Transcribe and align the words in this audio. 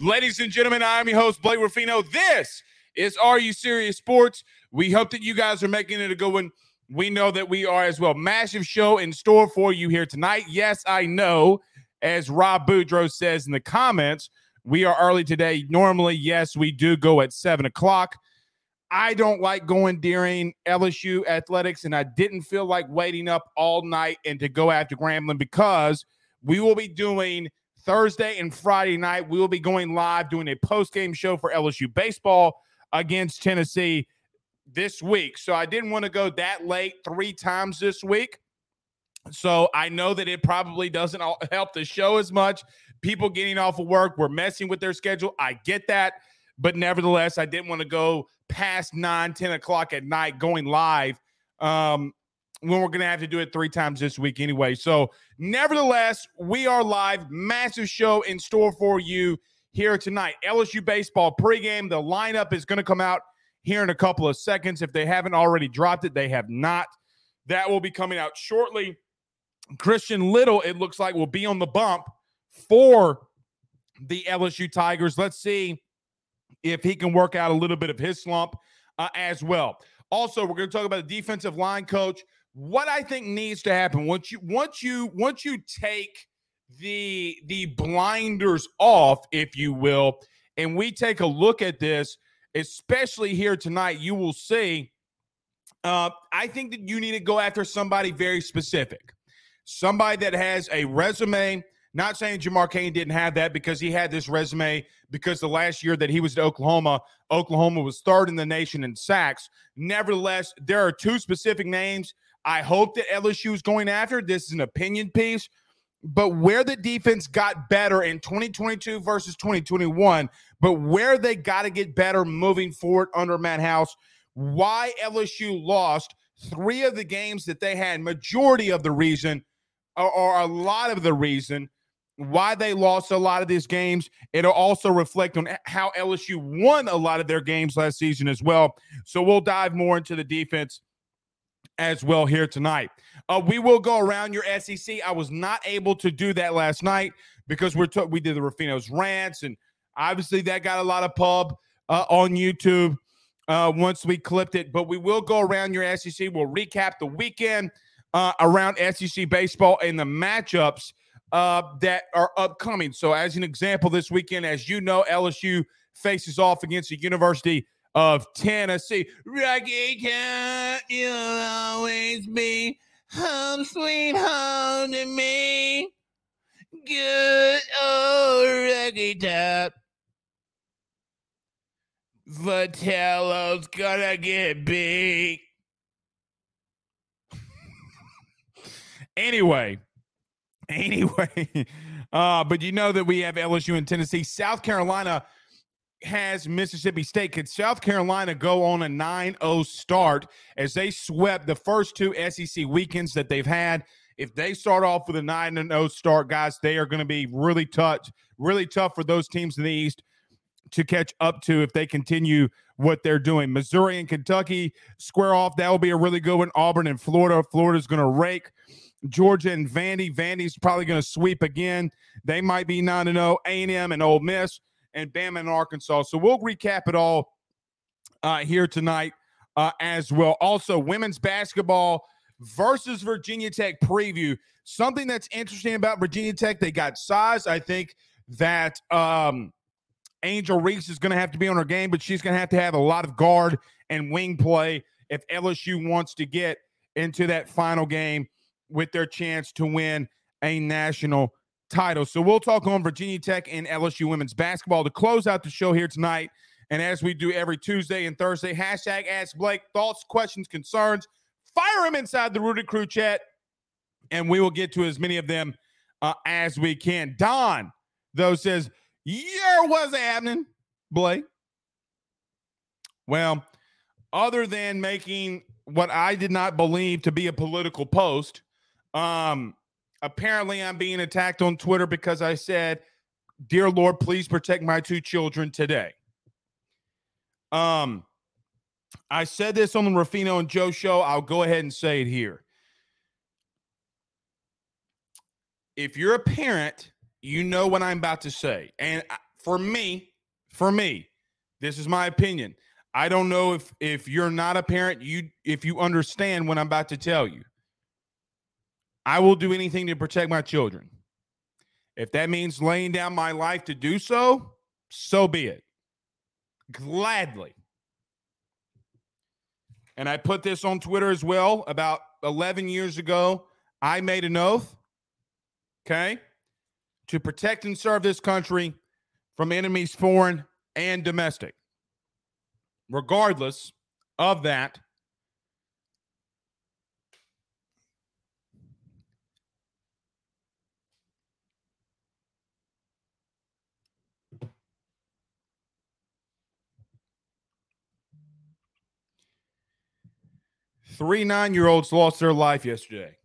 Ladies 0.00 0.40
and 0.40 0.50
gentlemen. 0.50 0.82
I'm 0.82 1.08
your 1.08 1.20
host, 1.20 1.42
Blake 1.42 1.58
Ruffino. 1.58 2.00
This 2.02 2.62
is 2.96 3.16
Are 3.18 3.38
You 3.38 3.52
Serious 3.52 3.98
Sports. 3.98 4.44
We 4.72 4.90
hope 4.90 5.10
that 5.10 5.22
you 5.22 5.34
guys 5.34 5.62
are 5.62 5.68
making 5.68 6.00
it 6.00 6.10
a 6.10 6.14
good 6.14 6.32
one. 6.32 6.50
We 6.88 7.10
know 7.10 7.30
that 7.30 7.48
we 7.48 7.66
are 7.66 7.84
as 7.84 8.00
well. 8.00 8.14
Massive 8.14 8.66
show 8.66 8.98
in 8.98 9.12
store 9.12 9.48
for 9.48 9.72
you 9.72 9.88
here 9.90 10.06
tonight. 10.06 10.44
Yes, 10.48 10.82
I 10.86 11.04
know, 11.04 11.60
as 12.00 12.30
Rob 12.30 12.66
Boudreaux 12.66 13.10
says 13.10 13.46
in 13.46 13.52
the 13.52 13.60
comments, 13.60 14.30
we 14.64 14.84
are 14.84 14.96
early 14.98 15.22
today. 15.22 15.66
Normally, 15.68 16.14
yes, 16.14 16.56
we 16.56 16.72
do 16.72 16.96
go 16.96 17.20
at 17.20 17.32
seven 17.32 17.66
o'clock. 17.66 18.16
I 18.90 19.12
don't 19.12 19.40
like 19.40 19.66
going 19.66 20.00
during 20.00 20.54
LSU 20.66 21.26
athletics, 21.28 21.84
and 21.84 21.94
I 21.94 22.04
didn't 22.04 22.42
feel 22.42 22.64
like 22.64 22.86
waiting 22.88 23.28
up 23.28 23.50
all 23.54 23.82
night 23.82 24.16
and 24.24 24.40
to 24.40 24.48
go 24.48 24.70
after 24.70 24.96
Grambling 24.96 25.38
because– 25.38 26.06
we 26.42 26.60
will 26.60 26.74
be 26.74 26.88
doing 26.88 27.48
Thursday 27.84 28.38
and 28.38 28.54
Friday 28.54 28.96
night. 28.96 29.28
We 29.28 29.38
will 29.38 29.48
be 29.48 29.60
going 29.60 29.94
live 29.94 30.30
doing 30.30 30.48
a 30.48 30.56
post 30.56 30.92
game 30.92 31.12
show 31.12 31.36
for 31.36 31.50
LSU 31.50 31.92
baseball 31.92 32.60
against 32.92 33.42
Tennessee 33.42 34.06
this 34.72 35.02
week. 35.02 35.38
So 35.38 35.54
I 35.54 35.66
didn't 35.66 35.90
want 35.90 36.04
to 36.04 36.10
go 36.10 36.30
that 36.30 36.66
late 36.66 36.94
three 37.04 37.32
times 37.32 37.78
this 37.80 38.02
week. 38.02 38.38
So 39.30 39.68
I 39.74 39.88
know 39.88 40.14
that 40.14 40.28
it 40.28 40.42
probably 40.42 40.90
doesn't 40.90 41.22
help 41.52 41.72
the 41.72 41.84
show 41.84 42.18
as 42.18 42.32
much. 42.32 42.62
People 43.00 43.28
getting 43.28 43.58
off 43.58 43.78
of 43.78 43.86
work, 43.86 44.18
we're 44.18 44.28
messing 44.28 44.68
with 44.68 44.80
their 44.80 44.92
schedule. 44.92 45.34
I 45.38 45.54
get 45.64 45.86
that. 45.88 46.14
But 46.58 46.76
nevertheless, 46.76 47.38
I 47.38 47.46
didn't 47.46 47.68
want 47.68 47.80
to 47.80 47.88
go 47.88 48.28
past 48.48 48.94
9, 48.94 49.32
10 49.32 49.52
o'clock 49.52 49.92
at 49.92 50.04
night 50.04 50.38
going 50.38 50.66
live 50.66 51.18
um, 51.60 52.12
when 52.60 52.80
we're 52.80 52.88
going 52.88 53.00
to 53.00 53.06
have 53.06 53.20
to 53.20 53.26
do 53.26 53.38
it 53.38 53.52
three 53.52 53.68
times 53.68 54.00
this 54.00 54.18
week 54.18 54.40
anyway. 54.40 54.74
So, 54.74 55.10
nevertheless, 55.38 56.26
we 56.38 56.66
are 56.66 56.82
live. 56.82 57.30
Massive 57.30 57.88
show 57.88 58.22
in 58.22 58.38
store 58.38 58.72
for 58.72 59.00
you 59.00 59.38
here 59.72 59.96
tonight. 59.96 60.34
LSU 60.44 60.84
baseball 60.84 61.34
pregame. 61.40 61.88
The 61.88 62.00
lineup 62.00 62.52
is 62.52 62.64
going 62.64 62.76
to 62.76 62.82
come 62.82 63.00
out 63.00 63.22
here 63.62 63.82
in 63.82 63.90
a 63.90 63.94
couple 63.94 64.28
of 64.28 64.36
seconds. 64.36 64.82
If 64.82 64.92
they 64.92 65.06
haven't 65.06 65.34
already 65.34 65.68
dropped 65.68 66.04
it, 66.04 66.14
they 66.14 66.28
have 66.28 66.48
not. 66.48 66.86
That 67.46 67.68
will 67.68 67.80
be 67.80 67.90
coming 67.90 68.18
out 68.18 68.36
shortly. 68.36 68.96
Christian 69.78 70.32
Little, 70.32 70.60
it 70.62 70.76
looks 70.76 70.98
like, 70.98 71.14
will 71.14 71.26
be 71.26 71.46
on 71.46 71.58
the 71.58 71.66
bump 71.66 72.04
for 72.68 73.20
the 74.06 74.24
LSU 74.28 74.70
Tigers. 74.70 75.16
Let's 75.16 75.40
see 75.40 75.82
if 76.62 76.82
he 76.82 76.94
can 76.94 77.12
work 77.12 77.34
out 77.34 77.50
a 77.50 77.54
little 77.54 77.76
bit 77.76 77.90
of 77.90 77.98
his 77.98 78.22
slump 78.22 78.54
uh, 78.98 79.08
as 79.14 79.42
well. 79.42 79.78
Also, 80.10 80.44
we're 80.44 80.56
going 80.56 80.68
to 80.68 80.76
talk 80.76 80.86
about 80.86 81.08
the 81.08 81.20
defensive 81.20 81.56
line 81.56 81.84
coach. 81.84 82.22
What 82.52 82.88
I 82.88 83.02
think 83.02 83.26
needs 83.26 83.62
to 83.62 83.72
happen 83.72 84.06
once 84.06 84.32
you 84.32 84.40
once 84.42 84.82
you 84.82 85.10
once 85.14 85.44
you 85.44 85.58
take 85.80 86.26
the 86.78 87.38
the 87.46 87.66
blinders 87.66 88.66
off, 88.78 89.24
if 89.32 89.56
you 89.56 89.72
will, 89.72 90.18
and 90.56 90.76
we 90.76 90.92
take 90.92 91.20
a 91.20 91.26
look 91.26 91.62
at 91.62 91.78
this, 91.78 92.18
especially 92.54 93.34
here 93.34 93.56
tonight, 93.56 93.98
you 93.98 94.14
will 94.14 94.32
see. 94.32 94.92
Uh, 95.82 96.10
I 96.32 96.46
think 96.48 96.72
that 96.72 96.88
you 96.88 97.00
need 97.00 97.12
to 97.12 97.20
go 97.20 97.38
after 97.38 97.64
somebody 97.64 98.10
very 98.10 98.40
specific 98.40 99.14
somebody 99.70 100.16
that 100.18 100.34
has 100.34 100.68
a 100.72 100.84
resume. 100.84 101.62
Not 101.92 102.16
saying 102.16 102.40
Jamar 102.40 102.70
Cain 102.70 102.92
didn't 102.92 103.12
have 103.12 103.34
that 103.34 103.52
because 103.52 103.80
he 103.80 103.90
had 103.90 104.10
this 104.10 104.28
resume 104.28 104.86
because 105.10 105.40
the 105.40 105.48
last 105.48 105.82
year 105.82 105.96
that 105.96 106.10
he 106.10 106.20
was 106.20 106.38
at 106.38 106.44
Oklahoma, 106.44 107.00
Oklahoma 107.30 107.80
was 107.80 108.00
third 108.00 108.28
in 108.28 108.36
the 108.36 108.46
nation 108.46 108.84
in 108.84 108.94
sacks. 108.94 109.48
Nevertheless, 109.76 110.54
there 110.60 110.80
are 110.80 110.92
two 110.92 111.18
specific 111.18 111.66
names 111.66 112.14
I 112.44 112.62
hope 112.62 112.94
that 112.94 113.08
LSU 113.08 113.54
is 113.54 113.62
going 113.62 113.88
after. 113.88 114.22
This 114.22 114.44
is 114.44 114.52
an 114.52 114.60
opinion 114.60 115.10
piece, 115.10 115.48
but 116.02 116.30
where 116.30 116.64
the 116.64 116.76
defense 116.76 117.26
got 117.26 117.68
better 117.68 118.02
in 118.02 118.20
2022 118.20 119.00
versus 119.00 119.36
2021, 119.36 120.28
but 120.60 120.72
where 120.72 121.18
they 121.18 121.36
got 121.36 121.62
to 121.62 121.70
get 121.70 121.94
better 121.94 122.24
moving 122.24 122.72
forward 122.72 123.08
under 123.14 123.36
Matt 123.36 123.60
House, 123.60 123.94
why 124.34 124.92
LSU 125.02 125.62
lost 125.62 126.14
three 126.48 126.82
of 126.84 126.94
the 126.94 127.04
games 127.04 127.44
that 127.44 127.60
they 127.60 127.76
had, 127.76 128.00
majority 128.00 128.70
of 128.70 128.82
the 128.82 128.92
reason 128.92 129.44
or 129.96 130.40
a 130.40 130.46
lot 130.46 130.90
of 130.90 131.02
the 131.02 131.12
reason 131.12 131.68
why 132.16 132.54
they 132.54 132.74
lost 132.74 133.10
a 133.10 133.16
lot 133.16 133.42
of 133.42 133.48
these 133.48 133.66
games. 133.66 134.08
It'll 134.32 134.52
also 134.52 134.90
reflect 134.90 135.36
on 135.36 135.48
how 135.64 135.90
LSU 135.98 136.36
won 136.36 136.88
a 136.88 136.96
lot 136.96 137.20
of 137.20 137.26
their 137.26 137.40
games 137.40 137.76
last 137.76 137.98
season 137.98 138.28
as 138.28 138.42
well. 138.42 138.76
So 139.04 139.22
we'll 139.22 139.40
dive 139.40 139.74
more 139.74 139.96
into 139.96 140.16
the 140.16 140.24
defense 140.24 140.80
as 141.80 142.04
well 142.04 142.26
here 142.26 142.46
tonight. 142.46 142.90
Uh, 143.28 143.40
we 143.44 143.58
will 143.58 143.80
go 143.80 143.98
around 143.98 144.32
your 144.32 144.44
SEC. 144.60 144.98
I 145.04 145.10
was 145.10 145.30
not 145.30 145.60
able 145.64 145.96
to 145.96 146.10
do 146.10 146.32
that 146.34 146.54
last 146.54 146.82
night 146.82 147.12
because 147.48 147.74
we're 147.74 147.86
t- 147.86 148.04
we 148.04 148.20
did 148.20 148.36
the 148.36 148.40
Ruffino's 148.40 148.90
rants, 148.90 149.42
and 149.42 149.56
obviously 149.96 150.42
that 150.42 150.62
got 150.62 150.78
a 150.78 150.82
lot 150.82 151.02
of 151.02 151.14
pub 151.14 151.56
uh, 151.88 152.04
on 152.10 152.32
YouTube 152.32 152.96
uh, 153.48 153.72
once 153.74 154.04
we 154.04 154.18
clipped 154.18 154.54
it. 154.54 154.72
But 154.72 154.88
we 154.88 154.98
will 154.98 155.22
go 155.22 155.40
around 155.40 155.72
your 155.72 155.96
SEC. 155.96 156.28
We'll 156.32 156.46
recap 156.46 156.92
the 157.00 157.06
weekend 157.06 157.70
uh, 158.12 158.32
around 158.40 158.76
SEC 158.94 159.28
baseball 159.30 159.78
and 159.82 159.98
the 159.98 160.04
matchups 160.04 160.92
uh, 161.32 161.62
that 161.80 162.04
are 162.14 162.30
upcoming. 162.36 162.92
So, 162.92 163.14
as 163.14 163.36
an 163.36 163.42
example, 163.42 163.88
this 163.88 164.10
weekend, 164.10 164.44
as 164.44 164.68
you 164.68 164.82
know, 164.82 165.04
LSU 165.10 165.64
faces 165.94 166.38
off 166.38 166.62
against 166.62 166.90
the 166.90 167.00
University 167.00 167.66
of 167.94 168.26
Tennessee. 168.34 169.08
Rocky 169.26 170.00
Top, 170.00 170.82
you'll 170.88 171.12
always 171.12 172.26
be 172.26 172.78
home, 173.12 173.64
sweet 173.64 174.16
home 174.16 174.92
to 174.92 175.06
me. 175.06 175.92
Good 176.86 177.60
old 177.82 178.46
Rocky 178.46 179.14
Top. 179.16 179.72
Vitello's 182.28 183.66
gonna 183.66 184.16
get 184.16 184.64
big. 184.64 185.40
Anyway, 189.16 189.78
anyway, 190.68 191.66
uh, 192.12 192.44
but 192.44 192.62
you 192.62 192.70
know 192.70 192.92
that 192.92 193.04
we 193.04 193.20
have 193.20 193.34
LSU 193.34 193.76
in 193.76 193.84
Tennessee. 193.84 194.22
South 194.22 194.62
Carolina 194.62 195.24
has 196.02 196.48
Mississippi 196.48 197.02
State. 197.02 197.32
Could 197.32 197.48
South 197.48 197.80
Carolina 197.80 198.34
go 198.34 198.64
on 198.64 198.82
a 198.82 198.88
9 198.88 199.36
0 199.42 199.62
start 199.62 200.26
as 200.56 200.74
they 200.74 200.90
swept 200.90 201.46
the 201.46 201.54
first 201.54 201.96
two 201.96 202.14
SEC 202.30 202.66
weekends 202.66 203.12
that 203.14 203.28
they've 203.28 203.46
had? 203.46 203.84
If 204.16 204.34
they 204.34 204.54
start 204.54 204.84
off 204.84 205.06
with 205.06 205.16
a 205.16 205.22
9 205.22 205.54
0 205.54 205.88
start, 205.88 206.28
guys, 206.28 206.58
they 206.62 206.78
are 206.78 206.86
going 206.86 207.00
to 207.00 207.06
be 207.06 207.26
really 207.32 207.66
tough, 207.66 208.10
really 208.38 208.66
tough 208.66 208.94
for 208.94 209.04
those 209.04 209.28
teams 209.28 209.58
in 209.58 209.64
the 209.64 209.72
East 209.72 210.02
to 210.72 210.84
catch 210.84 211.12
up 211.20 211.40
to 211.42 211.62
if 211.62 211.72
they 211.72 211.86
continue 211.86 212.48
what 212.76 213.02
they're 213.02 213.18
doing. 213.18 213.52
Missouri 213.52 213.98
and 213.98 214.08
Kentucky 214.08 214.72
square 214.98 215.34
off. 215.34 215.56
That 215.56 215.68
will 215.68 215.78
be 215.78 215.90
a 215.90 215.96
really 215.96 216.20
good 216.20 216.36
one. 216.36 216.50
Auburn 216.54 216.86
and 216.86 217.00
Florida. 217.00 217.42
Florida's 217.50 217.86
going 217.86 218.00
to 218.00 218.06
rake. 218.06 218.50
Georgia 219.08 219.50
and 219.50 219.68
Vandy. 219.68 220.14
Vandy's 220.14 220.56
probably 220.56 220.84
going 220.84 221.00
to 221.00 221.06
sweep 221.06 221.42
again. 221.42 221.90
They 222.24 222.40
might 222.40 222.66
be 222.66 222.80
9 222.80 223.06
0. 223.06 223.38
A&M 223.46 223.92
and 223.92 224.02
Ole 224.02 224.20
Miss 224.20 224.60
and 224.94 225.12
Bama 225.12 225.40
and 225.40 225.48
Arkansas. 225.48 226.04
So 226.04 226.18
we'll 226.18 226.38
recap 226.38 226.82
it 226.86 226.94
all 226.94 227.32
uh, 228.22 228.38
here 228.38 228.66
tonight 228.66 229.12
uh, 229.56 229.72
as 229.80 230.12
well. 230.12 230.36
Also, 230.40 230.78
women's 230.78 231.18
basketball 231.18 232.04
versus 232.40 233.02
Virginia 233.02 233.50
Tech 233.50 233.80
preview. 233.80 234.36
Something 234.64 235.06
that's 235.06 235.28
interesting 235.32 235.74
about 235.74 235.98
Virginia 235.98 236.32
Tech, 236.32 236.60
they 236.60 236.70
got 236.70 236.98
size. 236.98 237.46
I 237.46 237.58
think 237.58 237.94
that 238.38 238.80
um, 238.90 239.52
Angel 240.22 240.60
Reese 240.60 240.88
is 240.88 240.98
going 240.98 241.10
to 241.10 241.18
have 241.18 241.32
to 241.32 241.38
be 241.38 241.48
on 241.48 241.56
her 241.56 241.64
game, 241.64 241.90
but 241.90 242.02
she's 242.02 242.22
going 242.22 242.34
to 242.34 242.40
have 242.40 242.50
to 242.50 242.60
have 242.60 242.74
a 242.74 242.78
lot 242.78 243.04
of 243.04 243.16
guard 243.16 243.58
and 243.88 244.10
wing 244.10 244.36
play 244.36 244.84
if 245.08 245.26
LSU 245.28 245.88
wants 245.88 246.14
to 246.14 246.26
get 246.26 246.58
into 246.96 247.26
that 247.26 247.48
final 247.48 247.86
game 247.86 248.26
with 248.68 248.92
their 248.92 249.06
chance 249.06 249.52
to 249.52 249.66
win 249.66 250.08
a 250.42 250.60
national 250.60 251.32
title. 251.70 252.04
So 252.04 252.20
we'll 252.20 252.40
talk 252.40 252.66
on 252.66 252.82
Virginia 252.82 253.18
Tech 253.18 253.48
and 253.50 253.66
LSU 253.66 254.08
women's 254.08 254.34
basketball 254.34 254.84
to 254.84 254.90
close 254.90 255.26
out 255.26 255.42
the 255.42 255.50
show 255.50 255.72
here 255.72 255.88
tonight. 255.88 256.30
And 256.70 256.80
as 256.80 257.02
we 257.02 257.14
do 257.14 257.32
every 257.32 257.56
Tuesday 257.56 258.06
and 258.06 258.16
Thursday, 258.16 258.54
hashtag 258.54 259.08
Ask 259.08 259.36
Blake, 259.36 259.62
thoughts, 259.72 260.04
questions, 260.08 260.46
concerns, 260.46 261.08
fire 261.54 261.84
them 261.84 261.96
inside 261.96 262.34
the 262.34 262.40
Rooted 262.40 262.66
Crew 262.66 262.86
chat, 262.86 263.22
and 264.10 264.28
we 264.28 264.40
will 264.40 264.50
get 264.50 264.72
to 264.72 264.84
as 264.84 264.98
many 264.98 265.16
of 265.16 265.26
them 265.26 265.54
uh, 266.02 266.14
as 266.26 266.58
we 266.58 266.76
can. 266.76 267.14
Don, 267.18 267.72
though, 268.14 268.34
says, 268.34 268.70
Yeah, 269.04 269.62
what's 269.66 269.96
happening, 269.96 270.46
Blake? 270.90 271.24
Well, 273.06 273.44
other 274.12 274.46
than 274.46 274.80
making 274.80 275.42
what 275.64 275.90
I 275.90 276.14
did 276.14 276.30
not 276.30 276.56
believe 276.56 277.02
to 277.02 277.12
be 277.12 277.26
a 277.26 277.32
political 277.32 277.86
post, 277.86 278.42
um, 278.94 279.54
apparently, 280.02 280.62
I'm 280.62 280.78
being 280.78 281.00
attacked 281.00 281.42
on 281.42 281.56
Twitter 281.56 281.86
because 281.86 282.22
I 282.22 282.34
said, 282.34 282.80
"Dear 283.46 283.70
Lord, 283.70 284.00
please 284.00 284.28
protect 284.28 284.62
my 284.62 284.80
two 284.80 285.00
children 285.00 285.50
today." 285.50 285.94
Um, 287.52 288.04
I 289.10 289.24
said 289.24 289.54
this 289.54 289.74
on 289.74 289.84
the 289.84 289.90
Ruffino 289.90 290.38
and 290.38 290.48
Joe 290.48 290.70
show. 290.70 291.00
I'll 291.00 291.22
go 291.22 291.42
ahead 291.42 291.60
and 291.60 291.72
say 291.72 292.00
it 292.00 292.06
here. 292.06 292.44
If 295.76 295.96
you're 295.96 296.14
a 296.14 296.20
parent, 296.20 296.92
you 297.22 297.44
know 297.44 297.66
what 297.66 297.82
I'm 297.82 297.98
about 297.98 298.22
to 298.22 298.30
say. 298.30 298.72
And 298.78 299.02
for 299.42 299.58
me, 299.58 300.12
for 300.52 300.70
me, 300.70 301.08
this 301.60 301.78
is 301.78 301.88
my 301.88 302.06
opinion. 302.06 302.54
I 302.92 303.08
don't 303.08 303.28
know 303.28 303.54
if 303.54 303.72
if 303.80 304.08
you're 304.08 304.30
not 304.30 304.56
a 304.56 304.62
parent, 304.62 305.02
you 305.02 305.30
if 305.44 305.64
you 305.64 305.78
understand 305.78 306.48
what 306.48 306.58
I'm 306.58 306.66
about 306.66 306.88
to 306.88 306.96
tell 306.96 307.26
you. 307.26 307.42
I 309.06 309.18
will 309.18 309.36
do 309.36 309.52
anything 309.52 309.86
to 309.86 309.96
protect 309.96 310.30
my 310.30 310.42
children. 310.42 310.90
If 311.96 312.12
that 312.12 312.30
means 312.30 312.62
laying 312.62 312.92
down 312.92 313.14
my 313.14 313.32
life 313.32 313.64
to 313.64 313.74
do 313.74 313.98
so, 313.98 314.54
so 314.88 315.28
be 315.28 315.46
it. 315.46 315.64
Gladly. 316.72 317.54
And 319.96 320.08
I 320.08 320.16
put 320.16 320.42
this 320.42 320.64
on 320.64 320.80
Twitter 320.80 321.10
as 321.10 321.22
well 321.22 321.64
about 321.66 322.00
11 322.22 322.68
years 322.68 322.98
ago. 322.98 323.46
I 323.82 324.00
made 324.00 324.24
an 324.24 324.36
oath, 324.36 324.76
okay, 325.86 326.18
to 327.08 327.20
protect 327.20 327.64
and 327.64 327.76
serve 327.76 328.02
this 328.02 328.20
country 328.20 328.74
from 329.36 329.52
enemies, 329.52 329.94
foreign 329.94 330.44
and 330.76 331.02
domestic. 331.02 331.54
Regardless 332.88 333.72
of 334.18 334.42
that, 334.44 334.78
Three 351.00 351.24
nine 351.24 351.54
year 351.54 351.66
olds 351.66 351.94
lost 351.94 352.20
their 352.20 352.34
life 352.34 352.66
yesterday. 352.66 353.16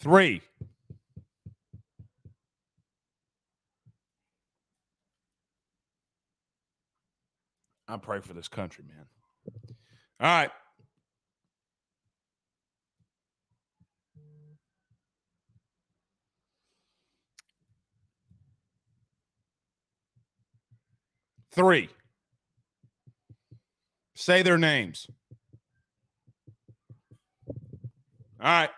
Three. 0.00 0.40
I 7.86 7.98
pray 7.98 8.20
for 8.20 8.32
this 8.32 8.48
country, 8.48 8.84
man. 8.88 9.04
All 10.18 10.26
right. 10.26 10.50
Three. 21.56 21.88
Say 24.14 24.42
their 24.42 24.58
names. 24.58 25.08
All 27.48 27.54
right. 28.40 28.70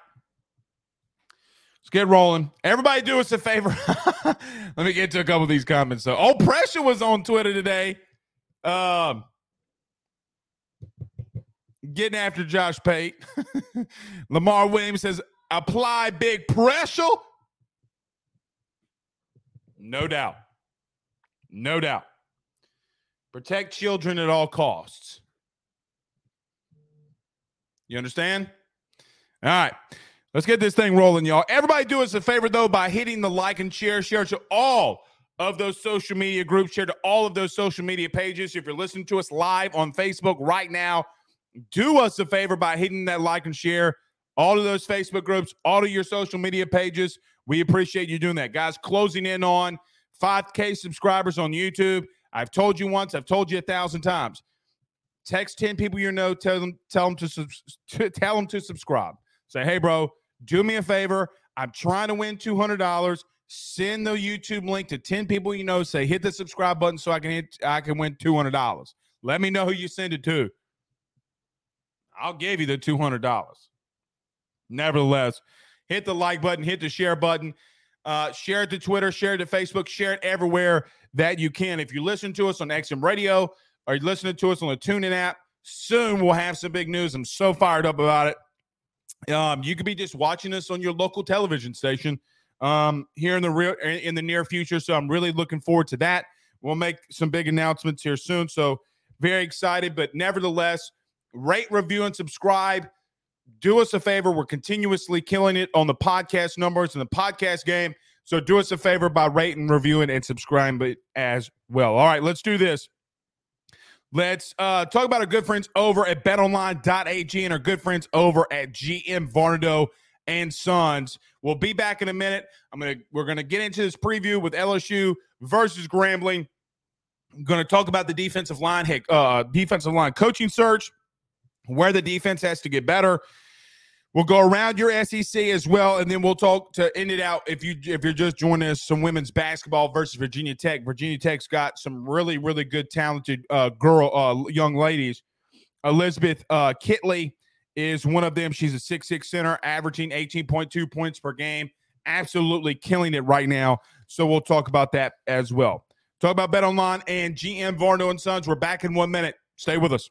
Let's 1.81 1.91
get 1.91 2.07
rolling. 2.07 2.53
Everybody 2.63 3.03
do 3.03 3.19
us 3.19 3.33
a 3.33 3.39
favor. 3.39 3.77
Let 4.25 4.87
me 4.87 4.93
get 4.93 5.11
to 5.13 5.21
a 5.21 5.25
couple 5.25 5.43
of 5.43 5.49
these 5.49 5.65
comments. 5.65 6.05
So, 6.05 6.17
oh, 6.17 6.35
pressure 6.35 6.83
was 6.83 7.03
on 7.03 7.25
Twitter 7.25 7.53
today. 7.53 7.99
Um, 8.63 9.25
getting 11.93 12.19
after 12.19 12.45
Josh 12.45 12.79
Pate. 12.85 13.17
Lamar 14.31 14.69
Williams 14.69 15.01
says, 15.01 15.21
apply 15.51 16.11
big 16.11 16.47
pressure. 16.47 17.03
No 19.79 20.07
doubt. 20.07 20.37
No 21.51 21.81
doubt. 21.81 22.05
Protect 23.33 23.73
children 23.73 24.19
at 24.19 24.29
all 24.29 24.47
costs. 24.47 25.21
You 27.89 27.99
understand? 27.99 28.51
All 29.43 29.51
right. 29.51 29.73
Let's 30.35 30.47
get 30.47 30.61
this 30.61 30.75
thing 30.75 30.95
rolling, 30.95 31.25
y'all. 31.25 31.45
Everybody 31.49 31.85
do 31.85 32.03
us 32.03 32.15
a 32.15 32.21
favor, 32.21 32.49
though, 32.49 32.69
by 32.69 32.91
hitting 32.91 33.21
the 33.21 33.31
like 33.31 33.61
and 33.61 33.73
share. 33.73 34.03
Share 34.03 34.25
to 34.27 34.41
all 34.51 35.05
of 35.39 35.57
those 35.57 35.83
social 35.83 36.17
media 36.17 36.45
groups. 36.45 36.73
Share 36.73 36.87
to 36.87 36.97
all 37.03 37.27
of 37.27 37.35
those 37.35 37.55
social 37.55 37.85
media 37.85 38.11
pages. 38.11 38.55
If 38.55 38.67
you're 38.67 38.75
listening 38.75 39.07
to 39.07 39.19
us 39.19 39.33
live 39.33 39.75
on 39.75 39.93
Facebook 39.93 40.37
right 40.39 40.71
now, 40.71 41.05
do 41.71 41.99
us 41.99 42.19
a 42.19 42.27
favor 42.27 42.57
by 42.57 42.77
hitting 42.77 43.07
that 43.07 43.21
like 43.21 43.47
and 43.47 43.57
share. 43.57 43.95
All 44.37 44.59
of 44.59 44.65
those 44.65 44.87
Facebook 44.87 45.25
groups, 45.25 45.55
all 45.65 45.83
of 45.83 45.91
your 45.91 46.05
social 46.05 46.39
media 46.39 46.67
pages. 46.67 47.19
We 47.47 47.61
appreciate 47.61 48.09
you 48.09 48.19
doing 48.19 48.37
that. 48.37 48.53
Guys, 48.53 48.77
closing 48.77 49.25
in 49.25 49.43
on 49.43 49.79
5K 50.23 50.77
subscribers 50.77 51.39
on 51.39 51.53
YouTube. 51.53 52.05
I've 52.33 52.51
told 52.51 52.79
you 52.79 52.87
once, 52.87 53.15
I've 53.15 53.27
told 53.27 53.51
you 53.51 53.59
a 53.59 53.63
thousand 53.63 54.03
times. 54.03 54.43
Text 55.27 55.59
10 55.59 55.77
people 55.77 55.99
you 55.99 56.13
know, 56.13 56.35
tell 56.35 56.61
them, 56.61 56.79
tell 56.91 57.07
them 57.07 57.17
to, 57.17 57.47
to 57.91 58.11
tell 58.11 58.37
them 58.37 58.47
to 58.47 58.61
subscribe. 58.61 59.15
Say, 59.49 59.65
hey, 59.65 59.79
bro, 59.79 60.11
do 60.45 60.63
me 60.63 60.77
a 60.77 60.83
favor. 60.83 61.29
I'm 61.57 61.73
trying 61.73 62.09
to 62.09 62.15
win 62.15 62.37
$200. 62.37 63.19
Send 63.49 64.07
the 64.07 64.13
YouTube 64.13 64.69
link 64.69 64.89
to 64.89 64.99
10 64.99 65.27
people 65.27 65.55
you 65.55 65.65
know. 65.65 65.83
Say, 65.83 66.07
hit 66.07 66.23
the 66.23 66.31
subscribe 66.31 66.79
button 66.79 66.99
so 66.99 67.13
I 67.13 67.21
can 67.21 67.31
hit, 67.31 67.57
I 67.65 67.81
can 67.81 67.99
win 67.99 68.15
$200. 68.17 68.95
Let 69.23 69.41
me 69.41 69.51
know 69.51 69.65
who 69.65 69.73
you 69.73 69.89
send 69.89 70.13
it 70.13 70.23
to. 70.25 70.51
I'll 72.21 72.35
give 72.35 72.61
you 72.61 72.67
the 72.67 72.79
$200. 72.79 73.45
Nevertheless, 74.71 75.41
hit 75.89 76.05
the 76.05 76.15
like 76.15 76.43
button, 76.43 76.65
hit 76.65 76.81
the 76.81 76.89
share 76.89 77.17
button, 77.17 77.55
uh, 78.09 78.33
share 78.33 78.63
it 78.63 78.71
to 78.71 78.79
Twitter, 78.79 79.13
share 79.13 79.35
it 79.35 79.37
to 79.37 79.45
Facebook, 79.45 79.87
share 79.87 80.15
it 80.15 80.21
everywhere 80.23 80.87
that 81.13 81.39
you 81.39 81.51
can. 81.51 81.79
If 81.79 81.93
you 81.93 82.03
listen 82.03 82.33
to 82.33 82.49
us 82.49 82.63
on 82.63 82.69
XM 82.69 83.03
Radio 83.03 83.53
or 83.87 83.97
you're 83.97 84.05
listening 84.05 84.35
to 84.37 84.51
us 84.51 84.63
on 84.63 84.71
the 84.71 84.79
TuneIn 84.79 85.13
app, 85.13 85.37
soon 85.63 86.19
we'll 86.19 86.33
have 86.33 86.57
some 86.57 86.73
big 86.73 86.89
news. 86.89 87.15
I'm 87.15 87.27
so 87.27 87.53
fired 87.53 87.85
up 87.85 87.97
about 87.97 88.29
it. 88.29 89.31
Um, 89.31 89.63
you 89.63 89.77
could 89.77 89.85
be 89.85 89.95
just 89.95 90.15
watching 90.15 90.55
us 90.55 90.71
on 90.71 90.81
your 90.81 90.95
local 90.95 91.23
television 91.23 91.75
station 91.75 92.19
um, 92.63 93.07
here 93.15 93.37
in 93.37 93.43
the 93.43 93.51
real 93.51 93.75
in 93.85 94.15
the 94.15 94.23
near 94.23 94.43
future. 94.47 94.81
So 94.81 94.95
I'm 94.95 95.07
really 95.07 95.31
looking 95.31 95.61
forward 95.61 95.89
to 95.89 95.99
that. 95.99 96.25
We'll 96.63 96.77
make 96.77 96.97
some 97.11 97.29
big 97.29 97.47
announcements 97.47 98.03
here 98.03 98.17
soon. 98.17 98.49
So 98.49 98.81
very 99.21 99.43
excited, 99.43 99.95
but 99.95 100.15
nevertheless, 100.15 100.93
rate, 101.35 101.71
review, 101.71 102.05
and 102.05 102.17
subscribe. 102.17 102.89
Do 103.61 103.81
us 103.81 103.95
a 103.95 104.01
favor. 104.01 104.31
We're 104.31 104.47
continuously 104.47 105.21
killing 105.21 105.57
it 105.57 105.71
on 105.75 105.87
the 105.87 105.95
podcast 105.95 106.59
numbers 106.59 106.95
and 106.95 107.03
the 107.03 107.07
podcast 107.07 107.65
game. 107.65 107.95
So 108.25 108.41
do 108.41 108.59
us 108.59 108.71
a 108.73 108.77
favor 108.77 109.09
by 109.09 109.27
rating, 109.27 109.69
reviewing, 109.69 110.11
and 110.11 110.25
subscribing 110.25 110.97
as 111.17 111.51
well. 111.71 111.97
All 111.97 112.07
right, 112.07 112.23
let's 112.23 112.43
do 112.43 112.59
this. 112.59 112.89
Let's 114.13 114.55
uh, 114.59 114.85
talk 114.87 115.05
about 115.05 115.21
our 115.21 115.27
good 115.27 115.45
friends 115.45 115.69
over 115.77 116.07
at 116.07 116.25
betonline.ag 116.25 117.45
and 117.45 117.53
our 117.53 117.59
good 117.59 117.81
friends 117.81 118.09
over 118.13 118.47
at 118.51 118.73
GM 118.73 119.33
Varnado 119.33 119.89
and 120.27 120.53
Sons. 120.53 121.19
We'll 121.43 121.55
be 121.55 121.73
back 121.73 122.01
in 122.03 122.09
a 122.09 122.13
minute. 122.13 122.47
I'm 122.73 122.81
gonna 122.81 122.97
we're 123.13 123.25
gonna 123.25 123.43
get 123.43 123.61
into 123.61 123.83
this 123.83 123.97
preview 123.97 124.41
with 124.41 124.53
LSU 124.53 125.15
versus 125.41 125.87
Grambling. 125.89 126.47
I'm 127.35 127.45
gonna 127.45 127.65
talk 127.65 127.89
about 127.89 128.07
the 128.07 128.15
defensive 128.15 128.61
line, 128.61 129.03
uh, 129.09 129.43
defensive 129.45 129.93
line 129.93 130.13
coaching 130.13 130.49
search, 130.49 130.91
where 131.69 131.93
the 131.93 132.03
defense 132.03 132.43
has 132.43 132.61
to 132.63 132.69
get 132.69 132.87
better. 132.87 133.21
We'll 134.15 134.25
go 134.25 134.41
around 134.41 134.79
your 134.79 135.05
SEC 135.05 135.41
as 135.45 135.69
well, 135.69 135.99
and 135.99 136.11
then 136.11 136.23
we'll 136.23 136.35
talk 136.35 136.73
to 136.73 136.97
end 136.97 137.11
it 137.11 137.21
out. 137.21 137.43
If 137.47 137.63
you 137.63 137.77
if 137.85 138.03
you're 138.03 138.13
just 138.13 138.37
joining 138.37 138.69
us, 138.69 138.83
some 138.83 139.03
women's 139.03 139.31
basketball 139.31 139.93
versus 139.93 140.15
Virginia 140.15 140.55
Tech. 140.55 140.85
Virginia 140.85 141.19
Tech's 141.19 141.47
got 141.47 141.79
some 141.79 142.09
really 142.09 142.39
really 142.39 142.65
good 142.65 142.91
talented 142.91 143.45
uh, 143.51 143.69
girl 143.69 144.11
uh, 144.15 144.49
young 144.49 144.75
ladies. 144.75 145.23
Elizabeth 145.85 146.45
uh, 146.51 146.73
Kitley 146.83 147.33
is 147.77 148.05
one 148.07 148.25
of 148.25 148.35
them. 148.35 148.51
She's 148.51 148.75
a 148.75 148.81
six 148.81 149.09
six 149.09 149.31
center, 149.31 149.59
averaging 149.63 150.11
18.2 150.11 150.91
points 150.91 151.21
per 151.21 151.33
game. 151.33 151.71
Absolutely 152.07 152.75
killing 152.75 153.13
it 153.13 153.21
right 153.21 153.49
now. 153.49 153.79
So 154.07 154.27
we'll 154.27 154.41
talk 154.41 154.69
about 154.69 154.91
that 154.93 155.13
as 155.27 155.53
well. 155.53 155.85
Talk 156.21 156.33
about 156.33 156.51
Bet 156.51 156.65
Online 156.65 157.03
and 157.07 157.37
GM 157.37 157.79
Varno 157.79 158.11
and 158.11 158.21
Sons. 158.21 158.49
We're 158.49 158.57
back 158.57 158.85
in 158.85 158.95
one 158.95 159.11
minute. 159.11 159.37
Stay 159.57 159.77
with 159.77 159.93
us. 159.93 160.11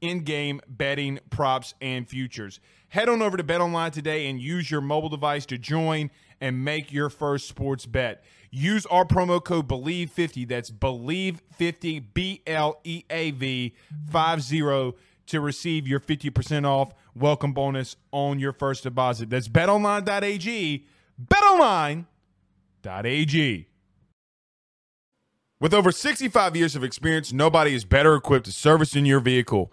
in 0.00 0.20
game 0.20 0.60
betting, 0.68 1.18
props, 1.30 1.74
and 1.80 2.08
futures. 2.08 2.60
Head 2.88 3.08
on 3.08 3.20
over 3.22 3.36
to 3.36 3.44
BetOnline 3.44 3.92
today 3.92 4.28
and 4.28 4.40
use 4.40 4.70
your 4.70 4.80
mobile 4.80 5.08
device 5.08 5.44
to 5.46 5.58
join 5.58 6.10
and 6.40 6.64
make 6.64 6.92
your 6.92 7.10
first 7.10 7.48
sports 7.48 7.84
bet. 7.86 8.24
Use 8.50 8.86
our 8.86 9.04
promo 9.04 9.44
code 9.44 9.68
BLEAV50, 9.68 10.48
that's 10.48 10.70
BLEAV50, 10.70 12.04
B 12.14 12.42
L 12.46 12.80
E 12.84 13.04
A 13.10 13.32
V 13.32 13.74
50, 14.10 14.94
to 15.26 15.40
receive 15.40 15.86
your 15.86 16.00
50% 16.00 16.64
off 16.64 16.94
welcome 17.14 17.52
bonus 17.52 17.96
on 18.10 18.38
your 18.38 18.52
first 18.52 18.84
deposit. 18.84 19.28
That's 19.28 19.48
betonline.ag, 19.48 20.86
betonline.ag. 21.22 22.06
With 25.60 25.74
over 25.74 25.90
65 25.90 26.54
years 26.56 26.76
of 26.76 26.84
experience, 26.84 27.32
nobody 27.32 27.74
is 27.74 27.84
better 27.84 28.14
equipped 28.14 28.46
to 28.46 28.52
service 28.52 28.94
in 28.94 29.04
your 29.04 29.18
vehicle 29.20 29.72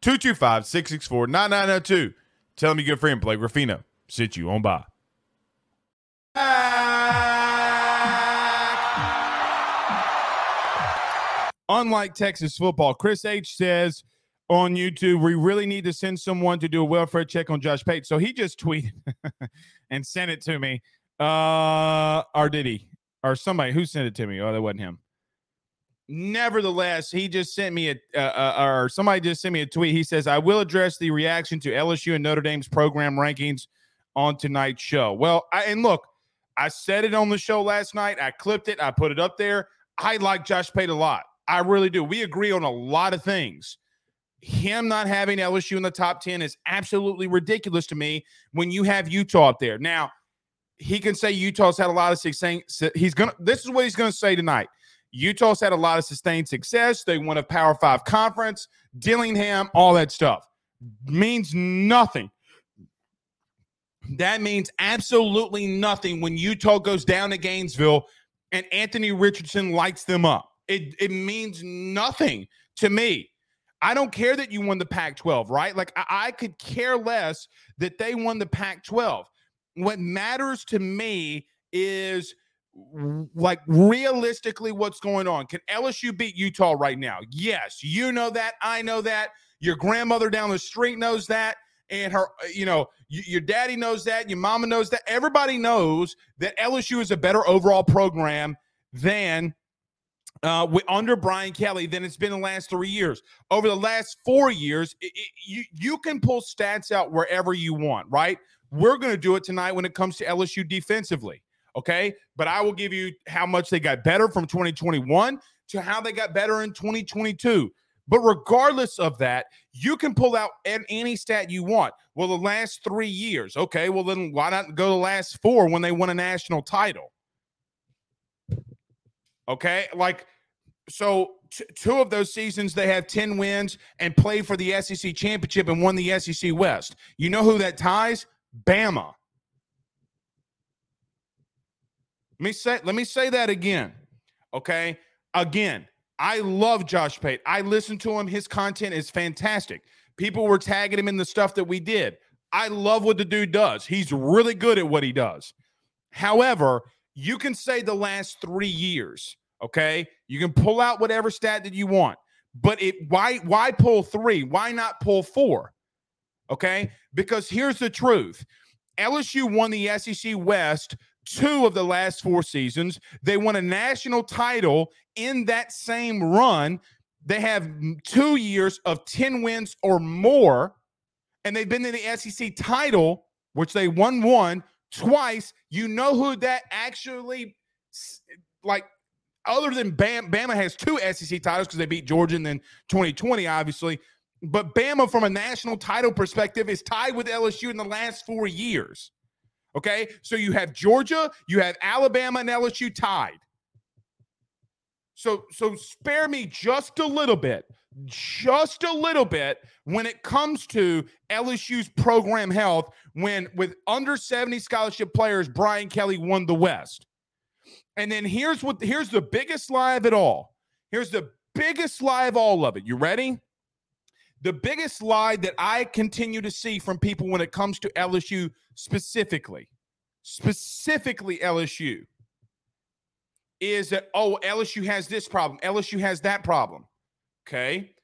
225 0.00 0.66
664 0.66 1.26
9902. 1.26 2.14
Tell 2.56 2.72
him, 2.72 2.78
you 2.78 2.84
good 2.84 3.00
friend, 3.00 3.20
Blake 3.20 3.40
Ruffino. 3.40 3.84
Sit 4.08 4.36
you 4.36 4.50
on 4.50 4.62
by. 4.62 4.84
Unlike 11.68 12.14
Texas 12.14 12.56
football, 12.56 12.94
Chris 12.94 13.24
H 13.24 13.56
says 13.56 14.02
on 14.48 14.74
YouTube, 14.74 15.20
we 15.20 15.34
really 15.34 15.66
need 15.66 15.84
to 15.84 15.92
send 15.92 16.18
someone 16.18 16.58
to 16.60 16.68
do 16.68 16.80
a 16.80 16.84
welfare 16.84 17.24
check 17.24 17.50
on 17.50 17.60
Josh 17.60 17.84
Pate. 17.84 18.06
So 18.06 18.18
he 18.18 18.32
just 18.32 18.58
tweeted 18.58 18.92
and 19.90 20.06
sent 20.06 20.30
it 20.30 20.40
to 20.42 20.58
me. 20.58 20.80
Uh, 21.20 22.22
or 22.34 22.48
did 22.48 22.64
he? 22.66 22.88
Or 23.22 23.36
somebody 23.36 23.72
who 23.72 23.84
sent 23.84 24.06
it 24.06 24.14
to 24.14 24.26
me? 24.26 24.40
Oh, 24.40 24.52
that 24.52 24.62
wasn't 24.62 24.80
him. 24.80 24.98
Nevertheless, 26.08 27.10
he 27.10 27.28
just 27.28 27.54
sent 27.54 27.74
me 27.74 27.90
a, 27.90 27.96
uh, 28.14 28.18
uh, 28.18 28.64
or 28.64 28.88
somebody 28.88 29.20
just 29.20 29.42
sent 29.42 29.52
me 29.52 29.60
a 29.60 29.66
tweet. 29.66 29.94
He 29.94 30.02
says, 30.02 30.26
I 30.26 30.38
will 30.38 30.60
address 30.60 30.96
the 30.96 31.10
reaction 31.10 31.60
to 31.60 31.70
LSU 31.70 32.14
and 32.14 32.22
Notre 32.22 32.40
Dame's 32.40 32.66
program 32.66 33.16
rankings 33.16 33.66
on 34.16 34.36
tonight's 34.36 34.82
show. 34.82 35.12
Well, 35.12 35.46
I, 35.52 35.64
and 35.64 35.82
look, 35.82 36.06
I 36.56 36.68
said 36.68 37.04
it 37.04 37.14
on 37.14 37.28
the 37.28 37.36
show 37.36 37.62
last 37.62 37.94
night. 37.94 38.18
I 38.20 38.30
clipped 38.30 38.68
it, 38.68 38.82
I 38.82 38.90
put 38.90 39.12
it 39.12 39.20
up 39.20 39.36
there. 39.36 39.68
I 39.98 40.16
like 40.16 40.46
Josh 40.46 40.72
Pate 40.72 40.88
a 40.88 40.94
lot. 40.94 41.24
I 41.46 41.60
really 41.60 41.90
do. 41.90 42.02
We 42.02 42.22
agree 42.22 42.52
on 42.52 42.62
a 42.62 42.70
lot 42.70 43.12
of 43.12 43.22
things. 43.22 43.76
Him 44.40 44.88
not 44.88 45.08
having 45.08 45.38
LSU 45.38 45.76
in 45.76 45.82
the 45.82 45.90
top 45.90 46.22
10 46.22 46.40
is 46.42 46.56
absolutely 46.66 47.26
ridiculous 47.26 47.86
to 47.88 47.94
me 47.94 48.24
when 48.52 48.70
you 48.70 48.82
have 48.84 49.08
Utah 49.08 49.48
up 49.48 49.58
there. 49.58 49.78
Now, 49.78 50.10
he 50.78 51.00
can 51.00 51.14
say 51.14 51.32
Utah's 51.32 51.76
had 51.76 51.90
a 51.90 51.92
lot 51.92 52.12
of 52.12 52.18
success. 52.18 52.82
He's 52.94 53.14
gonna. 53.14 53.34
This 53.40 53.64
is 53.64 53.70
what 53.70 53.82
he's 53.84 53.96
gonna 53.96 54.12
say 54.12 54.36
tonight. 54.36 54.68
Utah's 55.10 55.60
had 55.60 55.72
a 55.72 55.76
lot 55.76 55.98
of 55.98 56.04
sustained 56.04 56.48
success. 56.48 57.04
They 57.04 57.18
won 57.18 57.38
a 57.38 57.42
Power 57.42 57.74
Five 57.74 58.04
conference, 58.04 58.68
Whittingham, 58.94 59.70
all 59.74 59.94
that 59.94 60.12
stuff 60.12 60.48
means 61.06 61.54
nothing. 61.54 62.30
That 64.16 64.40
means 64.40 64.70
absolutely 64.78 65.66
nothing 65.66 66.20
when 66.20 66.36
Utah 66.36 66.78
goes 66.78 67.04
down 67.04 67.30
to 67.30 67.38
Gainesville 67.38 68.06
and 68.52 68.64
Anthony 68.72 69.12
Richardson 69.12 69.72
lights 69.72 70.04
them 70.04 70.24
up. 70.24 70.50
It, 70.66 70.94
it 70.98 71.10
means 71.10 71.62
nothing 71.62 72.46
to 72.76 72.88
me. 72.90 73.30
I 73.80 73.94
don't 73.94 74.10
care 74.10 74.34
that 74.36 74.50
you 74.50 74.60
won 74.60 74.78
the 74.78 74.86
Pac 74.86 75.16
12, 75.16 75.50
right? 75.50 75.76
Like, 75.76 75.92
I, 75.96 76.04
I 76.08 76.30
could 76.32 76.58
care 76.58 76.96
less 76.96 77.48
that 77.78 77.98
they 77.98 78.14
won 78.14 78.38
the 78.38 78.46
Pac 78.46 78.84
12. 78.84 79.26
What 79.74 79.98
matters 79.98 80.64
to 80.66 80.78
me 80.78 81.46
is 81.72 82.34
like 83.34 83.60
realistically 83.66 84.72
what's 84.72 85.00
going 85.00 85.28
on. 85.28 85.46
Can 85.46 85.60
LSU 85.70 86.16
beat 86.16 86.36
Utah 86.36 86.74
right 86.78 86.98
now? 86.98 87.18
Yes, 87.30 87.82
you 87.82 88.12
know 88.12 88.30
that. 88.30 88.54
I 88.62 88.82
know 88.82 89.00
that. 89.02 89.30
Your 89.60 89.76
grandmother 89.76 90.30
down 90.30 90.50
the 90.50 90.58
street 90.58 90.98
knows 90.98 91.26
that. 91.26 91.56
And 91.90 92.12
her, 92.12 92.26
uh, 92.26 92.48
you 92.52 92.66
know, 92.66 92.86
your 93.08 93.40
daddy 93.40 93.74
knows 93.74 94.04
that. 94.04 94.28
Your 94.28 94.38
mama 94.38 94.66
knows 94.66 94.90
that. 94.90 95.02
Everybody 95.06 95.56
knows 95.56 96.16
that 96.38 96.56
LSU 96.58 97.00
is 97.00 97.10
a 97.10 97.16
better 97.16 97.46
overall 97.48 97.82
program 97.82 98.56
than 98.92 99.54
uh, 100.42 100.66
under 100.88 101.16
Brian 101.16 101.52
Kelly 101.52 101.86
than 101.86 102.04
it's 102.04 102.16
been 102.16 102.30
the 102.30 102.38
last 102.38 102.70
three 102.70 102.88
years. 102.88 103.22
Over 103.50 103.68
the 103.68 103.76
last 103.76 104.18
four 104.24 104.50
years, 104.50 104.94
it, 105.00 105.12
it, 105.14 105.28
you 105.46 105.64
you 105.72 105.98
can 105.98 106.20
pull 106.20 106.40
stats 106.40 106.92
out 106.92 107.12
wherever 107.12 107.54
you 107.54 107.74
want, 107.74 108.06
right? 108.10 108.38
We're 108.70 108.98
going 108.98 109.12
to 109.12 109.18
do 109.18 109.36
it 109.36 109.44
tonight 109.44 109.72
when 109.72 109.84
it 109.84 109.94
comes 109.94 110.18
to 110.18 110.24
LSU 110.26 110.68
defensively. 110.68 111.42
Okay. 111.78 112.12
But 112.36 112.48
I 112.48 112.60
will 112.60 112.72
give 112.72 112.92
you 112.92 113.12
how 113.28 113.46
much 113.46 113.70
they 113.70 113.78
got 113.78 114.02
better 114.02 114.28
from 114.28 114.46
2021 114.46 115.38
to 115.68 115.80
how 115.80 116.00
they 116.00 116.12
got 116.12 116.34
better 116.34 116.62
in 116.62 116.72
2022. 116.72 117.70
But 118.08 118.20
regardless 118.20 118.98
of 118.98 119.16
that, 119.18 119.46
you 119.72 119.96
can 119.96 120.14
pull 120.14 120.34
out 120.34 120.50
any 120.64 121.14
stat 121.14 121.50
you 121.50 121.62
want. 121.62 121.94
Well, 122.16 122.28
the 122.28 122.36
last 122.36 122.82
three 122.82 123.08
years. 123.08 123.56
Okay. 123.56 123.90
Well, 123.90 124.02
then 124.02 124.32
why 124.32 124.50
not 124.50 124.74
go 124.74 124.88
the 124.88 124.96
last 124.96 125.40
four 125.40 125.68
when 125.70 125.82
they 125.82 125.92
won 125.92 126.10
a 126.10 126.14
national 126.14 126.62
title? 126.62 127.12
Okay. 129.48 129.86
Like, 129.94 130.26
so 130.88 131.34
t- 131.50 131.64
two 131.76 132.00
of 132.00 132.10
those 132.10 132.34
seasons 132.34 132.74
they 132.74 132.88
have 132.88 133.06
10 133.06 133.36
wins 133.36 133.78
and 134.00 134.16
played 134.16 134.46
for 134.46 134.56
the 134.56 134.80
SEC 134.82 135.14
championship 135.14 135.68
and 135.68 135.80
won 135.80 135.94
the 135.94 136.18
SEC 136.18 136.52
West. 136.54 136.96
You 137.18 137.30
know 137.30 137.44
who 137.44 137.56
that 137.58 137.76
ties? 137.76 138.26
Bama. 138.64 139.12
Let 142.40 142.44
me 142.44 142.52
say 142.52 142.80
let 142.84 142.94
me 142.94 143.04
say 143.04 143.30
that 143.30 143.50
again. 143.50 143.92
Okay? 144.54 144.98
Again, 145.34 145.86
I 146.18 146.40
love 146.40 146.86
Josh 146.86 147.20
Pate. 147.20 147.40
I 147.46 147.60
listen 147.60 147.98
to 147.98 148.18
him. 148.18 148.26
His 148.26 148.48
content 148.48 148.94
is 148.94 149.10
fantastic. 149.10 149.82
People 150.16 150.46
were 150.46 150.58
tagging 150.58 150.98
him 150.98 151.08
in 151.08 151.16
the 151.16 151.24
stuff 151.24 151.54
that 151.54 151.64
we 151.64 151.80
did. 151.80 152.16
I 152.52 152.68
love 152.68 153.04
what 153.04 153.18
the 153.18 153.24
dude 153.24 153.52
does. 153.52 153.86
He's 153.86 154.12
really 154.12 154.54
good 154.54 154.78
at 154.78 154.88
what 154.88 155.02
he 155.02 155.12
does. 155.12 155.52
However, 156.12 156.82
you 157.14 157.36
can 157.36 157.54
say 157.54 157.82
the 157.82 157.94
last 157.94 158.40
3 158.40 158.66
years, 158.66 159.36
okay? 159.62 160.08
You 160.28 160.38
can 160.38 160.52
pull 160.52 160.80
out 160.80 160.98
whatever 160.98 161.30
stat 161.30 161.64
that 161.64 161.74
you 161.74 161.86
want. 161.86 162.18
But 162.54 162.80
it 162.80 162.94
why 163.08 163.38
why 163.38 163.70
pull 163.70 164.02
3? 164.02 164.44
Why 164.44 164.72
not 164.72 165.00
pull 165.00 165.22
4? 165.22 165.72
Okay? 166.50 166.90
Because 167.14 167.48
here's 167.48 167.78
the 167.78 167.90
truth. 167.90 168.44
LSU 168.96 169.52
won 169.52 169.70
the 169.70 169.88
SEC 169.98 170.34
West 170.36 170.96
two 171.36 171.66
of 171.66 171.74
the 171.74 171.84
last 171.84 172.22
four 172.22 172.42
seasons. 172.42 172.98
They 173.22 173.36
won 173.36 173.56
a 173.56 173.62
national 173.62 174.22
title 174.24 174.90
in 175.16 175.44
that 175.46 175.72
same 175.72 176.22
run. 176.22 176.80
They 177.24 177.40
have 177.40 177.70
two 178.04 178.36
years 178.36 178.80
of 178.84 179.04
10 179.04 179.42
wins 179.42 179.76
or 179.82 179.98
more, 179.98 180.74
and 181.44 181.54
they've 181.54 181.68
been 181.68 181.84
in 181.84 181.92
the 181.92 182.16
SEC 182.16 182.56
title, 182.56 183.26
which 183.52 183.72
they 183.72 183.88
won 183.88 184.22
one 184.22 184.62
twice. 184.92 185.52
You 185.70 185.88
know 185.88 186.14
who 186.14 186.36
that 186.36 186.62
actually 186.70 187.56
like 188.64 188.84
other 189.46 189.70
than 189.70 189.90
Bam, 189.90 190.30
Bama 190.30 190.54
has 190.54 190.76
two 190.76 190.98
SEC 190.98 191.42
titles 191.42 191.66
because 191.66 191.78
they 191.78 191.86
beat 191.86 192.06
Georgia 192.06 192.38
then 192.38 192.60
2020, 192.88 193.46
obviously. 193.46 193.98
But 194.42 194.74
Bama, 194.74 195.10
from 195.10 195.24
a 195.24 195.30
national 195.30 195.76
title 195.78 196.12
perspective, 196.12 196.68
is 196.68 196.82
tied 196.82 197.16
with 197.16 197.26
LSU 197.26 197.70
in 197.70 197.76
the 197.76 197.84
last 197.84 198.24
four 198.24 198.46
years. 198.46 199.10
Okay. 199.78 200.08
So 200.22 200.34
you 200.34 200.52
have 200.52 200.72
Georgia, 200.72 201.30
you 201.48 201.60
have 201.60 201.76
Alabama, 201.80 202.40
and 202.40 202.48
LSU 202.48 202.92
tied. 202.92 203.38
So, 205.14 205.44
so 205.52 205.74
spare 205.76 206.28
me 206.28 206.46
just 206.46 206.98
a 206.98 207.06
little 207.06 207.36
bit, 207.36 207.64
just 208.04 208.82
a 208.84 208.92
little 208.92 209.24
bit 209.24 209.58
when 209.84 210.04
it 210.04 210.22
comes 210.22 210.66
to 210.68 211.04
LSU's 211.30 211.88
program 211.88 212.50
health. 212.50 212.90
When 213.14 213.48
with 213.54 213.74
under 213.86 214.16
70 214.16 214.58
scholarship 214.58 215.14
players, 215.14 215.48
Brian 215.48 215.88
Kelly 215.88 216.18
won 216.18 216.46
the 216.46 216.54
West. 216.54 217.06
And 217.96 218.10
then 218.10 218.24
here's 218.24 218.62
what 218.62 218.82
here's 218.82 219.10
the 219.10 219.22
biggest 219.22 219.70
lie 219.70 219.94
of 219.94 220.06
it 220.06 220.12
all. 220.12 220.54
Here's 220.90 221.10
the 221.10 221.30
biggest 221.54 222.02
lie 222.02 222.26
of 222.26 222.36
all 222.36 222.64
of 222.64 222.76
it. 222.76 222.84
You 222.84 222.96
ready? 222.96 223.38
The 224.42 224.52
biggest 224.52 225.02
lie 225.02 225.36
that 225.36 225.54
I 225.58 225.84
continue 225.84 226.40
to 226.40 226.50
see 226.50 226.78
from 226.78 226.98
people 226.98 227.28
when 227.28 227.40
it 227.40 227.50
comes 227.52 227.78
to 227.80 227.88
LSU 227.90 228.50
specifically, 228.74 229.68
specifically 230.22 231.38
LSU, 231.38 232.06
is 233.60 233.88
that, 233.88 234.08
oh, 234.14 234.38
LSU 234.44 234.84
has 234.84 235.08
this 235.08 235.26
problem, 235.26 235.58
LSU 235.62 235.98
has 235.98 236.20
that 236.20 236.44
problem. 236.44 236.86
Okay. 237.46 237.94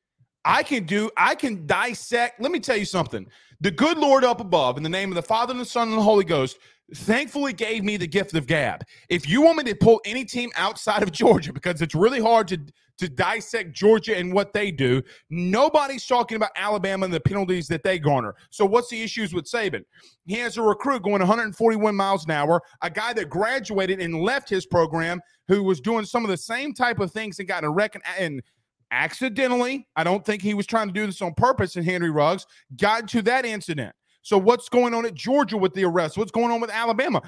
I 0.44 0.62
can 0.62 0.84
do, 0.84 1.10
I 1.16 1.34
can 1.34 1.66
dissect. 1.66 2.40
Let 2.40 2.52
me 2.52 2.60
tell 2.60 2.76
you 2.76 2.84
something. 2.84 3.26
The 3.60 3.70
good 3.70 3.96
Lord 3.96 4.24
up 4.24 4.40
above, 4.40 4.76
in 4.76 4.82
the 4.82 4.88
name 4.88 5.10
of 5.10 5.14
the 5.14 5.22
Father 5.22 5.52
and 5.52 5.60
the 5.60 5.64
Son 5.64 5.88
and 5.88 5.96
the 5.96 6.02
Holy 6.02 6.24
Ghost, 6.24 6.58
thankfully 6.94 7.52
gave 7.52 7.84
me 7.84 7.96
the 7.96 8.06
gift 8.06 8.34
of 8.34 8.46
gab. 8.46 8.84
If 9.08 9.28
you 9.28 9.42
want 9.42 9.58
me 9.58 9.64
to 9.64 9.74
pull 9.74 10.00
any 10.04 10.24
team 10.24 10.50
outside 10.56 11.02
of 11.02 11.12
Georgia, 11.12 11.52
because 11.52 11.82
it's 11.82 11.94
really 11.94 12.20
hard 12.20 12.48
to 12.48 12.60
to 12.96 13.08
dissect 13.08 13.72
Georgia 13.72 14.16
and 14.16 14.32
what 14.32 14.52
they 14.52 14.70
do, 14.70 15.02
nobody's 15.28 16.06
talking 16.06 16.36
about 16.36 16.50
Alabama 16.54 17.04
and 17.04 17.12
the 17.12 17.18
penalties 17.18 17.66
that 17.66 17.82
they 17.82 17.98
garner. 17.98 18.36
So 18.50 18.64
what's 18.64 18.88
the 18.88 19.02
issues 19.02 19.34
with 19.34 19.46
Saban? 19.46 19.84
He 20.26 20.34
has 20.34 20.58
a 20.58 20.62
recruit 20.62 21.02
going 21.02 21.18
141 21.18 21.94
miles 21.94 22.24
an 22.24 22.30
hour, 22.30 22.62
a 22.82 22.90
guy 22.90 23.12
that 23.14 23.30
graduated 23.30 24.00
and 24.00 24.20
left 24.20 24.48
his 24.48 24.64
program 24.64 25.20
who 25.48 25.64
was 25.64 25.80
doing 25.80 26.04
some 26.04 26.24
of 26.24 26.30
the 26.30 26.36
same 26.36 26.72
type 26.72 27.00
of 27.00 27.10
things 27.10 27.40
and 27.40 27.48
got 27.48 27.64
a 27.64 27.68
reckon 27.68 28.00
and 28.16 28.40
accidentally, 28.90 29.88
I 29.96 30.04
don't 30.04 30.24
think 30.24 30.40
he 30.40 30.54
was 30.54 30.66
trying 30.66 30.86
to 30.86 30.92
do 30.92 31.04
this 31.04 31.20
on 31.20 31.34
purpose 31.34 31.76
in 31.76 31.82
Henry 31.82 32.10
Ruggs, 32.10 32.46
got 32.76 33.00
into 33.00 33.22
that 33.22 33.44
incident. 33.44 33.94
So 34.24 34.38
what's 34.38 34.70
going 34.70 34.94
on 34.94 35.04
at 35.04 35.14
Georgia 35.14 35.58
with 35.58 35.74
the 35.74 35.84
arrest? 35.84 36.16
What's 36.16 36.32
going 36.32 36.50
on 36.50 36.58
with 36.58 36.70
Alabama? 36.70 37.22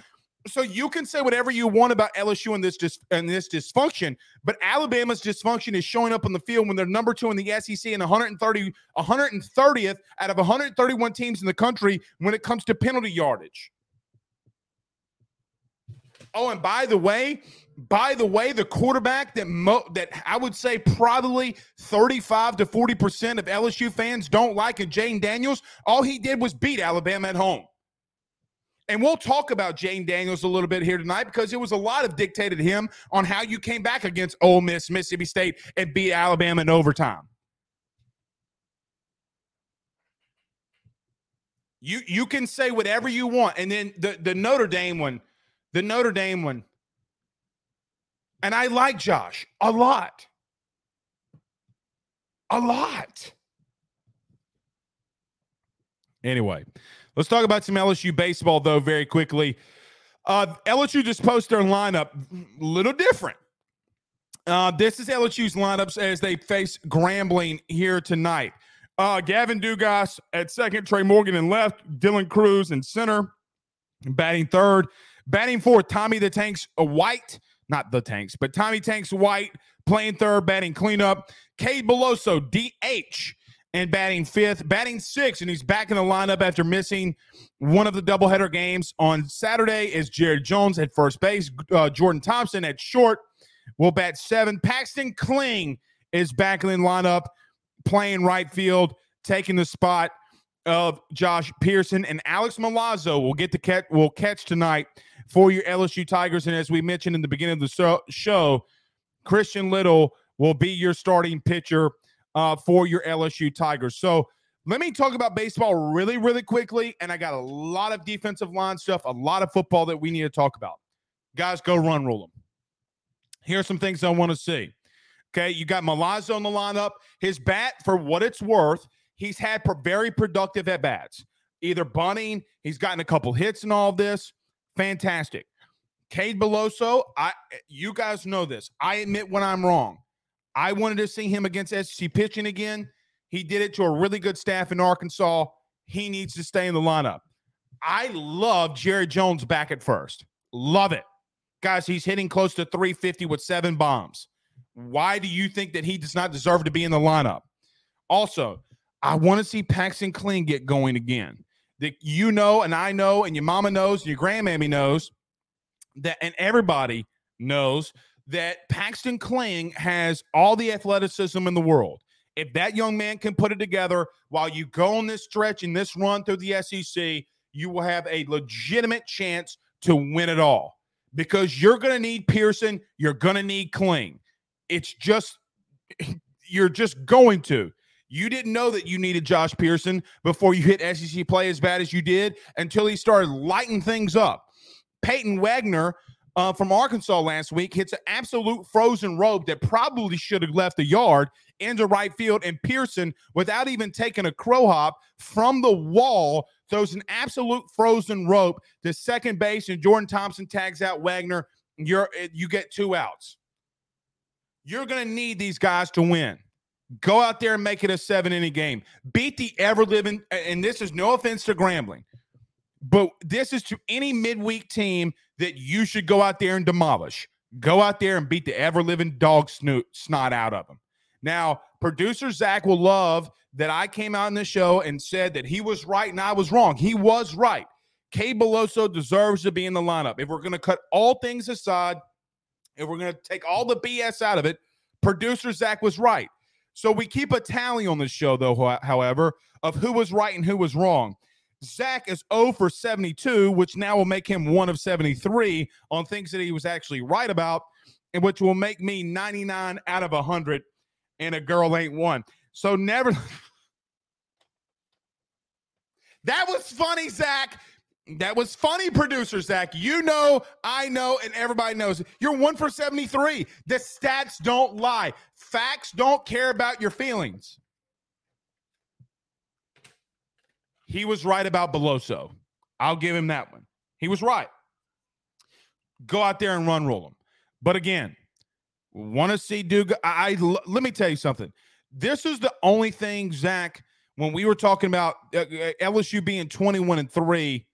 So 0.48 0.62
you 0.62 0.88
can 0.88 1.04
say 1.04 1.20
whatever 1.20 1.50
you 1.50 1.68
want 1.68 1.92
about 1.92 2.14
LSU 2.14 2.54
and 2.54 2.64
this 2.64 2.78
dis- 2.78 3.00
and 3.10 3.28
this 3.28 3.48
dysfunction, 3.48 4.16
but 4.44 4.56
Alabama's 4.62 5.20
dysfunction 5.20 5.74
is 5.74 5.84
showing 5.84 6.12
up 6.12 6.24
on 6.24 6.32
the 6.32 6.40
field 6.40 6.68
when 6.68 6.76
they're 6.76 6.86
number 6.86 7.12
two 7.12 7.30
in 7.30 7.36
the 7.36 7.52
SEC 7.60 7.92
and 7.92 8.00
130 8.00 8.72
130th 8.96 9.96
out 10.20 10.30
of 10.30 10.36
131 10.38 11.12
teams 11.12 11.42
in 11.42 11.46
the 11.46 11.54
country 11.54 12.00
when 12.18 12.32
it 12.32 12.42
comes 12.42 12.64
to 12.64 12.74
penalty 12.74 13.10
yardage. 13.10 13.72
Oh, 16.32 16.48
and 16.48 16.62
by 16.62 16.86
the 16.86 16.96
way, 16.96 17.42
by 17.76 18.14
the 18.14 18.26
way, 18.26 18.52
the 18.52 18.64
quarterback 18.64 19.34
that 19.34 19.48
mo- 19.48 19.86
that 19.94 20.10
I 20.24 20.36
would 20.36 20.54
say 20.54 20.78
probably 20.78 21.56
35 21.80 22.56
to 22.58 22.66
40% 22.66 23.38
of 23.38 23.44
LSU 23.46 23.92
fans 23.92 24.28
don't 24.28 24.56
like 24.56 24.80
and 24.80 24.90
Jayden 24.90 25.20
Daniels, 25.20 25.62
all 25.86 26.02
he 26.02 26.18
did 26.18 26.40
was 26.40 26.54
beat 26.54 26.80
Alabama 26.80 27.28
at 27.28 27.36
home. 27.36 27.64
And 28.88 29.02
we'll 29.02 29.16
talk 29.16 29.50
about 29.50 29.76
Jayden 29.76 30.06
Daniels 30.06 30.44
a 30.44 30.48
little 30.48 30.68
bit 30.68 30.82
here 30.82 30.96
tonight 30.96 31.24
because 31.24 31.52
it 31.52 31.60
was 31.60 31.72
a 31.72 31.76
lot 31.76 32.04
of 32.04 32.16
dictated 32.16 32.60
him 32.60 32.88
on 33.10 33.24
how 33.24 33.42
you 33.42 33.58
came 33.58 33.82
back 33.82 34.04
against 34.04 34.36
Ole 34.40 34.60
Miss, 34.60 34.90
Mississippi 34.90 35.24
State, 35.24 35.58
and 35.76 35.92
beat 35.92 36.12
Alabama 36.12 36.62
in 36.62 36.70
overtime. 36.70 37.22
You 41.80 42.00
you 42.06 42.26
can 42.26 42.46
say 42.46 42.70
whatever 42.70 43.08
you 43.08 43.26
want, 43.26 43.58
and 43.58 43.70
then 43.70 43.92
the 43.98 44.18
the 44.20 44.34
Notre 44.34 44.66
Dame 44.66 44.98
one, 44.98 45.20
the 45.72 45.82
Notre 45.82 46.10
Dame 46.12 46.42
one, 46.42 46.64
and 48.46 48.54
I 48.54 48.68
like 48.68 48.96
Josh 48.96 49.44
a 49.60 49.72
lot, 49.72 50.24
a 52.48 52.60
lot. 52.60 53.32
Anyway, 56.22 56.64
let's 57.16 57.28
talk 57.28 57.44
about 57.44 57.64
some 57.64 57.74
LSU 57.74 58.14
baseball 58.14 58.60
though 58.60 58.78
very 58.78 59.04
quickly. 59.04 59.56
Uh, 60.26 60.54
LSU 60.64 61.04
just 61.04 61.24
posted 61.24 61.58
their 61.58 61.66
lineup, 61.66 62.10
a 62.14 62.64
little 62.64 62.92
different. 62.92 63.36
Uh, 64.46 64.70
this 64.70 65.00
is 65.00 65.08
LSU's 65.08 65.54
lineups 65.54 65.98
as 65.98 66.20
they 66.20 66.36
face 66.36 66.78
Grambling 66.86 67.58
here 67.66 68.00
tonight. 68.00 68.52
Uh, 68.96 69.20
Gavin 69.20 69.60
Dugas 69.60 70.20
at 70.32 70.52
second, 70.52 70.86
Trey 70.86 71.02
Morgan 71.02 71.34
in 71.34 71.48
left, 71.48 71.84
Dylan 71.98 72.28
Crews 72.28 72.70
in 72.70 72.80
center, 72.80 73.32
batting 74.04 74.46
third, 74.46 74.86
batting 75.26 75.58
fourth, 75.58 75.88
Tommy 75.88 76.20
the 76.20 76.30
Tanks 76.30 76.68
White, 76.76 77.40
not 77.68 77.90
the 77.90 78.00
Tanks, 78.00 78.36
but 78.36 78.52
Tommy 78.52 78.80
Tanks 78.80 79.12
White 79.12 79.52
playing 79.86 80.16
third, 80.16 80.46
batting 80.46 80.74
cleanup, 80.74 81.30
Cade 81.58 81.86
Beloso 81.86 82.40
DH 82.40 83.34
and 83.74 83.90
batting 83.90 84.24
fifth, 84.24 84.66
batting 84.68 84.98
sixth, 84.98 85.42
and 85.42 85.50
he's 85.50 85.62
back 85.62 85.90
in 85.90 85.96
the 85.96 86.02
lineup 86.02 86.40
after 86.40 86.64
missing 86.64 87.14
one 87.58 87.86
of 87.86 87.94
the 87.94 88.02
doubleheader 88.02 88.50
games. 88.50 88.94
On 88.98 89.28
Saturday. 89.28 89.86
Is 89.86 90.08
Jared 90.08 90.44
Jones 90.44 90.78
at 90.78 90.94
first 90.94 91.20
base, 91.20 91.50
uh, 91.70 91.90
Jordan 91.90 92.20
Thompson 92.20 92.64
at 92.64 92.80
short 92.80 93.18
will 93.78 93.90
bat 93.90 94.16
seven, 94.16 94.58
Paxton 94.60 95.12
Kling 95.12 95.78
is 96.12 96.32
back 96.32 96.64
in 96.64 96.70
the 96.70 96.76
lineup 96.76 97.26
playing 97.84 98.24
right 98.24 98.50
field, 98.50 98.94
taking 99.24 99.56
the 99.56 99.64
spot 99.64 100.10
of 100.64 101.00
Josh 101.12 101.52
Pearson. 101.60 102.04
And 102.04 102.20
Alex 102.24 102.56
Milazzo 102.56 103.20
will 103.20 103.34
get 103.34 103.52
the 103.52 103.58
catch 103.58 103.84
will 103.90 104.10
catch 104.10 104.44
tonight 104.44 104.86
for 105.28 105.50
your 105.50 105.62
LSU 105.64 106.06
Tigers. 106.06 106.46
And 106.46 106.56
as 106.56 106.70
we 106.70 106.80
mentioned 106.80 107.16
in 107.16 107.22
the 107.22 107.28
beginning 107.28 107.60
of 107.62 107.68
the 107.68 108.00
show, 108.08 108.64
Christian 109.24 109.70
Little 109.70 110.14
will 110.38 110.54
be 110.54 110.70
your 110.70 110.94
starting 110.94 111.40
pitcher 111.40 111.90
uh, 112.34 112.56
for 112.56 112.86
your 112.86 113.02
LSU 113.02 113.54
Tigers. 113.54 113.96
So 113.96 114.28
let 114.66 114.80
me 114.80 114.90
talk 114.90 115.14
about 115.14 115.34
baseball 115.34 115.74
really, 115.74 116.18
really 116.18 116.42
quickly. 116.42 116.94
And 117.00 117.10
I 117.10 117.16
got 117.16 117.34
a 117.34 117.40
lot 117.40 117.92
of 117.92 118.04
defensive 118.04 118.52
line 118.52 118.78
stuff, 118.78 119.02
a 119.04 119.12
lot 119.12 119.42
of 119.42 119.52
football 119.52 119.86
that 119.86 119.96
we 119.96 120.10
need 120.10 120.22
to 120.22 120.30
talk 120.30 120.56
about. 120.56 120.74
Guys, 121.36 121.60
go 121.60 121.76
run 121.76 122.04
rule 122.04 122.20
them. 122.20 122.42
Here 123.44 123.60
are 123.60 123.64
some 123.64 123.78
things 123.78 124.02
I 124.02 124.10
want 124.10 124.32
to 124.32 124.36
see. 124.36 124.72
Okay, 125.36 125.50
you 125.50 125.64
got 125.64 125.82
Milazzo 125.82 126.36
in 126.36 126.42
the 126.42 126.50
lineup. 126.50 126.92
His 127.20 127.38
bat, 127.38 127.74
for 127.84 127.96
what 127.96 128.22
it's 128.22 128.40
worth, 128.40 128.86
he's 129.16 129.38
had 129.38 129.62
very 129.82 130.10
productive 130.10 130.66
at 130.68 130.82
bats. 130.82 131.24
Either 131.62 131.84
bunting, 131.84 132.42
he's 132.62 132.78
gotten 132.78 133.00
a 133.00 133.04
couple 133.04 133.32
hits 133.32 133.62
and 133.62 133.72
all 133.72 133.92
this. 133.92 134.32
Fantastic. 134.76 135.46
Cade 136.10 136.38
Beloso, 136.38 137.02
I 137.16 137.32
you 137.68 137.92
guys 137.92 138.26
know 138.26 138.44
this. 138.44 138.70
I 138.80 138.96
admit 138.96 139.30
when 139.30 139.42
I'm 139.42 139.64
wrong. 139.64 139.98
I 140.54 140.72
wanted 140.72 140.98
to 140.98 141.08
see 141.08 141.28
him 141.28 141.44
against 141.44 141.74
SEC 141.74 142.12
pitching 142.14 142.46
again. 142.46 142.88
He 143.28 143.42
did 143.42 143.60
it 143.60 143.74
to 143.74 143.82
a 143.82 143.90
really 143.90 144.18
good 144.18 144.38
staff 144.38 144.72
in 144.72 144.80
Arkansas. 144.80 145.46
He 145.86 146.08
needs 146.08 146.34
to 146.34 146.44
stay 146.44 146.66
in 146.66 146.74
the 146.74 146.80
lineup. 146.80 147.20
I 147.82 148.08
love 148.12 148.74
Jerry 148.74 149.06
Jones 149.06 149.44
back 149.44 149.70
at 149.70 149.82
first. 149.82 150.24
Love 150.52 150.92
it. 150.92 151.04
Guys, 151.62 151.86
he's 151.86 152.04
hitting 152.04 152.28
close 152.28 152.54
to 152.54 152.64
350 152.64 153.26
with 153.26 153.40
seven 153.40 153.76
bombs. 153.76 154.28
Why 154.74 155.18
do 155.18 155.28
you 155.28 155.48
think 155.48 155.72
that 155.72 155.84
he 155.84 155.98
does 155.98 156.14
not 156.14 156.32
deserve 156.32 156.64
to 156.64 156.70
be 156.70 156.84
in 156.84 156.90
the 156.90 156.98
lineup? 156.98 157.40
Also, 158.08 158.62
I 159.02 159.14
want 159.16 159.38
to 159.38 159.44
see 159.44 159.62
Paxton 159.62 160.12
Kling 160.12 160.44
get 160.44 160.66
going 160.66 160.96
again. 160.96 161.44
That 161.78 161.94
you 162.00 162.32
know, 162.32 162.62
and 162.62 162.74
I 162.74 162.92
know, 162.92 163.24
and 163.24 163.36
your 163.36 163.42
mama 163.42 163.70
knows, 163.70 164.02
and 164.02 164.08
your 164.08 164.18
grandmammy 164.18 164.68
knows 164.68 165.10
that, 165.96 166.16
and 166.22 166.34
everybody 166.38 167.06
knows 167.38 167.92
that 168.28 168.68
Paxton 168.68 169.18
Kling 169.18 169.70
has 169.72 170.22
all 170.34 170.56
the 170.56 170.72
athleticism 170.72 171.46
in 171.46 171.54
the 171.54 171.60
world. 171.60 172.02
If 172.34 172.52
that 172.54 172.76
young 172.76 172.96
man 172.96 173.18
can 173.18 173.34
put 173.34 173.52
it 173.52 173.58
together 173.58 174.06
while 174.28 174.48
you 174.48 174.66
go 174.66 174.96
on 174.96 175.06
this 175.06 175.24
stretch 175.24 175.62
and 175.62 175.76
this 175.76 175.96
run 175.96 176.24
through 176.24 176.38
the 176.38 176.62
SEC, 176.62 177.24
you 177.52 177.70
will 177.70 177.82
have 177.82 178.06
a 178.08 178.26
legitimate 178.28 179.06
chance 179.06 179.58
to 179.82 179.96
win 179.96 180.28
it 180.28 180.38
all 180.38 180.76
because 181.14 181.60
you're 181.60 181.78
going 181.78 181.94
to 181.94 182.00
need 182.00 182.28
Pearson, 182.28 182.80
you're 182.98 183.14
going 183.14 183.36
to 183.36 183.42
need 183.42 183.72
Kling. 183.72 184.20
It's 184.68 184.92
just, 184.92 185.38
you're 186.48 186.68
just 186.68 187.04
going 187.06 187.40
to. 187.42 187.72
You 188.08 188.28
didn't 188.28 188.52
know 188.52 188.70
that 188.70 188.86
you 188.86 188.98
needed 188.98 189.24
Josh 189.24 189.54
Pearson 189.56 190.02
before 190.22 190.54
you 190.54 190.62
hit 190.62 190.96
SEC 190.96 191.26
play 191.26 191.48
as 191.48 191.58
bad 191.58 191.80
as 191.80 191.92
you 191.92 192.02
did 192.02 192.36
until 192.56 192.86
he 192.86 192.96
started 192.96 193.28
lighting 193.30 193.80
things 193.82 194.14
up. 194.14 194.44
Peyton 195.02 195.40
Wagner 195.40 195.94
uh, 196.36 196.52
from 196.52 196.70
Arkansas 196.70 197.20
last 197.20 197.50
week 197.50 197.74
hits 197.74 197.92
an 197.92 197.98
absolute 198.06 198.66
frozen 198.66 199.18
rope 199.18 199.46
that 199.46 199.60
probably 199.60 200.16
should 200.16 200.42
have 200.42 200.54
left 200.54 200.76
the 200.76 200.84
yard 200.84 201.30
into 201.60 201.86
right 201.86 202.12
field. 202.14 202.44
And 202.44 202.60
Pearson, 202.62 203.14
without 203.34 203.68
even 203.68 203.90
taking 203.90 204.26
a 204.26 204.32
crow 204.32 204.66
hop 204.66 204.98
from 205.18 205.62
the 205.62 205.72
wall, 205.72 206.46
throws 206.68 206.94
an 206.94 207.02
absolute 207.08 207.64
frozen 207.74 208.28
rope 208.28 208.60
to 208.82 208.92
second 208.92 209.38
base. 209.38 209.68
And 209.68 209.82
Jordan 209.82 210.06
Thompson 210.06 210.46
tags 210.46 210.82
out 210.82 211.00
Wagner. 211.00 211.46
You're 211.78 212.08
you 212.32 212.48
get 212.48 212.70
two 212.70 212.94
outs. 212.94 213.38
You're 214.64 214.86
going 214.86 215.06
to 215.06 215.14
need 215.14 215.38
these 215.38 215.58
guys 215.58 215.90
to 215.92 216.02
win. 216.02 216.38
Go 217.00 217.20
out 217.20 217.40
there 217.40 217.54
and 217.54 217.64
make 217.64 217.82
it 217.82 217.90
a 217.90 217.98
seven 217.98 218.32
inning 218.32 218.52
game. 218.52 218.82
Beat 219.12 219.36
the 219.36 219.52
ever 219.58 219.84
living, 219.84 220.22
and 220.30 220.62
this 220.62 220.80
is 220.80 220.92
no 220.94 221.14
offense 221.14 221.44
to 221.44 221.54
Grambling, 221.54 222.04
but 222.80 223.10
this 223.22 223.52
is 223.52 223.62
to 223.64 223.78
any 223.88 224.12
midweek 224.12 224.68
team 224.68 225.12
that 225.38 225.56
you 225.56 225.84
should 225.84 226.06
go 226.06 226.22
out 226.22 226.38
there 226.38 226.56
and 226.56 226.64
demolish. 226.64 227.28
Go 227.58 227.80
out 227.80 228.00
there 228.00 228.16
and 228.16 228.28
beat 228.28 228.44
the 228.44 228.58
ever 228.58 228.82
living 228.82 229.18
dog 229.18 229.50
snoot, 229.50 229.86
snot 229.92 230.32
out 230.32 230.54
of 230.54 230.66
them. 230.66 230.78
Now, 231.22 231.60
producer 231.80 232.30
Zach 232.30 232.66
will 232.66 232.80
love 232.80 233.30
that 233.54 233.70
I 233.70 233.86
came 233.86 234.14
out 234.14 234.28
in 234.28 234.34
the 234.34 234.44
show 234.44 234.82
and 234.82 235.00
said 235.00 235.34
that 235.34 235.46
he 235.46 235.60
was 235.60 235.86
right 235.86 236.10
and 236.10 236.20
I 236.20 236.32
was 236.32 236.52
wrong. 236.52 236.76
He 236.76 236.94
was 236.94 237.34
right. 237.34 237.66
Cade 238.12 238.40
Beloso 238.40 238.92
deserves 238.92 239.42
to 239.42 239.52
be 239.52 239.66
in 239.66 239.72
the 239.72 239.80
lineup. 239.80 240.20
If 240.20 240.28
we're 240.28 240.40
going 240.40 240.52
to 240.52 240.58
cut 240.58 240.80
all 240.92 241.14
things 241.16 241.48
aside, 241.48 241.98
if 242.76 242.88
we're 242.88 242.98
going 242.98 243.12
to 243.12 243.18
take 243.22 243.44
all 243.48 243.64
the 243.64 243.76
BS 243.76 244.22
out 244.22 244.38
of 244.38 244.46
it, 244.46 244.58
producer 245.02 245.52
Zach 245.52 245.82
was 245.82 245.98
right. 245.98 246.28
So 246.76 246.92
we 246.92 247.06
keep 247.06 247.32
a 247.32 247.40
tally 247.40 247.86
on 247.86 247.96
the 247.96 248.06
show, 248.06 248.36
though, 248.36 248.54
however, 248.82 249.32
of 249.62 249.76
who 249.76 249.94
was 249.94 250.12
right 250.12 250.34
and 250.34 250.44
who 250.44 250.58
was 250.58 250.74
wrong. 250.76 251.16
Zach 251.64 252.06
is 252.06 252.22
0 252.30 252.52
for 252.52 252.68
72, 252.68 253.50
which 253.50 253.78
now 253.78 253.96
will 253.96 254.04
make 254.04 254.26
him 254.26 254.44
1 254.44 254.68
of 254.68 254.78
73 254.78 255.70
on 255.90 256.04
things 256.04 256.30
that 256.32 256.42
he 256.42 256.52
was 256.52 256.66
actually 256.66 257.00
right 257.00 257.30
about, 257.30 257.62
and 258.12 258.22
which 258.22 258.42
will 258.42 258.54
make 258.54 258.78
me 258.78 259.02
99 259.02 259.80
out 259.86 260.02
of 260.02 260.12
100, 260.12 260.62
and 261.18 261.34
a 261.34 261.40
girl 261.40 261.74
ain't 261.78 261.94
one. 261.94 262.22
So 262.52 262.76
never. 262.76 263.10
that 266.24 266.44
was 266.46 266.70
funny, 266.70 267.08
Zach. 267.08 267.58
That 268.08 268.36
was 268.36 268.54
funny, 268.54 268.88
producer 268.90 269.40
Zach. 269.40 269.74
You 269.74 270.02
know, 270.02 270.42
I 270.62 270.88
know, 270.88 271.18
and 271.24 271.34
everybody 271.34 271.74
knows. 271.74 272.02
You're 272.20 272.36
one 272.36 272.54
for 272.54 272.70
73. 272.70 273.46
The 273.66 273.74
stats 273.76 274.38
don't 274.42 274.76
lie. 274.76 275.12
Facts 275.34 275.90
don't 275.90 276.24
care 276.24 276.50
about 276.50 276.80
your 276.80 276.90
feelings. 276.90 277.58
He 280.86 281.04
was 281.04 281.24
right 281.24 281.44
about 281.44 281.72
Beloso. 281.72 282.30
I'll 282.78 282.96
give 282.96 283.16
him 283.16 283.26
that 283.26 283.50
one. 283.50 283.66
He 283.98 284.06
was 284.06 284.22
right. 284.22 284.48
Go 286.06 286.22
out 286.22 286.38
there 286.38 286.56
and 286.56 286.66
run 286.66 286.86
roll 286.86 287.08
him. 287.08 287.16
But 287.60 287.74
again, 287.74 288.14
want 288.92 289.32
to 289.32 289.38
see 289.38 289.64
Duke. 289.64 289.90
I, 290.04 290.30
I 290.30 290.60
let 290.66 290.84
me 290.84 290.92
tell 290.92 291.08
you 291.08 291.16
something. 291.16 291.52
This 291.90 292.24
is 292.24 292.38
the 292.38 292.52
only 292.62 292.92
thing, 292.92 293.32
Zach, 293.32 293.82
when 294.14 294.32
we 294.32 294.44
were 294.44 294.54
talking 294.54 294.88
about 294.88 295.16
uh, 295.34 295.38
uh 295.40 295.72
LSU 295.80 296.24
being 296.24 296.48
21 296.48 297.00
and 297.00 297.10
3 297.10 297.66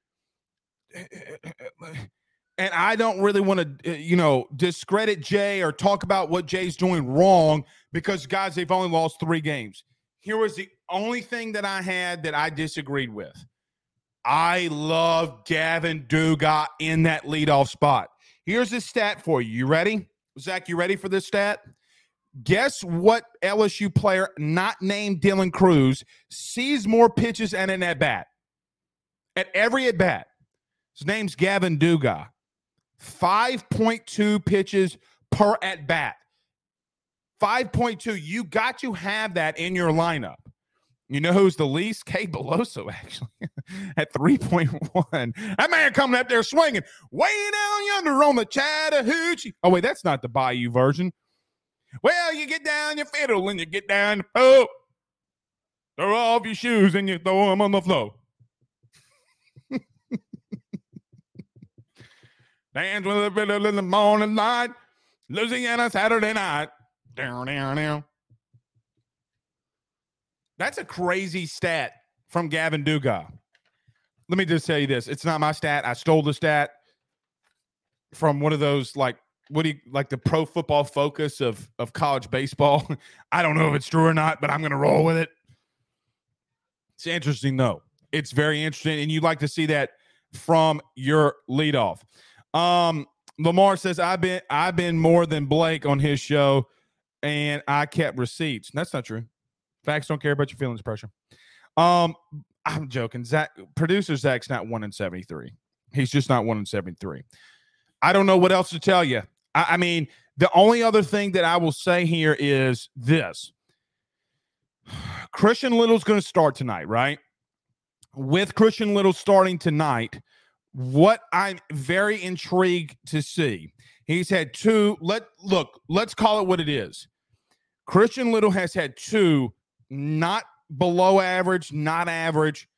and 2.59 2.73
I 2.75 2.97
don't 2.97 3.21
really 3.21 3.41
want 3.41 3.83
to, 3.85 3.93
uh, 3.93 3.97
you 3.97 4.17
know, 4.17 4.47
discredit 4.55 5.21
Jay 5.21 5.63
or 5.63 5.73
talk 5.73 6.03
about 6.03 6.31
what 6.31 6.47
Jay's 6.47 6.77
doing 6.77 7.07
wrong 7.07 7.65
because, 7.93 8.27
guys, 8.27 8.55
they've 8.55 8.71
only 8.71 8.91
lost 8.91 9.19
three 9.21 9.41
games. 9.41 9.85
Here 10.21 10.37
was 10.37 10.55
the 10.55 10.69
only 10.91 11.21
thing 11.21 11.53
that 11.53 11.65
I 11.65 11.83
had 11.83 12.23
that 12.25 12.35
I 12.35 12.51
disagreed 12.51 13.13
with. 13.13 13.35
I 14.25 14.69
love 14.71 15.45
Gavin 15.45 16.05
Dugas 16.09 16.67
in 16.79 17.03
that 17.05 17.25
leadoff 17.25 17.69
spot. 17.69 18.09
Here's 18.45 18.71
the 18.71 18.81
stat 18.81 19.23
for 19.23 19.43
you. 19.43 19.51
You 19.51 19.67
ready? 19.67 20.07
Zach, 20.39 20.69
you 20.69 20.77
ready 20.77 20.97
for 20.97 21.09
this 21.09 21.27
stat? 21.27 21.61
Guess 22.43 22.83
what 22.83 23.25
LSU 23.43 23.95
player 23.95 24.29
not 24.39 24.81
named 24.81 25.21
Dylan 25.21 25.53
Crews 25.53 26.05
sees 26.31 26.87
more 26.87 27.11
pitches 27.11 27.53
and 27.53 27.71
an 27.71 27.83
at 27.83 27.99
bat? 27.99 28.29
At 29.37 29.49
every 29.55 29.89
at 29.89 29.99
bat. 29.99 30.29
His 30.97 31.07
name's 31.07 31.35
Gavin 31.35 31.79
Duga. 31.79 32.29
5.2 33.01 34.45
pitches 34.45 34.99
per 35.31 35.57
at 35.63 35.87
bat. 35.87 36.17
5.2. 37.41 38.21
You 38.23 38.45
got 38.45 38.79
to 38.79 38.93
have 38.93 39.35
that 39.35 39.59
in 39.59 39.75
your 39.75 39.91
lineup. 39.91 40.37
You 41.09 41.21
know 41.21 41.33
who's 41.33 41.57
the 41.57 41.67
least? 41.67 42.07
Cade 42.07 42.33
Beloso, 42.33 42.91
actually, 42.93 43.29
at 43.97 44.13
3.1. 44.15 45.57
That 45.59 45.71
man 45.71 45.93
coming 45.93 46.19
up 46.19 46.29
there 46.29 46.43
swinging 46.43 46.83
way 47.11 47.51
down 47.53 47.87
yonder 47.87 48.25
on 48.25 48.37
the 48.37 48.47
Chattahoochee. 48.47 49.53
Oh, 49.63 49.71
wait, 49.71 49.83
that's 49.83 50.05
not 50.05 50.23
the 50.23 50.29
Bayou 50.29 50.71
version. 50.71 51.13
Well, 52.03 52.35
you 52.35 52.47
get 52.47 52.65
down 52.65 52.97
your 52.97 53.07
fiddle 53.07 53.49
and 53.51 53.61
you 53.61 53.67
get 53.67 53.87
down 53.87 54.23
oh, 54.35 54.67
throw 55.99 56.17
off 56.17 56.47
your 56.47 56.55
shoes 56.55 56.95
and 56.95 57.07
you 57.09 57.19
throw 57.19 57.51
them 57.51 57.61
on 57.61 57.73
the 57.73 57.83
floor. 57.83 58.15
Dance 62.75 63.05
with 63.05 63.17
a 63.17 63.31
fiddle 63.31 63.67
in 63.67 63.77
the 63.77 63.83
morning 63.83 64.35
light. 64.35 64.71
Louisiana 65.29 65.91
Saturday 65.91 66.33
night. 66.33 66.69
Down, 67.15 67.47
down, 67.47 67.77
down. 67.77 68.05
That's 70.59 70.79
a 70.79 70.85
crazy 70.85 71.47
stat 71.47 71.93
from 72.29 72.49
Gavin 72.49 72.85
Dugas. 72.85 73.27
Let 74.29 74.39
me 74.39 74.45
just 74.45 74.67
tell 74.67 74.79
you 74.79 74.87
this. 74.87 75.09
It's 75.09 75.25
not 75.25 75.41
my 75.41 75.53
stat. 75.53 75.85
I 75.85 75.93
stole 75.93 76.23
the 76.23 76.33
stat 76.33 76.71
from 78.15 78.41
one 78.41 78.53
of 78.53 78.61
those 78.61 78.97
like 78.97 79.17
what 79.49 79.63
do 79.65 79.71
you 79.71 79.79
like 79.91 80.09
the 80.09 80.19
pro 80.19 80.47
football 80.47 80.85
focus 80.85 81.41
of 81.41 81.69
of 81.79 81.93
college 81.93 82.31
baseball. 82.31 82.87
I 83.33 83.43
don't 83.43 83.57
know 83.57 83.69
if 83.69 83.75
it's 83.75 83.89
true 83.89 84.05
or 84.05 84.15
not, 84.15 84.41
but 84.41 84.51
I'm 84.51 84.63
gonna 84.63 84.79
roll 84.79 85.05
with 85.05 85.19
it. 85.19 85.29
It's 86.95 87.07
interesting 87.07 87.57
though. 87.57 87.83
It's 88.13 88.31
very 88.31 88.63
interesting, 88.63 89.01
and 89.01 89.11
you'd 89.11 89.23
like 89.23 89.41
to 89.41 89.49
see 89.49 89.67
that 89.67 89.91
from 90.33 90.81
your 90.95 91.37
leadoff. 91.51 92.01
Um, 92.55 93.07
Lamar 93.39 93.77
says, 93.77 93.99
I've 93.99 94.21
been 94.21 94.41
I've 94.51 94.77
been 94.77 94.99
more 94.99 95.27
than 95.27 95.47
Blake 95.47 95.87
on 95.87 95.99
his 95.99 96.21
show, 96.21 96.69
and 97.23 97.63
I 97.67 97.87
kept 97.87 98.19
receipts. 98.19 98.71
That's 98.73 98.93
not 98.93 99.05
true. 99.05 99.25
Facts 99.85 100.07
don't 100.07 100.23
care 100.23 100.33
about 100.33 100.51
your 100.51 100.59
feelings, 100.59 100.83
pressure. 100.83 101.11
Um, 101.77 102.15
I'm 102.65 102.89
joking. 102.89 103.25
Zach, 103.25 103.51
producer 103.75 104.17
Zach's 104.17 104.49
not 104.49 104.67
one 104.67 104.85
in 104.85 104.93
73. 104.93 105.53
He's 105.93 106.11
just 106.11 106.29
not 106.29 106.45
one 106.45 106.59
in 106.59 106.67
73. 106.67 107.23
I 108.01 108.13
don't 108.13 108.27
know 108.27 108.39
what 108.39 108.53
else 108.53 108.71
to 108.71 108.81
tell 108.81 109.03
you. 109.03 109.23
I, 109.55 109.67
I 109.71 109.77
mean, 109.77 110.09
the 110.37 110.51
only 110.55 110.83
other 110.83 111.03
thing 111.03 111.33
that 111.33 111.45
I 111.45 111.57
will 111.57 111.73
say 111.73 112.05
here 112.05 112.37
is 112.39 112.89
this 112.97 113.53
Christian 115.33 115.73
Little's 115.73 116.05
going 116.05 116.21
to 116.21 116.27
start 116.27 116.55
tonight, 116.55 116.89
right? 116.89 117.19
With 118.15 118.55
Christian 118.55 118.95
Little 118.95 119.13
starting 119.13 119.59
tonight, 119.59 120.21
what 120.73 121.21
I'm 121.33 121.59
very 121.73 122.23
intrigued 122.23 122.97
to 123.07 123.23
see. 123.23 123.73
He's 124.05 124.29
had 124.29 124.55
two. 124.55 124.97
Let 125.01 125.25
look. 125.43 125.81
Let's 125.89 126.15
call 126.15 126.41
it 126.41 126.47
what 126.47 126.61
it 126.61 126.69
is. 126.69 127.09
Christian 127.87 128.33
Little 128.33 128.51
has 128.51 128.73
had 128.75 128.97
two, 128.97 129.53
not 129.91 130.45
below 130.77 131.21
average, 131.21 131.73
not 131.73 132.09
average. 132.09 132.69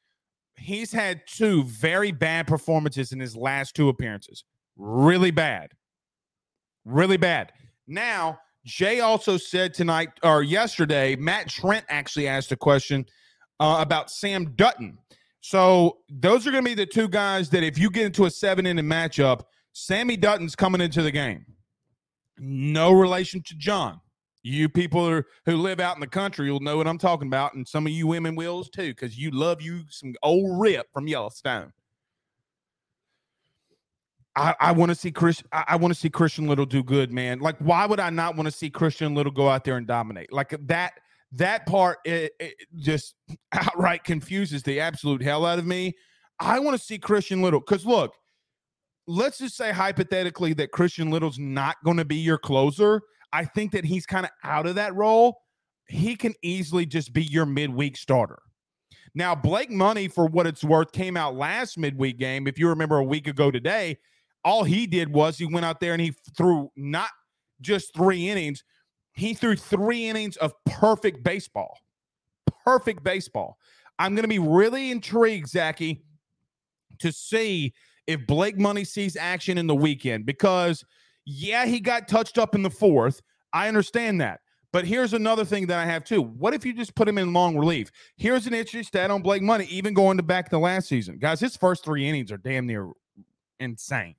He's 0.57 0.93
had 0.93 1.23
two 1.27 1.65
very 1.65 2.13
bad 2.13 2.47
performances 2.47 3.13
in 3.13 3.21
his 3.21 3.37
last 3.37 3.75
two 3.75 3.89
appearances. 3.89 4.45
Really 4.77 5.31
bad. 5.31 5.73
Really 6.85 7.17
bad. 7.17 7.53
Now, 7.87 8.39
Jay 8.65 9.01
also 9.01 9.37
said 9.37 9.75
tonight 9.75 10.11
or 10.23 10.43
yesterday, 10.43 11.17
Matt 11.17 11.49
Trent 11.49 11.85
actually 11.89 12.29
asked 12.29 12.53
a 12.53 12.57
question 12.57 13.05
uh, 13.61 13.79
about 13.81 14.11
Sam 14.11 14.53
Dutton. 14.57 14.99
So 15.47 15.99
those 16.09 16.47
are 16.47 16.51
going 16.51 16.65
to 16.65 16.71
be 16.71 16.75
the 16.75 16.87
two 16.87 17.07
guys 17.07 17.51
that 17.51 17.63
if 17.63 17.77
you 17.77 17.91
get 17.91 18.07
into 18.07 18.25
a 18.25 18.31
seven 18.31 18.65
inning 18.65 18.87
matchup, 18.87 19.43
Sammy 19.75 20.17
Dutton's 20.17 20.57
coming 20.57 20.81
into 20.81 21.03
the 21.03 21.11
game. 21.11 21.45
No 22.39 22.93
relation 22.93 23.43
to 23.43 23.55
John. 23.55 24.01
You 24.43 24.71
people 24.71 25.07
are, 25.07 25.27
who 25.45 25.59
live 25.59 25.81
out 25.81 25.97
in 25.97 26.01
the 26.01 26.07
country 26.07 26.51
will 26.51 26.61
know 26.61 26.79
what 26.79 26.89
I'm 26.89 26.97
talking 26.97 27.29
about, 27.29 27.53
and 27.53 27.69
some 27.69 27.87
of 27.87 27.93
you 27.93 28.07
women 28.07 28.37
wills 28.37 28.71
too, 28.71 28.95
because 28.95 29.19
you 29.19 29.33
love 29.33 29.61
you 29.61 29.83
some 29.91 30.15
old 30.23 30.59
rip 30.59 30.87
from 30.95 31.09
Yellowstone. 31.09 31.75
I, 34.35 34.55
I 34.59 34.73
want 34.73 34.93
to 34.93 34.95
see 34.95 35.11
Chris. 35.11 35.43
I, 35.53 35.65
I 35.69 35.77
want 35.77 35.93
to 35.93 36.01
see 36.01 36.09
Christian 36.09 36.47
Little 36.47 36.65
do 36.65 36.83
good, 36.83 37.13
man. 37.13 37.41
Like, 37.41 37.59
why 37.59 37.85
would 37.85 38.01
I 38.01 38.09
not 38.09 38.35
want 38.35 38.47
to 38.47 38.51
see 38.51 38.71
Christian 38.71 39.15
Little 39.15 39.31
go 39.31 39.51
out 39.51 39.65
there 39.65 39.77
and 39.77 39.87
dominate? 39.87 40.33
Like 40.33 40.57
that 40.69 40.95
that 41.37 41.67
part 41.67 41.99
it, 42.05 42.33
it 42.39 42.55
just 42.77 43.15
outright 43.53 44.05
confuses 44.05 44.63
the 44.63 44.81
absolute 44.81 45.23
hell 45.23 45.45
out 45.45 45.59
of 45.59 45.67
me. 45.67 45.95
I 46.41 46.59
want 46.59 46.79
to 46.79 46.85
see 46.85 46.99
Christian 46.99 47.43
Little 47.43 47.61
because 47.61 47.87
look, 47.87 48.13
let's 49.07 49.39
just 49.39 49.57
say 49.57 49.73
hypothetically 49.73 50.53
that 50.55 50.73
Christian 50.73 51.11
Little's 51.11 51.39
not 51.39 51.77
going 51.85 51.97
to 51.97 52.05
be 52.05 52.17
your 52.17 52.39
closer. 52.39 53.03
I 53.33 53.45
think 53.45 53.73
that 53.73 53.85
he's 53.85 54.07
kind 54.07 54.27
of 54.27 54.33
out 54.43 54.67
of 54.67 54.77
that 54.77 54.95
role. 54.95 55.41
He 55.89 56.17
can 56.17 56.35
easily 56.43 56.87
just 56.87 57.13
be 57.13 57.25
your 57.25 57.47
midweek 57.47 57.97
starter. 57.97 58.39
Now, 59.15 59.35
Blake 59.35 59.71
Money, 59.71 60.09
for 60.09 60.27
what 60.27 60.47
it's 60.47 60.65
worth, 60.65 60.93
came 60.93 61.17
out 61.17 61.37
last 61.37 61.79
midweek 61.79 62.19
game. 62.19 62.47
If 62.47 62.59
you 62.59 62.69
remember 62.69 62.99
a 62.99 63.05
week 63.05 63.29
ago 63.29 63.51
today, 63.51 63.99
all 64.45 64.65
he 64.65 64.87
did 64.87 65.13
was 65.13 65.39
he 65.39 65.47
went 65.47 65.65
out 65.65 65.81
there 65.81 65.93
and 65.93 66.03
he 66.03 66.15
threw 66.37 66.71
not 66.77 67.11
just 67.61 67.95
three 67.95 68.29
innings, 68.29 68.65
he 69.15 69.33
threw 69.35 69.57
three 69.57 70.09
innings 70.09 70.37
of 70.37 70.53
perfect 70.67 71.23
baseball. 71.23 71.79
Perfect 72.65 73.03
baseball. 73.03 73.59
I'm 73.99 74.15
going 74.15 74.25
to 74.25 74.29
be 74.29 74.39
really 74.41 74.91
intrigued, 74.91 75.49
Zachy, 75.49 76.03
to 76.99 77.13
see 77.13 77.73
if 78.07 78.27
Blake 78.27 78.59
Money 78.59 78.85
sees 78.85 79.17
action 79.17 79.57
in 79.57 79.67
the 79.67 79.75
weekend 79.75 80.27
because, 80.27 80.85
yeah, 81.25 81.65
he 81.65 81.81
got 81.81 82.09
touched 82.09 82.39
up 82.39 82.55
in 82.55 82.63
the 82.63 82.71
fourth. 82.71 83.23
I 83.53 83.69
understand 83.69 84.21
that. 84.21 84.41
But 84.73 84.85
here's 84.85 85.15
another 85.15 85.45
thing 85.45 85.69
that 85.69 85.79
I 85.79 85.85
have 85.85 86.03
too. 86.03 86.21
What 86.21 86.53
if 86.53 86.67
you 86.67 86.73
just 86.73 86.97
put 86.97 87.09
him 87.09 87.17
in 87.17 87.33
long 87.33 87.57
relief? 87.57 87.93
Here's 88.17 88.49
an 88.49 88.55
interesting 88.55 88.83
stat 88.83 89.13
on 89.13 89.23
Blake 89.23 89.43
Money, 89.43 89.67
even 89.67 89.95
going 89.95 90.17
to 90.17 90.25
back 90.25 90.51
to 90.51 90.59
last 90.59 90.89
season. 90.89 91.19
Guys, 91.19 91.39
his 91.39 91.57
first 91.57 91.85
three 91.85 92.09
innings 92.09 92.33
are 92.33 92.37
damn 92.37 92.67
near 92.67 92.91
insane. 93.61 94.17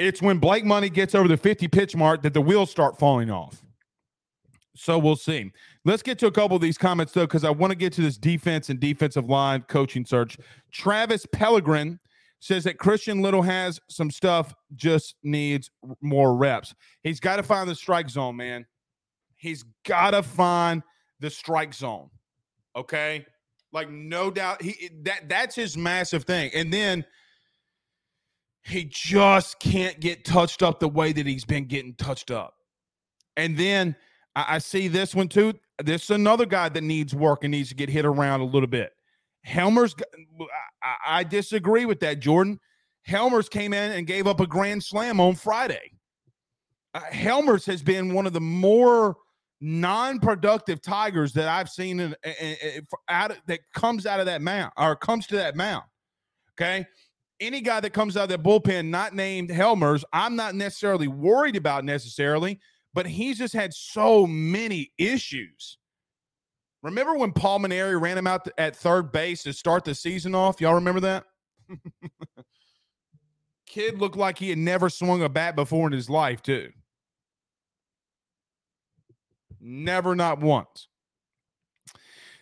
It's 0.00 0.22
when 0.22 0.38
Blake 0.38 0.64
Money 0.64 0.88
gets 0.88 1.14
over 1.14 1.28
the 1.28 1.36
50 1.36 1.68
pitch 1.68 1.94
mark 1.94 2.22
that 2.22 2.32
the 2.32 2.40
wheels 2.40 2.70
start 2.70 2.98
falling 2.98 3.30
off. 3.30 3.62
So 4.74 4.98
we'll 4.98 5.14
see. 5.14 5.52
Let's 5.84 6.02
get 6.02 6.18
to 6.20 6.26
a 6.26 6.32
couple 6.32 6.56
of 6.56 6.62
these 6.62 6.78
comments 6.78 7.12
though, 7.12 7.26
because 7.26 7.44
I 7.44 7.50
want 7.50 7.70
to 7.72 7.76
get 7.76 7.92
to 7.94 8.00
this 8.00 8.16
defense 8.16 8.70
and 8.70 8.80
defensive 8.80 9.28
line 9.28 9.60
coaching 9.68 10.06
search. 10.06 10.38
Travis 10.72 11.26
Pellegrin 11.26 11.98
says 12.38 12.64
that 12.64 12.78
Christian 12.78 13.20
Little 13.20 13.42
has 13.42 13.78
some 13.90 14.10
stuff, 14.10 14.54
just 14.74 15.16
needs 15.22 15.70
more 16.00 16.34
reps. 16.34 16.74
He's 17.02 17.20
got 17.20 17.36
to 17.36 17.42
find 17.42 17.68
the 17.68 17.74
strike 17.74 18.08
zone, 18.08 18.36
man. 18.36 18.64
He's 19.36 19.64
got 19.84 20.12
to 20.12 20.22
find 20.22 20.82
the 21.18 21.28
strike 21.28 21.74
zone. 21.74 22.08
Okay, 22.74 23.26
like 23.70 23.90
no 23.90 24.30
doubt, 24.30 24.62
he 24.62 24.90
that 25.02 25.28
that's 25.28 25.54
his 25.54 25.76
massive 25.76 26.24
thing. 26.24 26.50
And 26.54 26.72
then 26.72 27.04
he 28.62 28.84
just 28.84 29.58
can't 29.60 30.00
get 30.00 30.24
touched 30.24 30.62
up 30.62 30.80
the 30.80 30.88
way 30.88 31.12
that 31.12 31.26
he's 31.26 31.44
been 31.44 31.66
getting 31.66 31.94
touched 31.94 32.30
up. 32.30 32.54
And 33.36 33.56
then 33.56 33.96
I, 34.36 34.56
I 34.56 34.58
see 34.58 34.88
this 34.88 35.14
one 35.14 35.28
too. 35.28 35.54
This 35.82 36.04
is 36.04 36.10
another 36.10 36.46
guy 36.46 36.68
that 36.68 36.82
needs 36.82 37.14
work 37.14 37.44
and 37.44 37.50
needs 37.50 37.70
to 37.70 37.74
get 37.74 37.88
hit 37.88 38.04
around 38.04 38.40
a 38.40 38.44
little 38.44 38.68
bit. 38.68 38.92
Helmer's, 39.42 39.94
I, 40.82 41.20
I 41.20 41.24
disagree 41.24 41.86
with 41.86 42.00
that, 42.00 42.20
Jordan. 42.20 42.60
Helmers 43.02 43.48
came 43.48 43.72
in 43.72 43.92
and 43.92 44.06
gave 44.06 44.26
up 44.26 44.40
a 44.40 44.46
grand 44.46 44.84
slam 44.84 45.20
on 45.20 45.34
Friday. 45.34 45.92
Uh, 46.92 47.00
Helmers 47.10 47.64
has 47.64 47.82
been 47.82 48.12
one 48.12 48.26
of 48.26 48.34
the 48.34 48.40
more 48.40 49.16
non-productive 49.62 50.82
Tigers 50.82 51.32
that 51.32 51.48
I've 51.48 51.68
seen 51.68 52.00
in, 52.00 52.14
in, 52.24 52.56
in, 52.62 52.86
out 53.08 53.30
of, 53.30 53.38
that 53.46 53.60
comes 53.74 54.04
out 54.06 54.20
of 54.20 54.26
that 54.26 54.42
mound 54.42 54.72
or 54.76 54.96
comes 54.96 55.26
to 55.28 55.36
that 55.36 55.56
mound. 55.56 55.84
Okay, 56.52 56.84
any 57.40 57.60
guy 57.60 57.80
that 57.80 57.92
comes 57.92 58.16
out 58.16 58.24
of 58.24 58.28
that 58.30 58.42
bullpen 58.42 58.86
not 58.86 59.14
named 59.14 59.50
Helmers, 59.50 60.04
I'm 60.12 60.36
not 60.36 60.54
necessarily 60.54 61.08
worried 61.08 61.56
about 61.56 61.84
necessarily, 61.84 62.60
but 62.94 63.06
he's 63.06 63.38
just 63.38 63.54
had 63.54 63.72
so 63.72 64.26
many 64.26 64.92
issues. 64.98 65.78
Remember 66.82 67.14
when 67.14 67.32
Paul 67.32 67.60
Mainieri 67.60 68.00
ran 68.00 68.18
him 68.18 68.26
out 68.26 68.48
at 68.56 68.76
third 68.76 69.12
base 69.12 69.42
to 69.42 69.52
start 69.52 69.84
the 69.84 69.94
season 69.94 70.34
off? 70.34 70.60
Y'all 70.60 70.74
remember 70.74 71.00
that? 71.00 71.24
Kid 73.66 73.98
looked 74.00 74.16
like 74.16 74.38
he 74.38 74.48
had 74.48 74.58
never 74.58 74.88
swung 74.88 75.22
a 75.22 75.28
bat 75.28 75.54
before 75.54 75.86
in 75.86 75.92
his 75.92 76.10
life, 76.10 76.42
too. 76.42 76.70
Never, 79.60 80.16
not 80.16 80.40
once. 80.40 80.88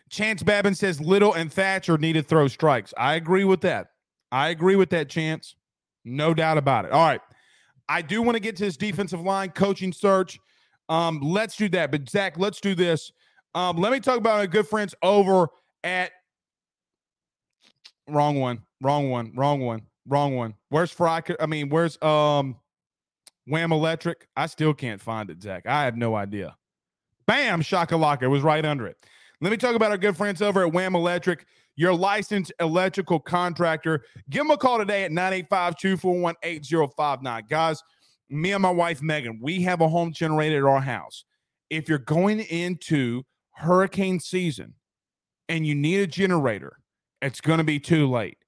Chance 0.08 0.42
Babin 0.42 0.74
says 0.74 1.00
Little 1.00 1.34
and 1.34 1.52
Thatcher 1.52 1.98
need 1.98 2.14
to 2.14 2.22
throw 2.22 2.48
strikes. 2.48 2.94
I 2.96 3.14
agree 3.14 3.44
with 3.44 3.60
that. 3.62 3.88
I 4.30 4.48
agree 4.48 4.76
with 4.76 4.90
that 4.90 5.08
chance. 5.08 5.54
No 6.04 6.34
doubt 6.34 6.58
about 6.58 6.84
it. 6.84 6.92
All 6.92 7.06
right. 7.06 7.20
I 7.88 8.02
do 8.02 8.22
want 8.22 8.36
to 8.36 8.40
get 8.40 8.56
to 8.56 8.64
this 8.64 8.76
defensive 8.76 9.20
line 9.20 9.50
coaching 9.50 9.92
search. 9.92 10.38
Um, 10.88 11.20
let's 11.20 11.56
do 11.56 11.68
that. 11.70 11.90
But 11.90 12.08
Zach, 12.08 12.38
let's 12.38 12.60
do 12.60 12.74
this. 12.74 13.12
Um, 13.54 13.78
let 13.78 13.92
me 13.92 14.00
talk 14.00 14.18
about 14.18 14.38
our 14.38 14.46
good 14.46 14.68
friends 14.68 14.94
over 15.02 15.48
at 15.84 16.12
wrong 18.08 18.38
one. 18.38 18.62
Wrong 18.80 19.10
one. 19.10 19.32
Wrong 19.34 19.60
one. 19.60 19.82
Wrong 20.06 20.34
one. 20.36 20.54
Where's 20.70 20.90
Fry? 20.90 21.22
I 21.40 21.46
mean, 21.46 21.68
where's 21.68 22.00
um 22.02 22.56
Wham 23.46 23.72
Electric? 23.72 24.28
I 24.36 24.46
still 24.46 24.74
can't 24.74 25.00
find 25.00 25.30
it, 25.30 25.42
Zach. 25.42 25.66
I 25.66 25.84
have 25.84 25.96
no 25.96 26.14
idea. 26.14 26.56
Bam, 27.26 27.62
shakalaka. 27.62 28.28
Was 28.28 28.42
right 28.42 28.64
under 28.64 28.86
it. 28.86 28.96
Let 29.40 29.50
me 29.50 29.56
talk 29.56 29.74
about 29.74 29.90
our 29.90 29.98
good 29.98 30.16
friends 30.16 30.42
over 30.42 30.66
at 30.66 30.72
Wham 30.72 30.94
Electric, 30.94 31.46
your 31.78 31.94
licensed 31.94 32.52
electrical 32.58 33.20
contractor. 33.20 34.02
Give 34.28 34.40
them 34.40 34.50
a 34.50 34.56
call 34.56 34.78
today 34.78 35.04
at 35.04 35.12
985 35.12 35.76
241 35.76 36.34
8059. 36.42 37.44
Guys, 37.48 37.82
me 38.28 38.50
and 38.50 38.60
my 38.60 38.70
wife, 38.70 39.00
Megan, 39.00 39.38
we 39.40 39.62
have 39.62 39.80
a 39.80 39.88
home 39.88 40.12
generator 40.12 40.66
at 40.66 40.72
our 40.72 40.80
house. 40.80 41.24
If 41.70 41.88
you're 41.88 41.98
going 41.98 42.40
into 42.40 43.22
hurricane 43.52 44.18
season 44.18 44.74
and 45.48 45.64
you 45.64 45.76
need 45.76 46.00
a 46.00 46.08
generator, 46.08 46.78
it's 47.22 47.40
going 47.40 47.58
to 47.58 47.64
be 47.64 47.78
too 47.78 48.10
late. 48.10 48.38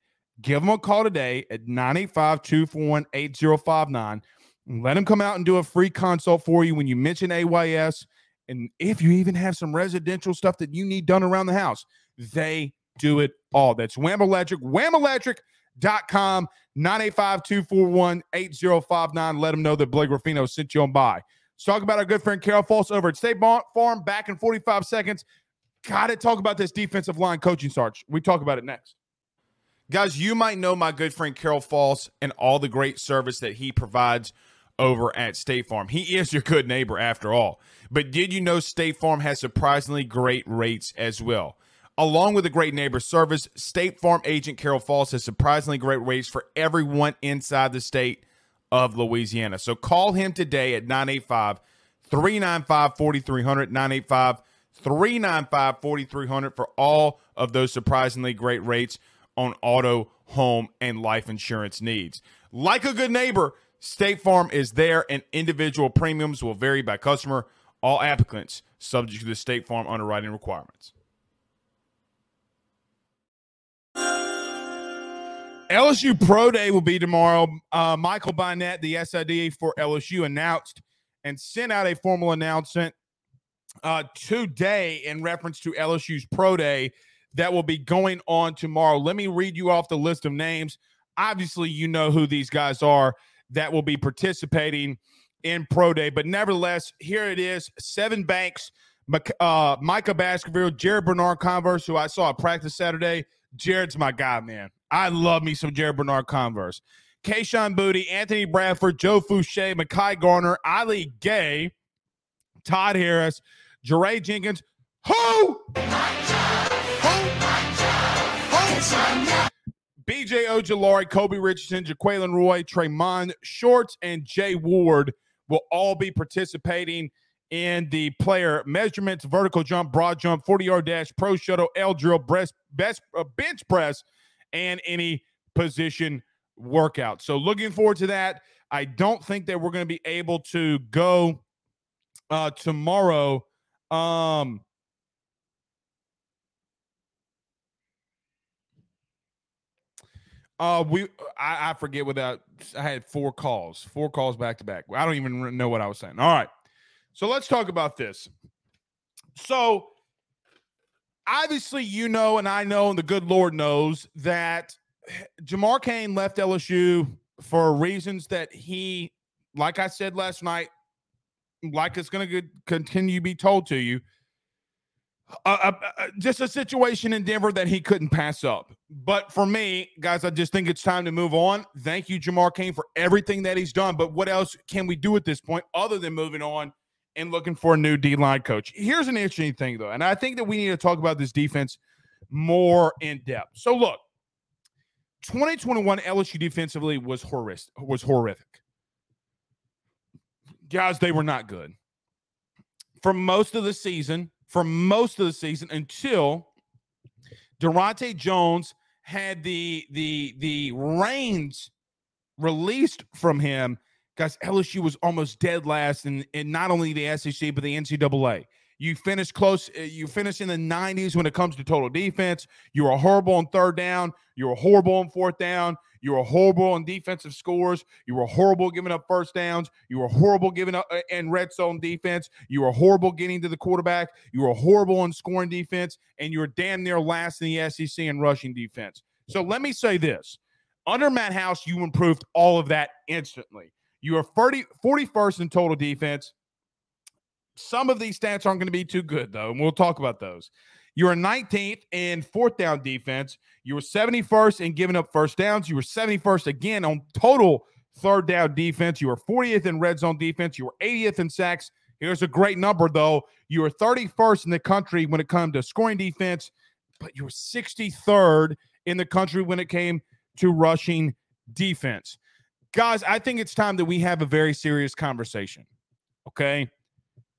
Give 0.43 0.61
them 0.61 0.69
a 0.69 0.79
call 0.79 1.05
today 1.05 1.47
at 1.53 1.69
985 1.69 2.43
241 2.43 3.07
8059. 3.13 4.23
Let 4.67 4.95
them 4.95 5.05
come 5.05 5.21
out 5.21 5.37
and 5.37 5.47
do 5.47 5.59
a 5.59 5.63
free 5.63 5.91
consult 5.91 6.45
for 6.45 6.65
you 6.65 6.75
when 6.75 6.89
you 6.89 6.97
mention 6.97 7.31
AYS. 7.31 8.07
And 8.49 8.71
if 8.81 9.01
you 9.01 9.13
even 9.13 9.37
have 9.37 9.57
some 9.57 9.75
residential 9.75 10.35
stuff 10.35 10.59
that 10.59 10.75
you 10.75 10.85
need 10.85 11.07
done 11.07 11.23
around 11.23 11.47
the 11.47 11.53
house, 11.53 11.87
they 12.19 12.73
do 12.99 13.21
it 13.21 13.33
all. 13.53 13.75
That's 13.75 13.97
Wham 13.97 14.23
Electric, 14.23 14.61
whamelectric.com, 14.61 16.49
985 16.77 17.43
241 17.43 18.23
8059. 18.33 19.39
Let 19.39 19.51
them 19.53 19.63
know 19.63 19.77
that 19.77 19.91
Blake 19.91 20.11
Ruffino 20.11 20.47
sent 20.47 20.75
you 20.75 20.83
on 20.83 20.93
by. 20.93 21.15
Let's 21.15 21.65
talk 21.65 21.83
about 21.83 21.99
our 21.99 22.05
good 22.05 22.23
friend 22.23 22.41
Carol 22.41 22.63
Falls 22.63 22.91
over 22.91 23.09
at 23.09 23.17
State 23.17 23.39
Farm 23.39 24.03
back 24.05 24.29
in 24.29 24.37
45 24.37 24.85
seconds. 24.85 25.25
Got 25.87 26.09
to 26.09 26.17
talk 26.17 26.39
about 26.39 26.57
this 26.59 26.73
defensive 26.73 27.19
line 27.19 27.39
coaching 27.39 27.71
search. 27.71 28.05
We 28.09 28.21
talk 28.21 28.43
about 28.43 28.59
it 28.59 28.65
next. 28.65 28.95
Guys, 29.91 30.21
you 30.21 30.35
might 30.35 30.57
know 30.57 30.77
my 30.77 30.93
good 30.93 31.13
friend 31.13 31.35
Carol 31.35 31.61
Falls 31.61 32.11
and 32.23 32.33
all 32.39 32.59
the 32.59 32.69
great 32.69 32.99
service 32.99 33.41
that 33.41 33.55
he 33.55 33.73
provides 33.73 34.33
over 34.79 35.15
at 35.17 35.37
State 35.37 35.67
Farm. 35.67 35.89
He 35.89 36.17
is 36.17 36.33
your 36.33 36.43
good 36.43 36.69
neighbor 36.69 36.99
after 36.99 37.33
all. 37.33 37.61
But 37.91 38.11
did 38.11 38.33
you 38.33 38.41
know 38.41 38.61
State 38.61 38.99
Farm 38.99 39.21
has 39.21 39.41
surprisingly 39.41 40.05
great 40.05 40.45
rates 40.47 40.93
as 40.97 41.21
well? 41.21 41.59
Along 42.01 42.33
with 42.33 42.47
a 42.47 42.51
great 42.51 42.73
neighbor 42.73 42.99
service, 42.99 43.47
State 43.55 44.01
Farm 44.01 44.23
agent 44.25 44.57
Carol 44.57 44.81
Falls 44.81 45.11
has 45.11 45.23
surprisingly 45.23 45.77
great 45.77 45.99
rates 45.99 46.29
for 46.29 46.47
everyone 46.57 47.15
inside 47.21 47.75
the 47.75 47.81
state 47.83 48.25
of 48.73 48.97
Louisiana. 48.97 49.59
So 49.59 49.75
call 49.75 50.15
him 50.15 50.33
today 50.33 50.75
at 50.77 50.87
985 50.87 51.61
395 52.05 52.97
4300 52.97 53.71
985 53.71 54.41
395 54.73 55.75
4300 55.83 56.57
for 56.57 56.69
all 56.79 57.21
of 57.37 57.53
those 57.53 57.71
surprisingly 57.71 58.33
great 58.33 58.65
rates 58.65 58.99
on 59.37 59.53
auto, 59.61 60.11
home, 60.25 60.69
and 60.81 61.03
life 61.03 61.29
insurance 61.29 61.83
needs. 61.83 62.23
Like 62.51 62.87
a 62.87 62.95
good 62.95 63.11
neighbor, 63.11 63.53
State 63.79 64.23
Farm 64.23 64.49
is 64.51 64.73
there, 64.73 65.05
and 65.11 65.23
individual 65.35 65.91
premiums 65.91 66.43
will 66.43 66.55
vary 66.55 66.81
by 66.81 66.97
customer. 66.97 67.47
All 67.83 68.01
applicants 68.01 68.63
subject 68.79 69.21
to 69.21 69.29
the 69.29 69.35
State 69.35 69.67
Farm 69.67 69.87
underwriting 69.87 70.31
requirements. 70.31 70.95
LSU 75.71 76.21
Pro 76.27 76.51
Day 76.51 76.73
will 76.73 76.81
be 76.81 76.99
tomorrow. 76.99 77.47
Uh, 77.71 77.97
Michael 77.97 78.33
Bonnette, 78.33 78.81
the 78.81 78.97
SID 79.05 79.55
for 79.55 79.73
LSU, 79.79 80.27
announced 80.27 80.83
and 81.23 81.39
sent 81.39 81.71
out 81.71 81.87
a 81.87 81.95
formal 81.95 82.33
announcement 82.33 82.93
uh, 83.85 84.03
today 84.17 84.97
in 85.05 85.23
reference 85.23 85.61
to 85.61 85.73
LSU's 85.73 86.27
Pro 86.33 86.57
Day 86.57 86.91
that 87.35 87.53
will 87.53 87.63
be 87.63 87.79
going 87.79 88.21
on 88.27 88.57
tomorrow. 88.57 88.99
Let 88.99 89.15
me 89.15 89.29
read 89.29 89.57
you 89.57 89.71
off 89.71 89.89
the 89.89 89.97
list 89.97 90.27
of 90.27 90.33
names. 90.33 90.77
Obviously, 91.17 91.71
you 91.71 91.87
know 91.87 92.11
who 92.11 92.27
these 92.27 92.51
guys 92.51 92.83
are 92.83 93.15
that 93.51 93.73
will 93.73 93.83
be 93.83 93.97
participating 93.97 94.99
in 95.45 95.69
Pro 95.71 95.95
Day, 95.95 96.11
but 96.11 96.27
nevertheless, 96.27 96.93
here 96.99 97.27
it 97.27 97.39
is 97.39 97.71
Sevyn 97.81 98.27
Banks, 98.27 98.73
uh, 99.39 99.77
Micah 99.81 100.15
Baskerville, 100.15 100.71
Jarrick 100.73 101.05
Bernard-Converse, 101.05 101.87
who 101.87 101.97
I 101.97 102.09
saw 102.09 102.31
at 102.31 102.39
practice 102.39 102.77
Saturday. 102.77 103.25
Jarrett's 103.57 103.99
my 103.99 104.13
guy, 104.13 104.41
man. 104.41 104.71
I 104.91 105.09
love 105.09 105.43
me 105.43 105.55
some 105.55 105.71
Jarrick 105.71 105.97
Bernard-Converse. 105.97 106.83
Kayshon 107.25 107.77
Boutte, 107.77 108.11
Anthony 108.11 108.45
Bradford, 108.47 108.99
Joe 108.99 109.21
Foucha, 109.21 109.75
Mekhi 109.75 110.19
Garner, 110.19 110.59
Ali 110.65 111.13
Gaye, 111.21 111.73
Todd 112.65 112.97
Harris, 112.97 113.43
Jaray 113.87 114.23
Jenkins. 114.23 114.63
Who? 115.07 115.61
BJ 120.07 120.47
Ojulari, 120.47 121.09
Kobe 121.09 121.39
Richardson, 121.39 121.85
Jaquelin 121.85 122.35
Roy, 122.35 122.63
Tre'Mond 122.63 123.33
Shorts, 123.43 123.97
and 124.03 124.25
Jay 124.25 124.55
Ward 124.55 125.13
will 125.49 125.61
all 125.71 125.95
be 125.95 126.11
participating 126.11 127.11
in 127.51 127.89
the 127.91 128.11
player 128.21 128.63
measurements, 128.67 129.25
vertical 129.25 129.63
jump, 129.63 129.93
broad 129.93 130.19
jump, 130.19 130.45
40 130.45 130.65
yard 130.65 130.87
dash, 130.87 131.11
pro 131.17 131.37
shuttle, 131.37 131.69
L 131.77 131.95
drill, 131.95 132.19
breast, 132.19 132.55
best, 132.73 133.03
uh, 133.17 133.25
bench 133.37 133.67
press, 133.69 134.05
and 134.53 134.81
any 134.87 135.25
position 135.55 136.23
workout. 136.57 137.23
So 137.23 137.37
looking 137.37 137.71
forward 137.71 137.97
to 137.99 138.07
that. 138.09 138.43
I 138.71 138.85
don't 138.85 139.25
think 139.25 139.47
that 139.47 139.61
we're 139.61 139.71
going 139.71 139.83
to 139.83 139.87
be 139.87 140.01
able 140.05 140.39
to 140.53 140.79
go 140.91 141.41
uh, 142.31 142.51
tomorrow. 142.51 143.45
Um, 143.91 144.61
Uh, 150.61 150.85
we 150.87 151.05
I, 151.39 151.71
I 151.71 151.75
forget 151.81 152.05
without 152.05 152.43
I 152.77 152.83
had 152.83 153.07
four 153.07 153.33
calls, 153.33 153.83
four 153.83 154.11
calls 154.11 154.37
back 154.37 154.59
to 154.59 154.65
back. 154.65 154.85
I 154.95 155.07
don't 155.07 155.15
even 155.15 155.57
know 155.57 155.71
what 155.71 155.81
I 155.81 155.87
was 155.87 155.97
saying. 155.97 156.19
All 156.19 156.35
right, 156.37 156.51
so 157.13 157.29
let's 157.29 157.49
talk 157.49 157.69
about 157.69 157.97
this. 157.97 158.29
So 159.37 159.89
obviously, 161.27 161.85
you 161.85 162.09
know, 162.09 162.39
and 162.39 162.49
I 162.49 162.65
know, 162.65 162.91
and 162.91 162.99
the 162.99 163.03
good 163.03 163.25
Lord 163.25 163.55
knows 163.55 164.09
that 164.17 164.77
Jamar 165.43 165.81
Cain 165.81 166.15
left 166.15 166.39
LSU 166.39 167.11
for 167.41 167.75
reasons 167.75 168.27
that 168.29 168.53
he, 168.53 169.13
like 169.55 169.79
I 169.79 169.87
said 169.87 170.15
last 170.15 170.43
night, 170.43 170.69
like 171.73 171.97
it's 171.97 172.09
going 172.09 172.29
to 172.29 172.43
continue 172.67 173.17
to 173.17 173.23
be 173.23 173.35
told 173.35 173.67
to 173.67 173.77
you 173.77 174.01
uh, 175.45 175.73
uh, 175.99 176.09
just 176.19 176.41
a 176.41 176.49
situation 176.49 177.13
in 177.13 177.23
Denver 177.23 177.53
that 177.53 177.69
he 177.69 177.81
couldn't 177.81 178.09
pass 178.09 178.45
up. 178.45 178.73
But 178.91 179.33
for 179.33 179.47
me, 179.47 179.91
guys, 180.01 180.25
I 180.25 180.31
just 180.31 180.53
think 180.53 180.69
it's 180.69 180.83
time 180.83 181.05
to 181.05 181.13
move 181.13 181.35
on. 181.35 181.65
Thank 181.79 182.09
you, 182.09 182.19
Jamar 182.19 182.55
Cain, 182.55 182.73
for 182.73 182.87
everything 182.97 183.43
that 183.45 183.57
he's 183.57 183.73
done. 183.73 183.97
But 183.97 184.13
what 184.13 184.29
else 184.29 184.57
can 184.69 184.87
we 184.87 184.97
do 184.97 185.17
at 185.17 185.25
this 185.25 185.41
point 185.41 185.65
other 185.75 185.99
than 185.99 186.13
moving 186.13 186.43
on 186.43 186.73
and 187.21 187.31
looking 187.31 187.55
for 187.55 187.75
a 187.75 187.77
new 187.77 187.97
D 187.97 188.17
line 188.17 188.43
coach? 188.43 188.73
Here's 188.75 189.09
an 189.09 189.17
interesting 189.17 189.55
thing, 189.55 189.79
though, 189.79 189.91
and 189.91 190.03
I 190.03 190.15
think 190.15 190.37
that 190.37 190.45
we 190.45 190.57
need 190.57 190.71
to 190.71 190.77
talk 190.77 190.99
about 190.99 191.19
this 191.19 191.33
defense 191.33 191.79
more 192.31 192.95
in 193.01 193.21
depth. 193.27 193.51
So, 193.55 193.77
look, 193.77 194.01
2021 195.23 195.99
LSU 195.99 196.39
defensively 196.39 196.99
was 196.99 197.23
horrific. 197.23 197.73
Was 197.79 198.03
horrific. 198.03 198.47
Guys, 200.69 200.99
they 200.99 201.13
were 201.13 201.25
not 201.25 201.49
good 201.49 201.75
for 203.03 203.13
most 203.13 203.55
of 203.55 203.65
the 203.65 203.73
season 203.73 204.31
for 204.47 204.65
most 204.65 205.19
of 205.21 205.27
the 205.27 205.33
season 205.33 205.69
until 205.71 206.49
Daronte 207.61 208.17
Jones 208.17 208.75
had 209.03 209.43
the 209.43 209.87
the 209.91 210.35
the 210.39 210.73
reins 210.73 211.71
released 212.39 213.05
from 213.15 213.39
him. 213.39 213.79
Guys, 214.21 214.37
LSU 214.45 214.83
was 214.83 214.97
almost 214.97 215.39
dead 215.39 215.65
last 215.65 216.05
in, 216.05 216.23
in 216.35 216.53
not 216.53 216.71
only 216.71 216.93
the 216.93 217.17
SEC 217.17 217.55
but 217.55 217.65
the 217.65 217.75
NCAA. 217.75 218.45
You 218.77 218.95
finish 218.95 219.33
close. 219.33 219.71
Uh, 219.71 219.81
you 219.81 220.07
finish 220.07 220.43
in 220.43 220.49
the 220.49 220.57
90s 220.57 221.17
when 221.17 221.25
it 221.25 221.33
comes 221.33 221.57
to 221.57 221.65
total 221.65 221.89
defense. 221.89 222.47
You 222.75 222.85
were 222.85 222.99
horrible 222.99 223.33
on 223.33 223.47
third 223.47 223.79
down. 223.79 224.13
You 224.37 224.49
were 224.49 224.55
horrible 224.55 224.93
on 224.97 225.09
fourth 225.09 225.39
down. 225.39 225.79
You 226.03 226.13
were 226.13 226.23
horrible 226.23 226.71
on 226.71 226.85
defensive 226.85 227.33
scores. 227.33 227.87
You 228.07 228.15
were 228.15 228.27
horrible 228.27 228.71
giving 228.71 228.93
up 228.93 229.07
first 229.09 229.33
downs. 229.33 229.71
You 229.89 230.01
were 230.01 230.09
horrible 230.09 230.51
giving 230.51 230.75
up 230.75 230.85
uh, 230.91 231.01
in 231.09 231.31
red 231.31 231.51
zone 231.51 231.81
defense. 231.81 232.29
You 232.51 232.61
were 232.61 232.73
horrible 232.73 233.13
getting 233.13 233.41
to 233.41 233.49
the 233.49 233.57
quarterback. 233.57 234.11
You 234.35 234.43
were 234.43 234.53
horrible 234.53 235.01
on 235.01 235.15
scoring 235.15 235.49
defense, 235.49 235.97
and 236.19 236.31
you 236.31 236.41
were 236.41 236.47
damn 236.47 236.83
near 236.83 237.01
last 237.01 237.41
in 237.41 237.47
the 237.47 237.71
SEC 237.71 238.05
in 238.05 238.21
rushing 238.21 238.53
defense. 238.53 239.03
So 239.31 239.41
let 239.41 239.63
me 239.63 239.73
say 239.73 239.97
this: 239.97 240.37
under 240.87 241.09
Matt 241.09 241.33
House, 241.33 241.67
you 241.67 241.83
improved 241.83 242.23
all 242.35 242.59
of 242.59 242.69
that 242.69 242.91
instantly. 243.09 243.73
You 244.03 244.17
are 244.17 244.23
30, 244.23 244.65
41st 244.85 245.41
in 245.41 245.49
total 245.49 245.77
defense. 245.77 246.33
Some 247.57 247.91
of 247.91 247.99
these 247.99 248.19
stats 248.19 248.47
aren't 248.47 248.61
going 248.61 248.67
to 248.67 248.73
be 248.73 248.85
too 248.85 249.03
good, 249.03 249.33
though, 249.33 249.51
and 249.51 249.61
we'll 249.61 249.73
talk 249.73 249.99
about 249.99 250.21
those. 250.21 250.51
You 250.95 251.07
were 251.07 251.15
19th 251.15 251.83
in 251.93 252.23
fourth 252.23 252.57
down 252.57 252.83
defense. 252.83 253.39
You 253.65 253.75
were 253.75 253.81
71st 253.81 254.61
in 254.65 254.73
giving 254.73 254.97
up 254.97 255.13
first 255.13 255.37
downs. 255.37 255.69
You 255.69 255.77
were 255.77 255.83
71st 255.83 256.47
again 256.47 256.85
on 256.85 257.03
total 257.15 257.67
third 257.99 258.27
down 258.27 258.55
defense. 258.55 259.01
You 259.01 259.09
were 259.09 259.17
40th 259.17 259.67
in 259.67 259.79
red 259.79 259.99
zone 259.99 260.19
defense. 260.19 260.59
You 260.59 260.67
were 260.67 260.75
80th 260.83 261.19
in 261.19 261.31
sacks. 261.31 261.71
Here's 262.01 262.23
a 262.23 262.29
great 262.29 262.59
number, 262.59 262.89
though. 262.89 263.23
You 263.49 263.61
were 263.63 263.71
31st 263.71 264.47
in 264.47 264.51
the 264.51 264.59
country 264.59 265.07
when 265.07 265.21
it 265.21 265.29
comes 265.29 265.53
to 265.53 265.63
scoring 265.63 265.99
defense, 265.99 266.51
but 266.99 267.15
you 267.15 267.25
were 267.25 267.31
63rd 267.31 268.57
in 268.87 268.97
the 268.97 269.05
country 269.05 269.43
when 269.43 269.61
it 269.61 269.69
came 269.69 270.01
to 270.39 270.51
rushing 270.51 271.15
defense. 271.53 272.17
Guys, 272.73 273.03
I 273.03 273.19
think 273.19 273.41
it's 273.41 273.55
time 273.55 273.77
that 273.77 273.85
we 273.85 273.99
have 274.01 274.23
a 274.23 274.27
very 274.27 274.55
serious 274.55 274.95
conversation. 274.95 275.67
Okay. 276.29 276.71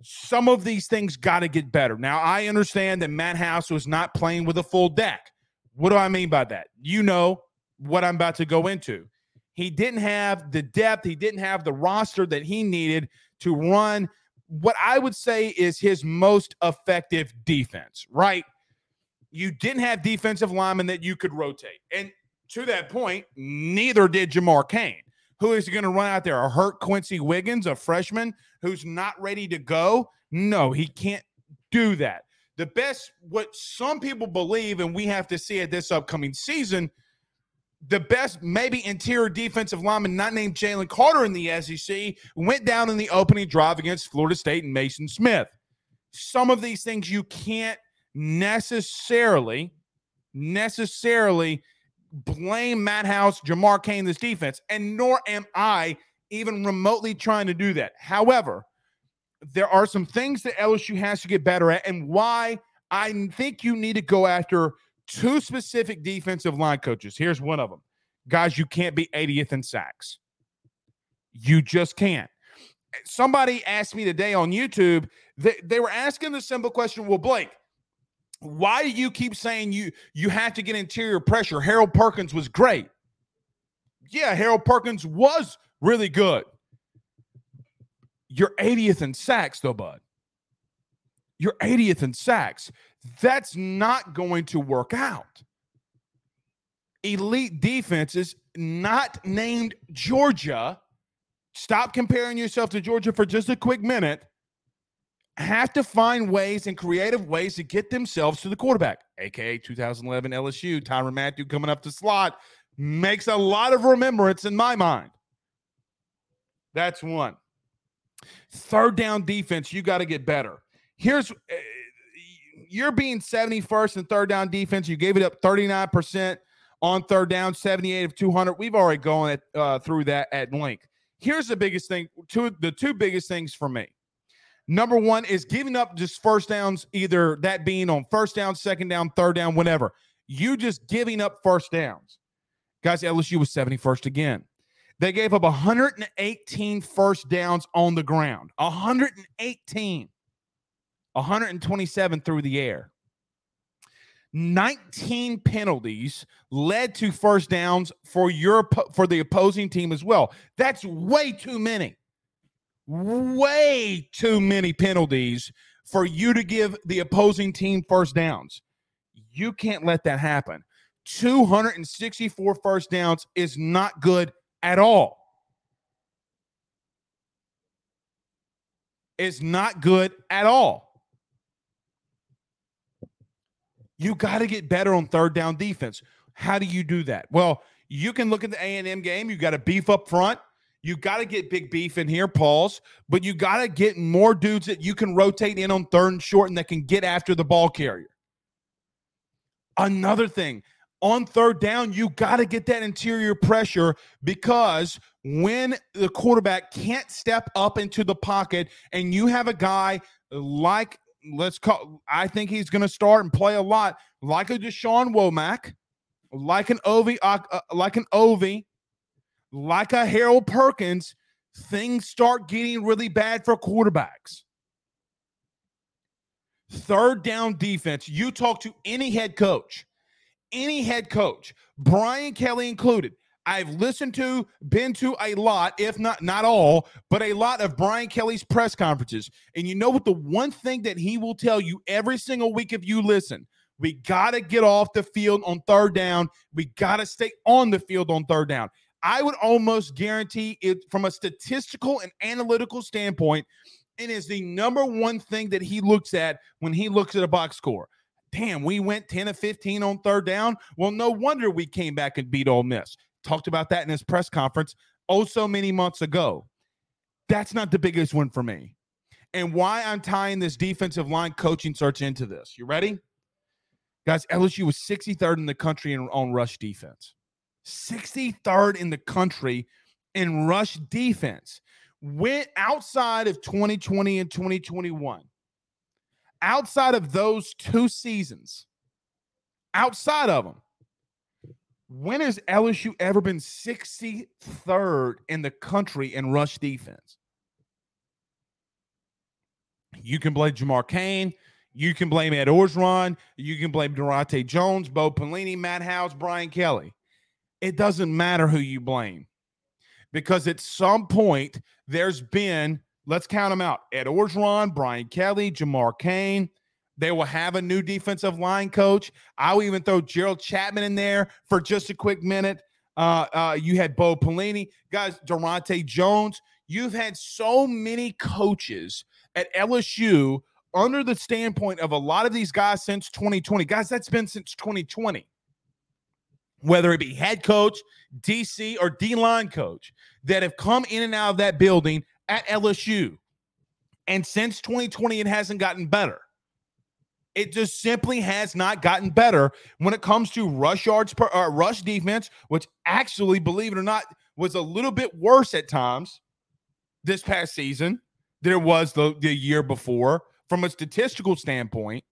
Some 0.03 0.49
of 0.49 0.63
these 0.63 0.87
things 0.87 1.15
got 1.15 1.41
to 1.41 1.47
get 1.47 1.71
better. 1.71 1.97
Now, 1.97 2.19
I 2.19 2.47
understand 2.47 3.01
that 3.01 3.09
Matt 3.09 3.37
House 3.37 3.69
was 3.69 3.87
not 3.87 4.13
playing 4.13 4.45
with 4.45 4.57
a 4.57 4.63
full 4.63 4.89
deck. 4.89 5.31
What 5.75 5.91
do 5.91 5.95
I 5.95 6.09
mean 6.09 6.29
by 6.29 6.43
that? 6.45 6.67
You 6.81 7.03
know 7.03 7.43
what 7.77 8.03
I'm 8.03 8.15
about 8.15 8.35
to 8.35 8.45
go 8.45 8.67
into. 8.67 9.07
He 9.53 9.69
didn't 9.69 9.99
have 9.99 10.51
the 10.51 10.61
depth, 10.61 11.05
he 11.05 11.15
didn't 11.15 11.39
have 11.39 11.63
the 11.63 11.73
roster 11.73 12.25
that 12.25 12.43
he 12.43 12.63
needed 12.63 13.09
to 13.41 13.55
run 13.55 14.09
what 14.51 14.75
I 14.83 14.99
would 14.99 15.15
say 15.15 15.47
is 15.49 15.79
his 15.79 16.03
most 16.03 16.55
effective 16.61 17.33
defense, 17.45 18.05
right? 18.11 18.43
You 19.31 19.51
didn't 19.51 19.79
have 19.79 20.01
defensive 20.01 20.51
linemen 20.51 20.87
that 20.87 21.01
you 21.01 21.15
could 21.15 21.33
rotate. 21.33 21.79
And 21.95 22.11
to 22.49 22.65
that 22.65 22.89
point, 22.89 23.25
neither 23.37 24.09
did 24.09 24.29
Jamar 24.29 24.67
Cain. 24.67 25.01
Who 25.41 25.53
is 25.53 25.67
going 25.67 25.83
to 25.83 25.89
run 25.89 26.05
out 26.05 26.23
there? 26.23 26.39
A 26.39 26.47
hurt 26.47 26.79
Quency 26.79 27.19
Wiggins, 27.19 27.65
a 27.65 27.75
freshman 27.75 28.33
who's 28.61 28.85
not 28.85 29.19
ready 29.19 29.47
to 29.47 29.57
go? 29.57 30.07
No, 30.31 30.71
he 30.71 30.85
can't 30.87 31.23
do 31.71 31.95
that. 31.95 32.25
The 32.57 32.67
best, 32.67 33.11
what 33.27 33.47
some 33.53 33.99
people 33.99 34.27
believe, 34.27 34.81
and 34.81 34.93
we 34.93 35.07
have 35.07 35.27
to 35.27 35.39
see 35.39 35.57
it 35.57 35.71
this 35.71 35.91
upcoming 35.91 36.35
season, 36.35 36.91
the 37.87 37.99
best, 37.99 38.43
maybe 38.43 38.85
interior 38.85 39.29
defensive 39.29 39.81
lineman, 39.81 40.15
not 40.15 40.35
named 40.35 40.53
Jalen 40.53 40.89
Carter 40.89 41.25
in 41.25 41.33
the 41.33 41.59
SEC, 41.59 42.15
went 42.35 42.63
down 42.63 42.91
in 42.91 42.97
the 42.97 43.09
opening 43.09 43.47
drive 43.47 43.79
against 43.79 44.11
Florida 44.11 44.35
State 44.35 44.63
and 44.63 44.75
Maason 44.75 45.09
Smith. 45.09 45.47
Some 46.11 46.51
of 46.51 46.61
these 46.61 46.83
things 46.83 47.09
you 47.09 47.23
can't 47.23 47.79
necessarily, 48.13 49.73
necessarily 50.35 51.63
blame 52.11 52.83
Matt 52.83 53.05
House, 53.05 53.41
Jamar 53.41 53.81
Cain, 53.81 54.05
this 54.05 54.17
defense, 54.17 54.61
and 54.69 54.97
nor 54.97 55.21
am 55.27 55.45
I 55.55 55.97
even 56.29 56.65
remotely 56.65 57.13
trying 57.13 57.47
to 57.47 57.53
do 57.53 57.73
that. 57.73 57.93
However, 57.97 58.63
there 59.53 59.67
are 59.67 59.85
some 59.85 60.05
things 60.05 60.43
that 60.43 60.55
LSU 60.57 60.95
has 60.97 61.21
to 61.21 61.27
get 61.27 61.43
better 61.43 61.71
at, 61.71 61.87
and 61.87 62.07
why 62.07 62.59
I 62.89 63.27
think 63.33 63.63
you 63.63 63.75
need 63.75 63.93
to 63.93 64.01
go 64.01 64.27
after 64.27 64.73
two 65.07 65.41
specific 65.41 66.03
defensive 66.03 66.57
line 66.57 66.79
coaches. 66.79 67.17
Here's 67.17 67.41
one 67.41 67.59
of 67.59 67.69
them. 67.69 67.81
Guys, 68.27 68.57
you 68.57 68.65
can't 68.65 68.95
be 68.95 69.09
80th 69.15 69.51
in 69.51 69.63
sacks. 69.63 70.19
You 71.33 71.61
just 71.61 71.95
can't. 71.95 72.29
Somebody 73.05 73.63
asked 73.65 73.95
me 73.95 74.03
today 74.03 74.33
on 74.33 74.51
YouTube, 74.51 75.07
they, 75.37 75.55
they 75.63 75.79
were 75.79 75.89
asking 75.89 76.33
the 76.33 76.41
simple 76.41 76.69
question, 76.69 77.07
well, 77.07 77.17
Blake, 77.17 77.49
why 78.41 78.83
do 78.83 78.89
you 78.89 79.11
keep 79.11 79.35
saying 79.35 79.71
you 79.71 79.91
you 80.13 80.29
have 80.29 80.53
to 80.55 80.63
get 80.63 80.75
interior 80.75 81.19
pressure? 81.19 81.61
Harold 81.61 81.93
Perkins 81.93 82.33
was 82.33 82.47
great. 82.47 82.87
Yeah, 84.09 84.33
Harold 84.33 84.65
Perkins 84.65 85.05
was 85.05 85.57
really 85.79 86.09
good. 86.09 86.43
You're 88.27 88.53
80th 88.59 89.01
in 89.01 89.13
sacks, 89.13 89.59
though, 89.59 89.73
bud. 89.73 89.99
You're 91.37 91.55
80th 91.61 92.03
in 92.03 92.13
sacks. 92.13 92.71
That's 93.21 93.55
not 93.55 94.13
going 94.13 94.45
to 94.45 94.59
work 94.59 94.93
out. 94.93 95.43
Elite 97.03 97.61
defenses, 97.61 98.35
not 98.55 99.23
named 99.25 99.75
Georgia, 99.91 100.79
stop 101.53 101.93
comparing 101.93 102.37
yourself 102.37 102.69
to 102.71 102.81
Georgia 102.81 103.11
for 103.11 103.25
just 103.25 103.49
a 103.49 103.55
quick 103.55 103.81
minute, 103.81 104.23
have 105.37 105.73
to 105.73 105.83
find 105.83 106.29
ways 106.29 106.67
and 106.67 106.77
creative 106.77 107.27
ways 107.27 107.55
to 107.55 107.63
get 107.63 107.89
themselves 107.89 108.41
to 108.41 108.49
the 108.49 108.55
quarterback, 108.55 108.99
aka 109.19 109.57
2011 109.57 110.31
LSU. 110.31 110.81
Tyrann 110.81 111.13
Mathieu 111.13 111.45
coming 111.45 111.69
up 111.69 111.81
the 111.81 111.91
slot 111.91 112.37
makes 112.77 113.27
a 113.27 113.35
lot 113.35 113.73
of 113.73 113.83
remembrance 113.83 114.45
in 114.45 114.55
my 114.55 114.75
mind. 114.75 115.11
That's 116.73 117.03
one. 117.03 117.35
Third 118.51 118.95
down 118.95 119.25
defense, 119.25 119.73
you 119.73 119.81
got 119.81 119.99
to 119.99 120.05
get 120.05 120.25
better. 120.25 120.61
Here's 120.95 121.31
eh, 121.31 121.55
you're 122.69 122.91
being 122.91 123.19
71st 123.19 123.97
in 123.97 124.05
third 124.05 124.29
down 124.29 124.49
defense. 124.49 124.87
You 124.87 124.95
gave 124.95 125.17
it 125.17 125.23
up 125.23 125.41
39% 125.41 126.37
on 126.81 127.03
third 127.03 127.29
down, 127.29 127.53
78 127.53 128.03
of 128.03 128.15
200. 128.15 128.53
We've 128.53 128.75
already 128.75 129.01
gone 129.01 129.31
at, 129.31 129.41
uh, 129.53 129.79
through 129.79 130.05
that 130.05 130.29
at 130.31 130.53
length. 130.53 130.87
Here's 131.19 131.47
the 131.47 131.55
biggest 131.55 131.87
thing, 131.87 132.07
two 132.29 132.55
the 132.61 132.71
two 132.71 132.93
biggest 132.93 133.27
things 133.27 133.53
for 133.53 133.69
me. 133.69 133.87
Number 134.71 134.95
one 134.95 135.25
is 135.25 135.43
giving 135.43 135.75
up 135.75 135.97
just 135.97 136.23
first 136.23 136.47
downs, 136.47 136.87
either 136.93 137.37
that 137.41 137.65
being 137.65 137.89
on 137.89 138.05
first 138.09 138.37
down, 138.37 138.55
second 138.55 138.87
down, 138.87 139.09
third 139.17 139.35
down, 139.35 139.53
whatever. 139.53 139.91
You 140.27 140.55
just 140.55 140.87
giving 140.87 141.19
up 141.19 141.39
first 141.43 141.71
downs. 141.73 142.19
Guys, 142.81 143.01
LSU 143.01 143.35
was 143.35 143.49
71st 143.49 144.05
again. 144.05 144.45
They 144.97 145.11
gave 145.11 145.33
up 145.33 145.41
118 145.41 146.79
first 146.79 147.27
downs 147.27 147.67
on 147.75 147.95
the 147.95 148.03
ground. 148.03 148.51
118. 148.59 150.07
127 151.11 152.21
through 152.21 152.41
the 152.41 152.57
air. 152.61 152.91
19 154.31 155.41
penalties 155.41 156.25
led 156.49 156.95
to 156.95 157.11
first 157.11 157.49
downs 157.49 157.91
for 158.05 158.31
your 158.31 158.69
for 158.93 159.05
the 159.05 159.19
opposing 159.19 159.67
team 159.67 159.91
as 159.91 160.01
well. 160.01 160.33
That's 160.55 160.85
way 160.85 161.33
too 161.33 161.59
many. 161.59 161.97
Way 162.87 164.09
too 164.11 164.41
many 164.41 164.73
penalties 164.73 165.51
for 165.85 166.05
you 166.05 166.33
to 166.33 166.43
give 166.43 166.75
the 166.85 166.99
opposing 166.99 167.53
team 167.53 167.83
first 167.87 168.15
downs. 168.15 168.61
You 169.33 169.53
can't 169.53 169.85
let 169.85 170.03
that 170.03 170.19
happen. 170.19 170.63
264 171.05 172.55
first 172.55 172.89
downs 172.89 173.25
is 173.35 173.57
not 173.57 174.01
good 174.01 174.31
at 174.63 174.79
all. 174.79 175.17
It's 179.17 179.41
not 179.41 179.81
good 179.81 180.13
at 180.29 180.45
all. 180.45 181.03
You 183.97 184.15
got 184.15 184.39
to 184.39 184.47
get 184.47 184.67
better 184.67 184.95
on 184.95 185.05
third 185.05 185.35
down 185.35 185.57
defense. 185.57 186.01
How 186.33 186.57
do 186.57 186.65
you 186.65 186.83
do 186.83 187.03
that? 187.03 187.27
Well, 187.29 187.61
you 187.87 188.13
can 188.13 188.31
look 188.31 188.43
at 188.43 188.49
the 188.49 188.57
A&M 188.57 189.01
game. 189.01 189.29
You 189.29 189.35
got 189.35 189.51
to 189.51 189.59
beef 189.59 189.89
up 189.91 190.09
front. 190.09 190.39
You 190.83 190.97
got 190.97 191.17
to 191.17 191.25
get 191.25 191.49
big 191.49 191.69
beef 191.69 191.97
in 191.97 192.07
here, 192.07 192.27
Pauls, 192.27 192.81
but 193.07 193.23
you 193.23 193.33
got 193.33 193.61
to 193.61 193.67
get 193.67 193.97
more 193.97 194.33
dudes 194.33 194.65
that 194.65 194.81
you 194.81 194.95
can 194.95 195.15
rotate 195.15 195.59
in 195.59 195.69
on 195.69 195.85
third 195.85 196.13
and 196.13 196.23
short 196.23 196.49
and 196.49 196.57
that 196.57 196.67
can 196.67 196.81
get 196.81 197.03
after 197.03 197.35
the 197.35 197.45
ball 197.45 197.69
carrier. 197.69 198.09
Another 199.77 200.27
thing, 200.27 200.63
on 201.01 201.25
third 201.25 201.59
down, 201.59 201.93
you 201.93 202.09
got 202.09 202.37
to 202.37 202.45
get 202.45 202.65
that 202.65 202.83
interior 202.83 203.35
pressure 203.35 203.95
because 204.23 204.99
when 205.23 205.75
the 205.93 206.09
quarterback 206.09 206.71
can't 206.71 207.09
step 207.09 207.49
up 207.55 207.77
into 207.77 208.03
the 208.03 208.15
pocket 208.15 208.69
and 208.91 209.13
you 209.13 209.27
have 209.27 209.47
a 209.47 209.53
guy 209.53 209.99
like 210.31 210.97
let's 211.33 211.59
call. 211.59 212.01
I 212.09 212.27
think 212.27 212.49
he's 212.49 212.69
going 212.69 212.81
to 212.81 212.89
start 212.89 213.23
and 213.23 213.31
play 213.31 213.55
a 213.55 213.61
lot, 213.61 213.97
like 214.21 214.49
a 214.49 214.57
Da'Shawn 214.57 215.13
Womack, 215.13 215.73
like 216.31 216.69
an 216.69 216.79
Ovie, 216.85 217.19
uh, 217.21 217.39
like 217.73 217.97
an 217.97 218.05
Ovie, 218.11 218.65
like 219.51 219.93
a 219.93 220.05
Harold 220.05 220.47
Perkins. 220.47 221.15
Things 221.55 222.07
start 222.07 222.47
getting 222.47 222.83
really 222.83 223.09
bad 223.09 223.43
for 223.43 223.57
quarterbacks. 223.57 224.43
Third 226.71 227.23
down 227.23 227.57
defense. 227.57 228.07
You 228.07 228.31
talk 228.31 228.61
to 228.61 228.73
any 228.85 229.11
head 229.11 229.35
coach, 229.35 229.85
any 230.53 230.83
head 230.83 231.09
coach, 231.09 231.53
Brian 231.77 232.33
Kelly 232.33 232.69
included. 232.69 233.13
I've 233.45 233.69
listened 233.69 234.13
to, 234.15 234.47
been 234.69 234.93
to 234.93 235.15
a 235.19 235.33
lot, 235.35 235.73
if 235.79 235.97
not 235.97 236.21
not 236.21 236.45
all, 236.45 236.87
but 237.09 237.23
a 237.23 237.33
lot 237.33 237.59
of 237.59 237.75
Brian 237.75 238.07
Kelly's 238.07 238.43
press 238.43 238.75
conferences. 238.75 239.29
And 239.55 239.67
you 239.67 239.75
know 239.75 239.89
what? 239.89 240.05
The 240.05 240.13
one 240.13 240.51
thing 240.51 240.83
that 240.83 240.97
he 240.97 241.17
will 241.17 241.35
tell 241.35 241.59
you 241.59 241.81
every 241.87 242.17
single 242.17 242.53
week 242.53 242.71
if 242.71 242.85
you 242.85 243.01
listen, 243.01 243.47
we 243.79 243.93
got 243.93 244.31
to 244.31 244.41
get 244.41 244.63
off 244.63 244.93
the 244.93 245.03
field 245.03 245.41
on 245.43 245.61
third 245.65 245.95
down. 245.95 246.29
We 246.53 246.65
got 246.77 246.97
to 246.97 247.05
stay 247.05 247.31
on 247.45 247.71
the 247.71 247.79
field 247.79 248.11
on 248.11 248.25
third 248.25 248.47
down. 248.47 248.69
I 249.03 249.21
would 249.21 249.35
almost 249.41 249.95
guarantee 249.95 250.57
it 250.61 250.79
from 250.91 251.05
a 251.05 251.11
statistical 251.11 251.99
and 252.01 252.11
analytical 252.21 252.81
standpoint. 252.81 253.45
It 253.97 254.09
is 254.09 254.27
the 254.27 254.41
number 254.41 254.85
one 254.85 255.19
thing 255.19 255.49
that 255.49 255.61
he 255.61 255.81
looks 255.81 256.13
at 256.13 256.39
when 256.59 256.73
he 256.73 256.89
looks 256.89 257.15
at 257.15 257.23
a 257.23 257.27
box 257.27 257.55
score. 257.55 257.87
Damn, 258.31 258.63
we 258.63 258.79
went 258.79 259.09
10 259.09 259.27
of 259.27 259.37
15 259.37 259.83
on 259.83 259.99
third 259.99 260.25
down. 260.25 260.55
Well, 260.77 260.91
no 260.91 261.09
wonder 261.09 261.49
we 261.49 261.65
came 261.65 261.95
back 261.95 262.17
and 262.17 262.31
beat 262.31 262.47
Ole 262.47 262.63
Miss 262.63 262.95
talked 263.23 263.47
about 263.47 263.69
that 263.69 263.83
in 263.83 263.89
his 263.89 264.03
press 264.03 264.29
conference 264.29 264.75
oh 265.09 265.25
so 265.25 265.47
many 265.47 265.71
months 265.71 266.01
ago. 266.01 266.47
That's 267.29 267.53
not 267.53 267.71
the 267.71 267.79
biggest 267.79 268.13
one 268.13 268.29
for 268.29 268.43
me. 268.43 268.75
And 269.33 269.53
why 269.53 269.83
I'm 269.83 270.01
tying 270.01 270.39
this 270.39 270.57
defensive 270.57 271.09
line 271.09 271.33
coaching 271.33 271.73
search 271.73 272.01
into 272.01 272.25
this. 272.25 272.55
You 272.57 272.65
ready? 272.65 272.99
Guys, 274.05 274.25
LSU 274.31 274.63
was 274.63 274.77
63rd 274.77 275.37
in 275.37 275.45
the 275.45 275.53
country 275.53 275.95
on 275.95 276.33
rush 276.33 276.57
defense. 276.57 277.15
63rd 277.65 278.75
in 278.77 278.89
the 278.89 278.97
country 278.97 279.67
in 280.15 280.47
rush 280.47 280.75
defense. 280.75 281.61
Went 282.01 282.47
outside 282.57 283.27
of 283.27 283.41
2020 283.41 284.19
and 284.19 284.31
2021. 284.31 285.23
Outside 286.41 286.95
of 286.95 287.11
those 287.11 287.53
two 287.53 287.87
seasons, 287.87 288.65
outside 289.73 290.29
of 290.29 290.45
them, 290.45 290.55
When 291.93 292.21
has 292.21 292.39
LSU 292.47 292.93
ever 292.99 293.19
been 293.19 293.37
63rd 293.37 295.15
in 295.27 295.41
the 295.41 295.51
country 295.51 296.15
in 296.15 296.31
rush 296.31 296.57
defense? 296.57 297.17
You 300.01 300.17
can 300.19 300.33
blame 300.33 300.53
Jamar 300.53 300.87
Cain. 300.87 301.33
You 301.73 301.93
can 301.93 302.09
blame 302.09 302.33
Ed 302.33 302.47
Orgeron. 302.47 303.17
You 303.35 303.57
can 303.57 303.71
blame 303.71 303.93
Daronte 303.93 304.45
Jones, 304.45 304.87
Bo 304.87 305.11
Pelini, 305.11 305.57
Matt 305.57 305.81
House, 305.81 306.13
Brian 306.13 306.49
Kelly. 306.49 306.93
It 307.61 307.77
doesn't 307.77 308.15
matter 308.15 308.47
who 308.47 308.59
you 308.59 308.81
blame 308.81 309.27
because 310.11 310.47
at 310.47 310.59
some 310.59 311.07
point 311.07 311.61
there's 311.87 312.21
been, 312.21 312.79
let's 313.05 313.27
count 313.27 313.51
them 313.51 313.61
out 313.61 313.81
Ed 313.93 314.07
Orgeron, 314.07 314.73
Brian 314.73 315.07
Kelly, 315.07 315.51
Jamar 315.51 315.93
Cain, 315.97 316.49
they 316.97 317.11
will 317.11 317.23
have 317.23 317.55
a 317.55 317.61
new 317.61 317.81
defensive 317.81 318.37
line 318.37 318.69
coach. 318.69 319.11
I'll 319.37 319.63
even 319.63 319.81
throw 319.81 320.01
Gerald 320.01 320.39
Chapman 320.39 320.83
in 320.83 320.95
there 320.95 321.29
for 321.49 321.59
just 321.59 321.89
a 321.89 321.95
quick 321.95 322.21
minute. 322.21 322.61
Uh, 322.97 323.25
uh, 323.33 323.57
you 323.59 323.77
had 323.77 323.95
Bo 323.95 324.15
Pelini, 324.15 324.67
guys, 324.91 325.19
Daronte 325.27 325.85
Jones. 325.85 326.41
You've 326.67 326.93
had 326.93 327.17
so 327.17 327.65
many 327.65 328.11
coaches 328.13 329.05
at 329.35 329.53
LSU 329.55 330.41
under 330.73 331.03
the 331.03 331.15
standpoint 331.15 331.79
of 331.79 331.91
a 331.91 331.97
lot 331.97 332.25
of 332.25 332.33
these 332.33 332.51
guys 332.51 332.83
since 332.83 333.09
2020. 333.09 333.65
Guys, 333.65 333.89
that's 333.89 334.09
been 334.09 334.27
since 334.27 334.53
2020. 334.55 335.25
Whether 336.61 336.93
it 336.93 336.99
be 336.99 337.13
head 337.13 337.43
coach, 337.43 337.77
DC, 338.21 338.77
or 338.79 338.89
D 338.89 339.15
line 339.15 339.49
coach 339.49 339.93
that 340.23 340.43
have 340.43 340.57
come 340.57 340.85
in 340.89 341.03
and 341.03 341.15
out 341.15 341.31
of 341.31 341.37
that 341.37 341.57
building 341.57 342.03
at 342.27 342.45
LSU. 342.47 343.17
And 344.07 344.25
since 344.25 344.61
2020, 344.61 345.19
it 345.19 345.27
hasn't 345.27 345.59
gotten 345.59 345.87
better. 345.87 346.21
It 347.33 347.53
just 347.53 347.81
simply 347.81 348.19
has 348.19 348.55
not 348.55 348.81
gotten 348.81 349.09
better 349.09 349.51
when 349.77 349.93
it 349.93 350.01
comes 350.01 350.31
to 350.31 350.49
rush 350.49 350.85
yards 350.85 351.13
per 351.13 351.29
uh, 351.33 351.49
rush 351.49 351.81
defense, 351.81 352.29
which 352.49 352.67
actually, 352.85 353.39
believe 353.39 353.71
it 353.71 353.77
or 353.77 353.83
not, 353.83 354.03
was 354.35 354.55
a 354.55 354.61
little 354.61 354.91
bit 354.91 355.15
worse 355.15 355.53
at 355.53 355.69
times 355.69 356.19
this 357.03 357.21
past 357.21 357.55
season 357.55 358.01
than 358.41 358.53
it 358.53 358.61
was 358.61 358.91
the, 358.93 359.15
the 359.21 359.33
year 359.33 359.63
before. 359.63 360.23
From 360.49 360.65
a 360.65 360.69
statistical 360.69 361.37
standpoint, 361.37 362.03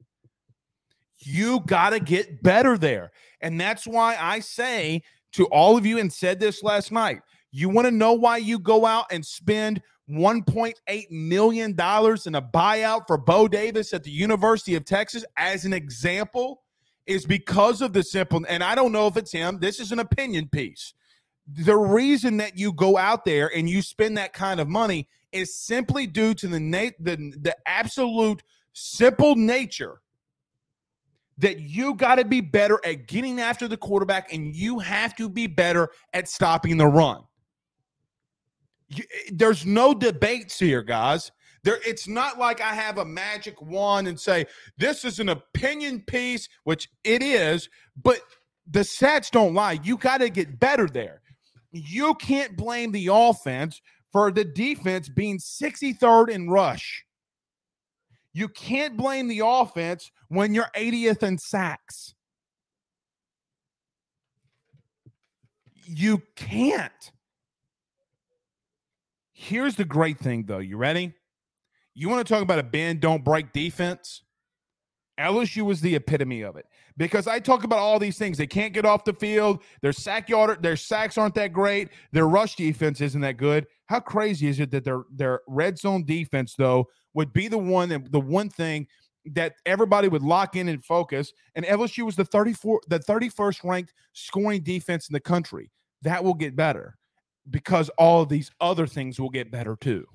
you 1.22 1.62
got 1.62 1.92
to 1.92 2.00
get 2.00 2.42
better 2.44 2.78
there. 2.78 3.12
And 3.42 3.60
that's 3.60 3.86
why 3.86 4.18
I 4.20 4.40
say 4.40 5.04
to 5.34 5.46
all 5.48 5.78
of 5.78 5.86
you, 5.86 6.00
and 6.00 6.12
said 6.12 6.40
this 6.40 6.64
last 6.64 6.92
night, 6.92 7.22
you 7.52 7.70
want 7.70 7.86
to 7.86 7.92
know 7.92 8.14
why 8.14 8.38
you 8.38 8.60
go 8.60 8.86
out 8.86 9.06
and 9.12 9.26
spend 9.26 9.82
$1.8 10.10 11.12
million 11.12 11.72
in 11.72 11.76
a 11.76 12.42
buyout 12.42 13.08
for 13.08 13.18
Bo 13.18 13.48
Davis 13.48 13.94
at 13.94 14.04
the 14.04 14.12
University 14.12 14.76
of 14.76 14.86
Texas, 14.86 15.24
as 15.38 15.66
an 15.66 15.74
example, 15.74 16.62
is 17.06 17.26
because 17.26 17.82
of 17.82 17.94
the 17.94 18.04
simple, 18.04 18.44
and 18.48 18.64
I 18.64 18.76
don't 18.76 18.92
know 18.92 19.08
if 19.08 19.18
it's 19.18 19.32
him, 19.32 19.60
this 19.60 19.80
is 19.80 19.92
an 19.92 20.00
opinion 20.00 20.48
piece. 20.48 20.94
The 21.48 21.76
reason 21.76 22.38
that 22.38 22.58
you 22.58 22.74
go 22.74 22.98
out 22.98 23.26
there 23.26 23.52
and 23.56 23.70
you 23.70 23.82
spend 23.82 24.18
that 24.18 24.34
kind 24.34 24.60
of 24.60 24.68
money 24.68 25.08
is 25.32 25.56
simply 25.56 26.06
due 26.08 26.34
to 26.36 26.48
the, 26.48 26.60
na- 26.60 26.92
the, 27.00 27.16
the 27.42 27.56
absolute 27.66 28.44
simple 28.74 29.36
nature 29.36 30.02
that 31.40 31.62
you 31.62 31.96
got 31.96 32.16
to 32.16 32.26
be 32.26 32.42
better 32.42 32.80
at 32.86 33.08
getting 33.08 33.40
after 33.40 33.68
the 33.68 33.78
quarterback 33.78 34.32
and 34.34 34.56
you 34.56 34.80
have 34.80 35.16
to 35.16 35.30
be 35.30 35.48
better 35.48 35.90
at 36.14 36.28
stopping 36.28 36.78
the 36.78 36.88
run. 36.88 37.22
You, 38.90 39.04
eh, 39.04 39.32
there's 39.34 39.66
no 39.66 39.94
debates 39.94 40.60
here, 40.60 40.84
guys. 40.84 41.32
There, 41.64 41.80
it's 41.86 42.08
not 42.08 42.38
like 42.38 42.62
I 42.62 42.74
have 42.74 42.98
a 42.98 43.06
magic 43.06 43.62
wand 43.62 44.08
and 44.08 44.20
say 44.20 44.46
this 44.78 45.04
is 45.04 45.20
an 45.20 45.30
opinion 45.30 46.04
piece, 46.08 46.48
which 46.64 46.90
it 47.04 47.24
is, 47.24 47.70
but 48.02 48.20
the 48.70 48.82
stats 48.82 49.32
don't 49.32 49.54
lie. 49.54 49.80
You 49.84 49.98
got 49.98 50.20
to 50.20 50.30
get 50.30 50.60
better 50.60 50.88
there. 50.88 51.22
You 51.72 52.16
can't 52.16 52.56
blame 52.56 52.92
the 52.92 53.10
offense 53.12 53.82
for 54.12 54.32
the 54.32 54.44
defense 54.44 55.08
being 55.08 55.38
63rd 55.38 56.30
in 56.30 56.50
rush. 56.50 57.06
You 58.34 58.48
can't 58.48 58.96
blame 58.96 59.28
the 59.28 59.42
offense 59.44 60.12
when 60.28 60.54
you're 60.54 60.70
80th 60.76 61.24
in 61.24 61.38
sacks. 61.38 62.14
You 65.86 66.22
can't. 66.36 67.12
Here's 69.32 69.76
the 69.76 69.86
great 69.86 70.20
thing, 70.20 70.46
though. 70.46 70.60
You 70.60 70.78
ready? 70.78 71.14
You 71.96 72.10
want 72.10 72.26
to 72.26 72.34
talk 72.34 72.44
about 72.44 72.60
a 72.60 72.64
bend, 72.64 73.00
don't 73.00 73.24
break 73.24 73.52
defense? 73.52 74.22
LSU 75.20 75.64
was 75.64 75.82
the 75.82 75.96
epitome 75.96 76.42
of 76.44 76.56
it 76.56 76.66
because 76.96 77.28
I 77.28 77.40
talk 77.40 77.66
about 77.66 77.80
all 77.80 78.00
these 78.00 78.18
things. 78.18 78.38
They 78.38 78.48
can't 78.48 78.74
get 78.74 78.86
off 78.86 79.04
the 79.04 79.14
field. 79.14 79.62
Their 79.82 79.92
sack 79.92 80.30
yard, 80.30 80.64
their 80.64 80.78
sacks 80.78 81.18
aren't 81.18 81.36
that 81.36 81.52
great. 81.52 81.90
Their 82.14 82.28
rush 82.28 82.56
defense 82.56 83.02
isn't 83.02 83.20
that 83.22 83.36
good. 83.38 83.68
How 83.88 84.00
crazy 84.00 84.48
is 84.48 84.60
it 84.60 84.72
that 84.72 84.86
their 84.86 85.04
their 85.14 85.42
red 85.48 85.78
zone 85.78 86.06
defense 86.06 86.56
though 86.58 86.88
would 87.14 87.34
be 87.34 87.48
the 87.48 87.58
one 87.58 87.90
that 87.90 88.12
the 88.12 88.20
one 88.20 88.50
thing 88.50 88.88
that 89.26 89.54
everybody 89.66 90.08
would 90.08 90.24
lock 90.24 90.56
in 90.56 90.70
and 90.70 90.84
focus. 90.84 91.34
And 91.56 91.66
LSU 91.66 92.04
was 92.04 92.16
the 92.16 92.26
34 92.26 92.82
the 92.88 93.00
31st 93.00 93.64
ranked 93.64 93.94
scoring 94.14 94.62
defense 94.62 95.10
in 95.10 95.14
the 95.14 95.20
country. 95.20 95.72
That 96.02 96.24
will 96.24 96.34
get 96.34 96.56
better 96.56 96.98
because 97.50 97.90
all 97.98 98.22
of 98.22 98.30
these 98.30 98.52
other 98.62 98.88
things 98.88 99.20
will 99.20 99.30
get 99.30 99.52
better 99.52 99.76
too. 99.76 100.06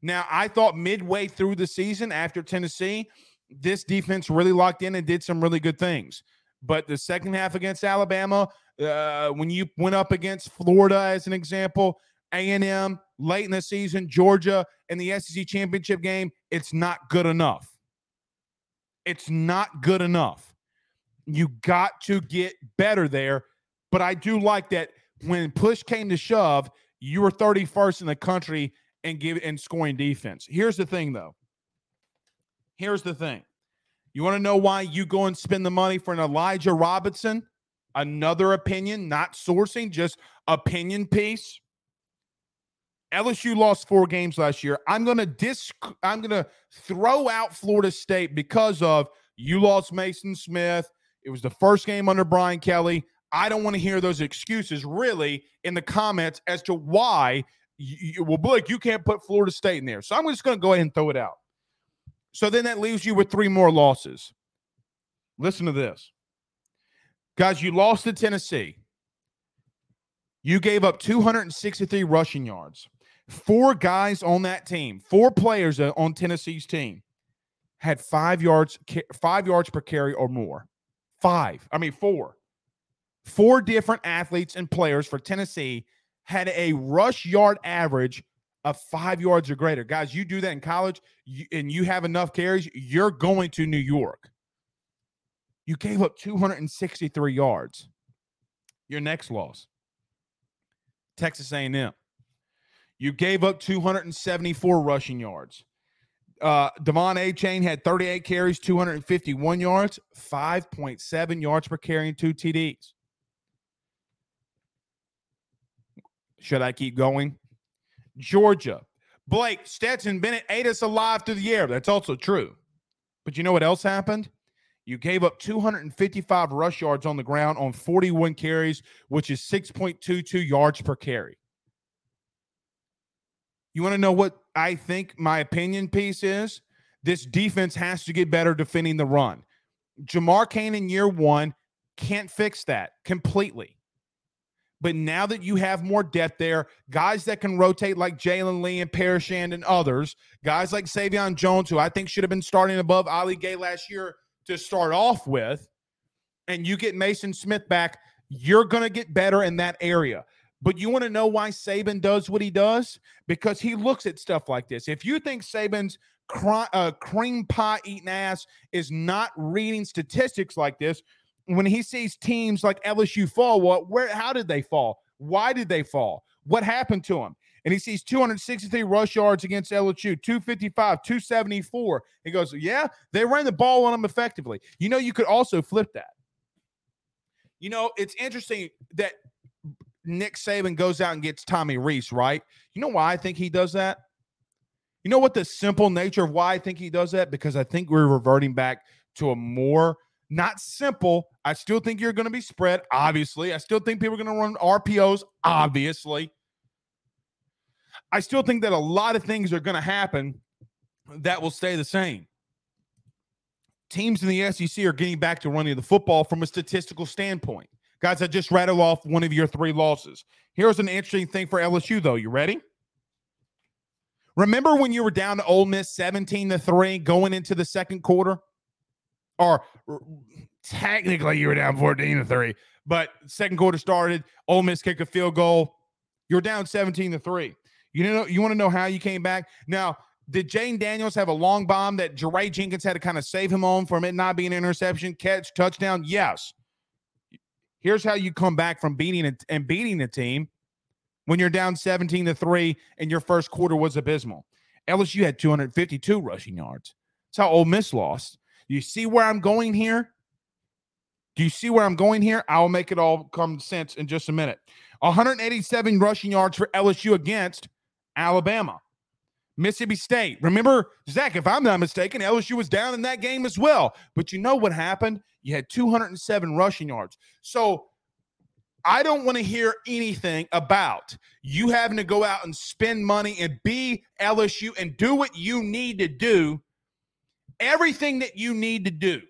Now, 0.00 0.24
I 0.30 0.48
thought 0.48 0.76
midway 0.76 1.28
through 1.28 1.56
the 1.56 1.66
season 1.66 2.10
after 2.10 2.42
Tennessee, 2.42 3.08
this 3.50 3.84
defense 3.84 4.28
really 4.28 4.52
locked 4.52 4.82
in 4.82 4.96
and 4.96 5.06
did 5.06 5.22
some 5.22 5.40
really 5.40 5.60
good 5.60 5.78
things. 5.78 6.24
But 6.62 6.86
the 6.86 6.96
second 6.96 7.34
half 7.34 7.54
against 7.54 7.84
Alabama, 7.84 8.48
uh, 8.80 9.28
when 9.30 9.50
you 9.50 9.66
went 9.76 9.94
up 9.94 10.12
against 10.12 10.50
Florida 10.50 10.98
as 10.98 11.26
an 11.26 11.32
example, 11.32 12.00
A&M 12.32 12.98
late 13.18 13.44
in 13.44 13.50
the 13.50 13.62
season, 13.62 14.08
Georgia 14.08 14.64
in 14.88 14.98
the 14.98 15.18
SEC 15.18 15.46
championship 15.46 16.00
game, 16.02 16.30
it's 16.50 16.72
not 16.72 17.08
good 17.08 17.26
enough. 17.26 17.68
It's 19.04 19.28
not 19.28 19.82
good 19.82 20.02
enough. 20.02 20.54
You 21.26 21.48
got 21.62 22.00
to 22.02 22.20
get 22.20 22.54
better 22.76 23.08
there. 23.08 23.44
But 23.90 24.02
I 24.02 24.14
do 24.14 24.40
like 24.40 24.70
that 24.70 24.90
when 25.26 25.50
push 25.50 25.82
came 25.82 26.08
to 26.08 26.16
shove, 26.16 26.70
you 27.00 27.20
were 27.20 27.30
31st 27.30 28.00
in 28.00 28.06
the 28.06 28.16
country 28.16 28.72
and 29.04 29.18
give 29.18 29.38
and 29.42 29.58
scoring 29.58 29.96
defense. 29.96 30.46
Here's 30.48 30.76
the 30.76 30.86
thing 30.86 31.12
though. 31.12 31.34
Here's 32.76 33.02
the 33.02 33.14
thing. 33.14 33.42
You 34.14 34.22
want 34.22 34.36
to 34.36 34.42
know 34.42 34.56
why 34.56 34.82
you 34.82 35.06
go 35.06 35.26
and 35.26 35.36
spend 35.36 35.64
the 35.64 35.70
money 35.70 35.98
for 35.98 36.12
an 36.12 36.20
Elijah 36.20 36.72
Robinson? 36.72 37.46
Another 37.94 38.52
opinion, 38.52 39.08
not 39.08 39.34
sourcing, 39.34 39.90
just 39.90 40.18
opinion 40.48 41.06
piece. 41.06 41.60
LSU 43.12 43.56
lost 43.56 43.88
four 43.88 44.06
games 44.06 44.38
last 44.38 44.64
year. 44.64 44.78
I'm 44.88 45.04
gonna 45.04 45.26
disc 45.26 45.74
I'm 46.02 46.20
gonna 46.20 46.46
throw 46.72 47.28
out 47.28 47.54
Florida 47.54 47.90
State 47.90 48.34
because 48.34 48.82
of 48.82 49.08
you 49.36 49.60
lost 49.60 49.92
Maason 49.92 50.36
Smith. 50.36 50.90
It 51.24 51.30
was 51.30 51.42
the 51.42 51.50
first 51.50 51.86
game 51.86 52.08
under 52.08 52.24
Brian 52.24 52.58
Kelly. 52.58 53.04
I 53.32 53.48
don't 53.48 53.64
want 53.64 53.74
to 53.74 53.80
hear 53.80 54.00
those 54.00 54.20
excuses 54.20 54.84
really 54.84 55.44
in 55.64 55.74
the 55.74 55.82
comments 55.82 56.40
as 56.46 56.62
to 56.64 56.74
why 56.74 57.44
you, 57.78 58.22
well, 58.24 58.38
Blake, 58.38 58.68
you 58.68 58.78
can't 58.78 59.04
put 59.04 59.24
Florida 59.24 59.50
State 59.50 59.78
in 59.78 59.86
there. 59.86 60.02
So 60.02 60.14
I'm 60.14 60.28
just 60.28 60.44
going 60.44 60.56
to 60.56 60.60
go 60.60 60.72
ahead 60.72 60.82
and 60.82 60.94
throw 60.94 61.10
it 61.10 61.16
out. 61.16 61.38
So 62.32 62.50
then 62.50 62.64
that 62.64 62.78
leaves 62.78 63.04
you 63.04 63.14
with 63.14 63.30
three 63.30 63.48
more 63.48 63.70
losses. 63.70 64.32
Listen 65.38 65.66
to 65.66 65.72
this. 65.72 66.12
Guys, 67.36 67.62
you 67.62 67.72
lost 67.72 68.04
to 68.04 68.12
Tennessee. 68.12 68.76
You 70.42 70.60
gave 70.60 70.84
up 70.84 70.98
263 70.98 72.04
rushing 72.04 72.46
yards. 72.46 72.88
Four 73.28 73.74
guys 73.74 74.22
on 74.22 74.42
that 74.42 74.66
team, 74.66 75.00
four 75.00 75.30
players 75.30 75.80
on 75.80 76.14
Tennessee's 76.14 76.66
team 76.66 77.02
had 77.78 78.00
5 78.00 78.42
yards 78.42 78.78
5 79.12 79.46
yards 79.46 79.70
per 79.70 79.80
carry 79.80 80.12
or 80.12 80.28
more. 80.28 80.66
5. 81.20 81.68
I 81.72 81.78
mean 81.78 81.92
4 81.92 82.36
four 83.24 83.60
different 83.62 84.00
athletes 84.04 84.56
and 84.56 84.70
players 84.70 85.06
for 85.06 85.18
Tennessee 85.18 85.86
had 86.24 86.48
a 86.48 86.72
rush 86.72 87.24
yard 87.26 87.58
average 87.64 88.22
of 88.64 88.80
five 88.80 89.20
yards 89.20 89.50
or 89.50 89.56
greater. 89.56 89.84
Guys, 89.84 90.14
you 90.14 90.24
do 90.24 90.40
that 90.40 90.52
in 90.52 90.60
college 90.60 91.00
and 91.50 91.70
you 91.70 91.84
have 91.84 92.04
enough 92.04 92.32
carries, 92.32 92.68
you're 92.74 93.10
going 93.10 93.50
to 93.50 93.66
New 93.66 93.76
York. 93.76 94.30
You 95.66 95.76
gave 95.76 96.02
up 96.02 96.16
263 96.16 97.32
yards. 97.32 97.88
Your 98.88 99.00
next 99.00 99.30
loss, 99.30 99.68
Texas 101.16 101.52
A&M. 101.52 101.92
You 103.02 103.12
gave 103.12 103.42
up 103.42 103.58
274 103.58 104.80
rushing 104.80 105.18
yards. 105.18 105.64
Uh, 106.40 106.70
Devon 106.80 107.16
Achane 107.16 107.64
had 107.64 107.82
38 107.82 108.22
carries, 108.22 108.60
251 108.60 109.58
yards, 109.58 109.98
5.7 110.16 111.42
yards 111.42 111.66
per 111.66 111.78
carry, 111.78 112.06
and 112.10 112.16
two 112.16 112.32
TDs. 112.32 112.92
Should 116.38 116.62
I 116.62 116.70
keep 116.70 116.96
going? 116.96 117.38
Georgia. 118.18 118.82
Blake, 119.26 119.62
Stetson 119.64 120.20
Bennett 120.20 120.44
ate 120.48 120.68
us 120.68 120.82
alive 120.82 121.24
through 121.26 121.34
the 121.34 121.52
air. 121.52 121.66
That's 121.66 121.88
also 121.88 122.14
true. 122.14 122.54
But 123.24 123.36
you 123.36 123.42
know 123.42 123.52
what 123.52 123.64
else 123.64 123.82
happened? 123.82 124.30
You 124.84 124.96
gave 124.96 125.24
up 125.24 125.40
255 125.40 126.52
rush 126.52 126.80
yards 126.80 127.04
on 127.04 127.16
the 127.16 127.24
ground 127.24 127.58
on 127.58 127.72
41 127.72 128.34
carries, 128.34 128.80
which 129.08 129.28
is 129.28 129.40
6.22 129.40 130.48
yards 130.48 130.80
per 130.82 130.94
carry. 130.94 131.36
You 133.74 133.82
want 133.82 133.94
to 133.94 134.00
know 134.00 134.12
what 134.12 134.38
I 134.54 134.74
think 134.74 135.18
my 135.18 135.38
opinion 135.38 135.88
piece 135.88 136.22
is? 136.22 136.60
This 137.02 137.24
defense 137.24 137.74
has 137.74 138.04
to 138.04 138.12
get 138.12 138.30
better 138.30 138.54
defending 138.54 138.96
the 138.96 139.06
run. 139.06 139.42
Jamar 140.04 140.48
Cain 140.48 140.74
in 140.74 140.88
year 140.88 141.08
one 141.08 141.54
can't 141.96 142.30
fix 142.30 142.64
that 142.64 142.92
completely. 143.04 143.76
But 144.80 144.96
now 144.96 145.26
that 145.26 145.44
you 145.44 145.56
have 145.56 145.84
more 145.84 146.02
depth 146.02 146.38
there, 146.38 146.66
guys 146.90 147.24
that 147.26 147.40
can 147.40 147.56
rotate 147.56 147.96
like 147.96 148.18
Jalen 148.18 148.62
Lee 148.62 148.80
and 148.80 148.92
Paris 148.92 149.22
Shand 149.22 149.54
and 149.54 149.62
others, 149.64 150.16
guys 150.44 150.72
like 150.72 150.86
Sai'vion 150.86 151.36
Jones, 151.36 151.70
who 151.70 151.78
I 151.78 151.88
think 151.88 152.08
should 152.08 152.24
have 152.24 152.30
been 152.30 152.42
starting 152.42 152.78
above 152.78 153.06
Ali 153.06 153.36
Gaye 153.36 153.54
last 153.54 153.88
year 153.88 154.16
to 154.46 154.58
start 154.58 154.92
off 154.92 155.24
with, 155.26 155.68
and 156.48 156.66
you 156.66 156.76
get 156.76 156.96
Maason 156.96 157.34
Smith 157.34 157.68
back, 157.68 157.98
you're 158.28 158.64
going 158.64 158.82
to 158.82 158.90
get 158.90 159.14
better 159.14 159.44
in 159.44 159.56
that 159.58 159.76
area. 159.80 160.24
But 160.62 160.78
you 160.78 160.90
want 160.90 161.02
to 161.02 161.10
know 161.10 161.26
why 161.26 161.50
Saban 161.50 162.00
does 162.00 162.30
what 162.30 162.40
he 162.40 162.50
does? 162.50 163.00
Because 163.26 163.60
he 163.60 163.74
looks 163.74 164.06
at 164.06 164.18
stuff 164.18 164.48
like 164.48 164.68
this. 164.68 164.88
If 164.88 165.04
you 165.04 165.18
think 165.18 165.42
Saban's 165.42 165.98
cr- 166.28 166.70
uh, 166.72 166.92
cream 166.92 167.44
pie 167.46 167.80
eating 167.84 168.08
ass 168.08 168.46
is 168.70 168.90
not 168.90 169.32
reading 169.36 169.84
statistics 169.84 170.56
like 170.56 170.78
this, 170.78 171.02
when 171.46 171.66
he 171.66 171.82
sees 171.82 172.16
teams 172.16 172.62
like 172.62 172.82
LSU 172.84 173.30
fall, 173.30 173.60
what, 173.60 173.90
where, 173.90 174.08
how 174.08 174.32
did 174.32 174.46
they 174.46 174.62
fall? 174.62 175.00
Why 175.18 175.52
did 175.52 175.68
they 175.68 175.82
fall? 175.82 176.24
What 176.44 176.62
happened 176.62 177.04
to 177.04 177.14
them? 177.14 177.36
And 177.64 177.72
he 177.72 177.78
sees 177.78 178.02
263 178.02 178.82
rush 178.82 179.14
yards 179.14 179.44
against 179.44 179.70
LSU, 179.70 180.20
255, 180.20 181.02
274. 181.02 182.02
He 182.24 182.30
goes, 182.30 182.52
Yeah, 182.52 182.88
they 183.12 183.24
ran 183.24 183.44
the 183.44 183.52
ball 183.52 183.84
on 183.84 183.92
them 183.92 184.04
effectively. 184.04 184.60
You 184.78 184.88
know, 184.88 184.98
you 184.98 185.12
could 185.12 185.26
also 185.26 185.62
flip 185.62 185.92
that. 185.94 186.10
You 187.60 187.70
know, 187.70 187.92
it's 187.96 188.16
interesting 188.18 188.68
that 188.94 189.12
Nick 190.04 190.36
Saban 190.36 190.76
goes 190.76 191.00
out 191.00 191.12
and 191.12 191.22
gets 191.22 191.44
Tommy 191.44 191.78
Rees, 191.78 192.12
right? 192.12 192.42
You 192.74 192.82
know 192.82 192.88
why 192.88 193.12
I 193.12 193.16
think 193.16 193.36
he 193.38 193.48
does 193.48 193.72
that? 193.72 193.98
You 195.04 195.10
know 195.10 195.18
what 195.18 195.34
the 195.34 195.44
simple 195.44 195.90
nature 195.90 196.24
of 196.24 196.30
why 196.30 196.54
I 196.54 196.58
think 196.58 196.78
he 196.78 196.90
does 196.90 197.12
that? 197.12 197.30
Because 197.30 197.56
I 197.56 197.64
think 197.64 197.90
we're 197.90 198.06
reverting 198.06 198.54
back 198.54 198.82
to 199.16 199.30
a 199.30 199.36
more 199.36 199.96
not 200.30 200.60
simple. 200.60 201.26
I 201.44 201.52
still 201.52 201.78
think 201.78 202.00
you're 202.00 202.14
going 202.14 202.24
to 202.24 202.30
be 202.30 202.40
spread, 202.40 202.80
obviously. 202.90 203.52
I 203.52 203.58
still 203.58 203.80
think 203.80 204.00
people 204.00 204.14
are 204.18 204.24
going 204.24 204.34
to 204.34 204.40
run 204.40 204.54
RPOs, 204.54 205.22
obviously. 205.44 206.32
I 208.10 208.20
still 208.20 208.42
think 208.42 208.62
that 208.62 208.72
a 208.72 208.78
lot 208.78 209.14
of 209.14 209.24
things 209.24 209.52
are 209.52 209.60
going 209.60 209.74
to 209.74 209.82
happen 209.82 210.40
that 211.18 211.42
will 211.42 211.50
stay 211.50 211.76
the 211.76 211.84
same. 211.84 212.26
Teams 213.90 214.22
in 214.22 214.28
the 214.28 214.50
SEC 214.52 214.84
are 214.86 214.92
getting 214.92 215.18
back 215.18 215.40
to 215.40 215.50
running 215.50 215.76
the 215.76 215.82
football 215.82 216.24
from 216.24 216.42
a 216.42 216.46
statistical 216.46 217.04
standpoint. 217.04 217.68
Guys, 218.02 218.20
I 218.20 218.26
just 218.26 218.50
rattled 218.50 218.80
off 218.80 219.06
one 219.06 219.22
of 219.22 219.32
your 219.32 219.46
three 219.46 219.72
losses. 219.72 220.24
Here's 220.54 220.80
an 220.80 220.88
interesting 220.88 221.28
thing 221.28 221.46
for 221.46 221.60
LSU, 221.60 222.02
though. 222.02 222.16
You 222.16 222.30
ready? 222.30 222.60
Remember 224.36 224.74
when 224.74 224.92
you 224.92 225.04
were 225.04 225.10
down 225.10 225.36
to 225.36 225.44
Ole 225.44 225.66
Miss 225.66 225.94
17 225.94 226.48
to 226.50 226.58
3 226.58 226.98
going 226.98 227.32
into 227.32 227.54
the 227.54 227.64
second 227.64 228.02
quarter? 228.02 228.38
Or 229.38 229.62
technically 230.64 231.38
you 231.38 231.48
were 231.48 231.54
down 231.54 231.76
14 231.76 232.18
to 232.18 232.24
3, 232.24 232.54
but 232.86 233.10
second 233.26 233.56
quarter 233.56 233.78
started, 233.78 234.24
Ole 234.48 234.62
Miss 234.62 234.82
kicked 234.82 235.00
a 235.00 235.06
field 235.06 235.34
goal. 235.34 235.74
You're 236.28 236.40
down 236.40 236.66
17 236.66 237.12
to 237.12 237.18
3. 237.18 237.54
You 237.92 238.04
know, 238.04 238.26
you 238.26 238.40
want 238.40 238.52
to 238.52 238.58
know 238.58 238.70
how 238.70 238.86
you 238.86 238.98
came 238.98 239.22
back? 239.22 239.48
Now, 239.68 239.96
did 240.30 240.48
Jayden 240.50 240.78
Daniels 240.78 241.14
have 241.14 241.28
a 241.28 241.32
long 241.32 241.66
bomb 241.66 241.96
that 241.98 242.16
Jaray 242.16 242.50
Jenkins 242.50 242.84
had 242.84 242.94
to 242.94 243.00
kind 243.00 243.18
of 243.18 243.24
save 243.24 243.52
him 243.52 243.64
on 243.64 243.86
from 243.86 244.04
it 244.04 244.14
not 244.14 244.36
being 244.36 244.52
an 244.52 244.58
interception, 244.58 245.14
catch, 245.14 245.52
touchdown? 245.54 246.02
Yes. 246.04 246.54
Here's 247.82 248.04
how 248.04 248.14
you 248.14 248.32
come 248.32 248.56
back 248.56 248.80
from 248.80 248.94
beating 248.94 249.24
it 249.24 249.44
and 249.48 249.66
beating 249.66 250.00
a 250.00 250.08
team 250.08 250.48
when 251.26 251.38
you're 251.38 251.50
down 251.50 251.76
17 251.76 252.26
to 252.26 252.34
3 252.34 252.76
and 252.98 253.10
your 253.10 253.20
first 253.20 253.50
quarter 253.50 253.76
was 253.76 253.96
abysmal. 253.96 254.46
LSU 254.88 255.22
had 255.22 255.38
252 255.38 256.20
rushing 256.20 256.56
yards. 256.56 256.94
That's 257.28 257.38
how 257.38 257.50
Ole 257.52 257.64
Miss 257.64 257.92
lost. 257.92 258.38
You 258.68 258.80
see 258.80 259.06
where 259.06 259.24
I'm 259.24 259.40
going 259.40 259.74
here? 259.74 260.10
Do 261.34 261.42
you 261.42 261.50
see 261.50 261.70
where 261.70 261.84
I'm 261.84 261.96
going 261.96 262.22
here? 262.22 262.44
I'll 262.48 262.68
make 262.68 262.92
it 262.92 262.98
all 262.98 263.24
come 263.24 263.58
sense 263.58 263.94
in 263.94 264.06
just 264.06 264.28
a 264.28 264.32
minute. 264.32 264.58
187 265.00 265.98
rushing 265.98 266.32
yards 266.32 266.56
for 266.56 266.68
LSU 266.74 267.14
against 267.14 267.68
Alabama. 268.16 268.80
Mississippi 269.56 269.96
State. 269.96 270.38
Remember, 270.40 270.90
Zach, 271.08 271.36
if 271.36 271.46
I'm 271.46 271.62
not 271.62 271.80
mistaken, 271.80 272.20
LSU 272.20 272.56
was 272.56 272.68
down 272.68 272.94
in 272.94 273.02
that 273.02 273.20
game 273.20 273.44
as 273.44 273.58
well. 273.58 273.94
But 274.16 274.32
you 274.32 274.38
know 274.38 274.56
what 274.56 274.72
happened? 274.72 275.20
You 275.42 275.54
had 275.54 275.66
207 275.70 276.56
rushing 276.56 276.88
yards. 276.88 277.18
So 277.42 277.86
I 278.84 279.02
don't 279.02 279.24
want 279.24 279.36
to 279.38 279.44
hear 279.44 279.74
anything 279.86 280.48
about 280.52 281.16
you 281.42 281.70
having 281.70 281.96
to 281.98 282.04
go 282.04 282.24
out 282.24 282.44
and 282.44 282.54
spend 282.54 283.06
money 283.06 283.36
and 283.40 283.58
be 283.62 284.04
LSU 284.20 284.70
and 284.78 284.96
do 284.96 285.14
what 285.14 285.36
you 285.36 285.62
need 285.62 285.98
to 285.98 286.08
do, 286.08 286.62
everything 287.60 288.20
that 288.20 288.36
you 288.36 288.54
need 288.54 288.84
to 288.86 288.90
do 288.90 289.20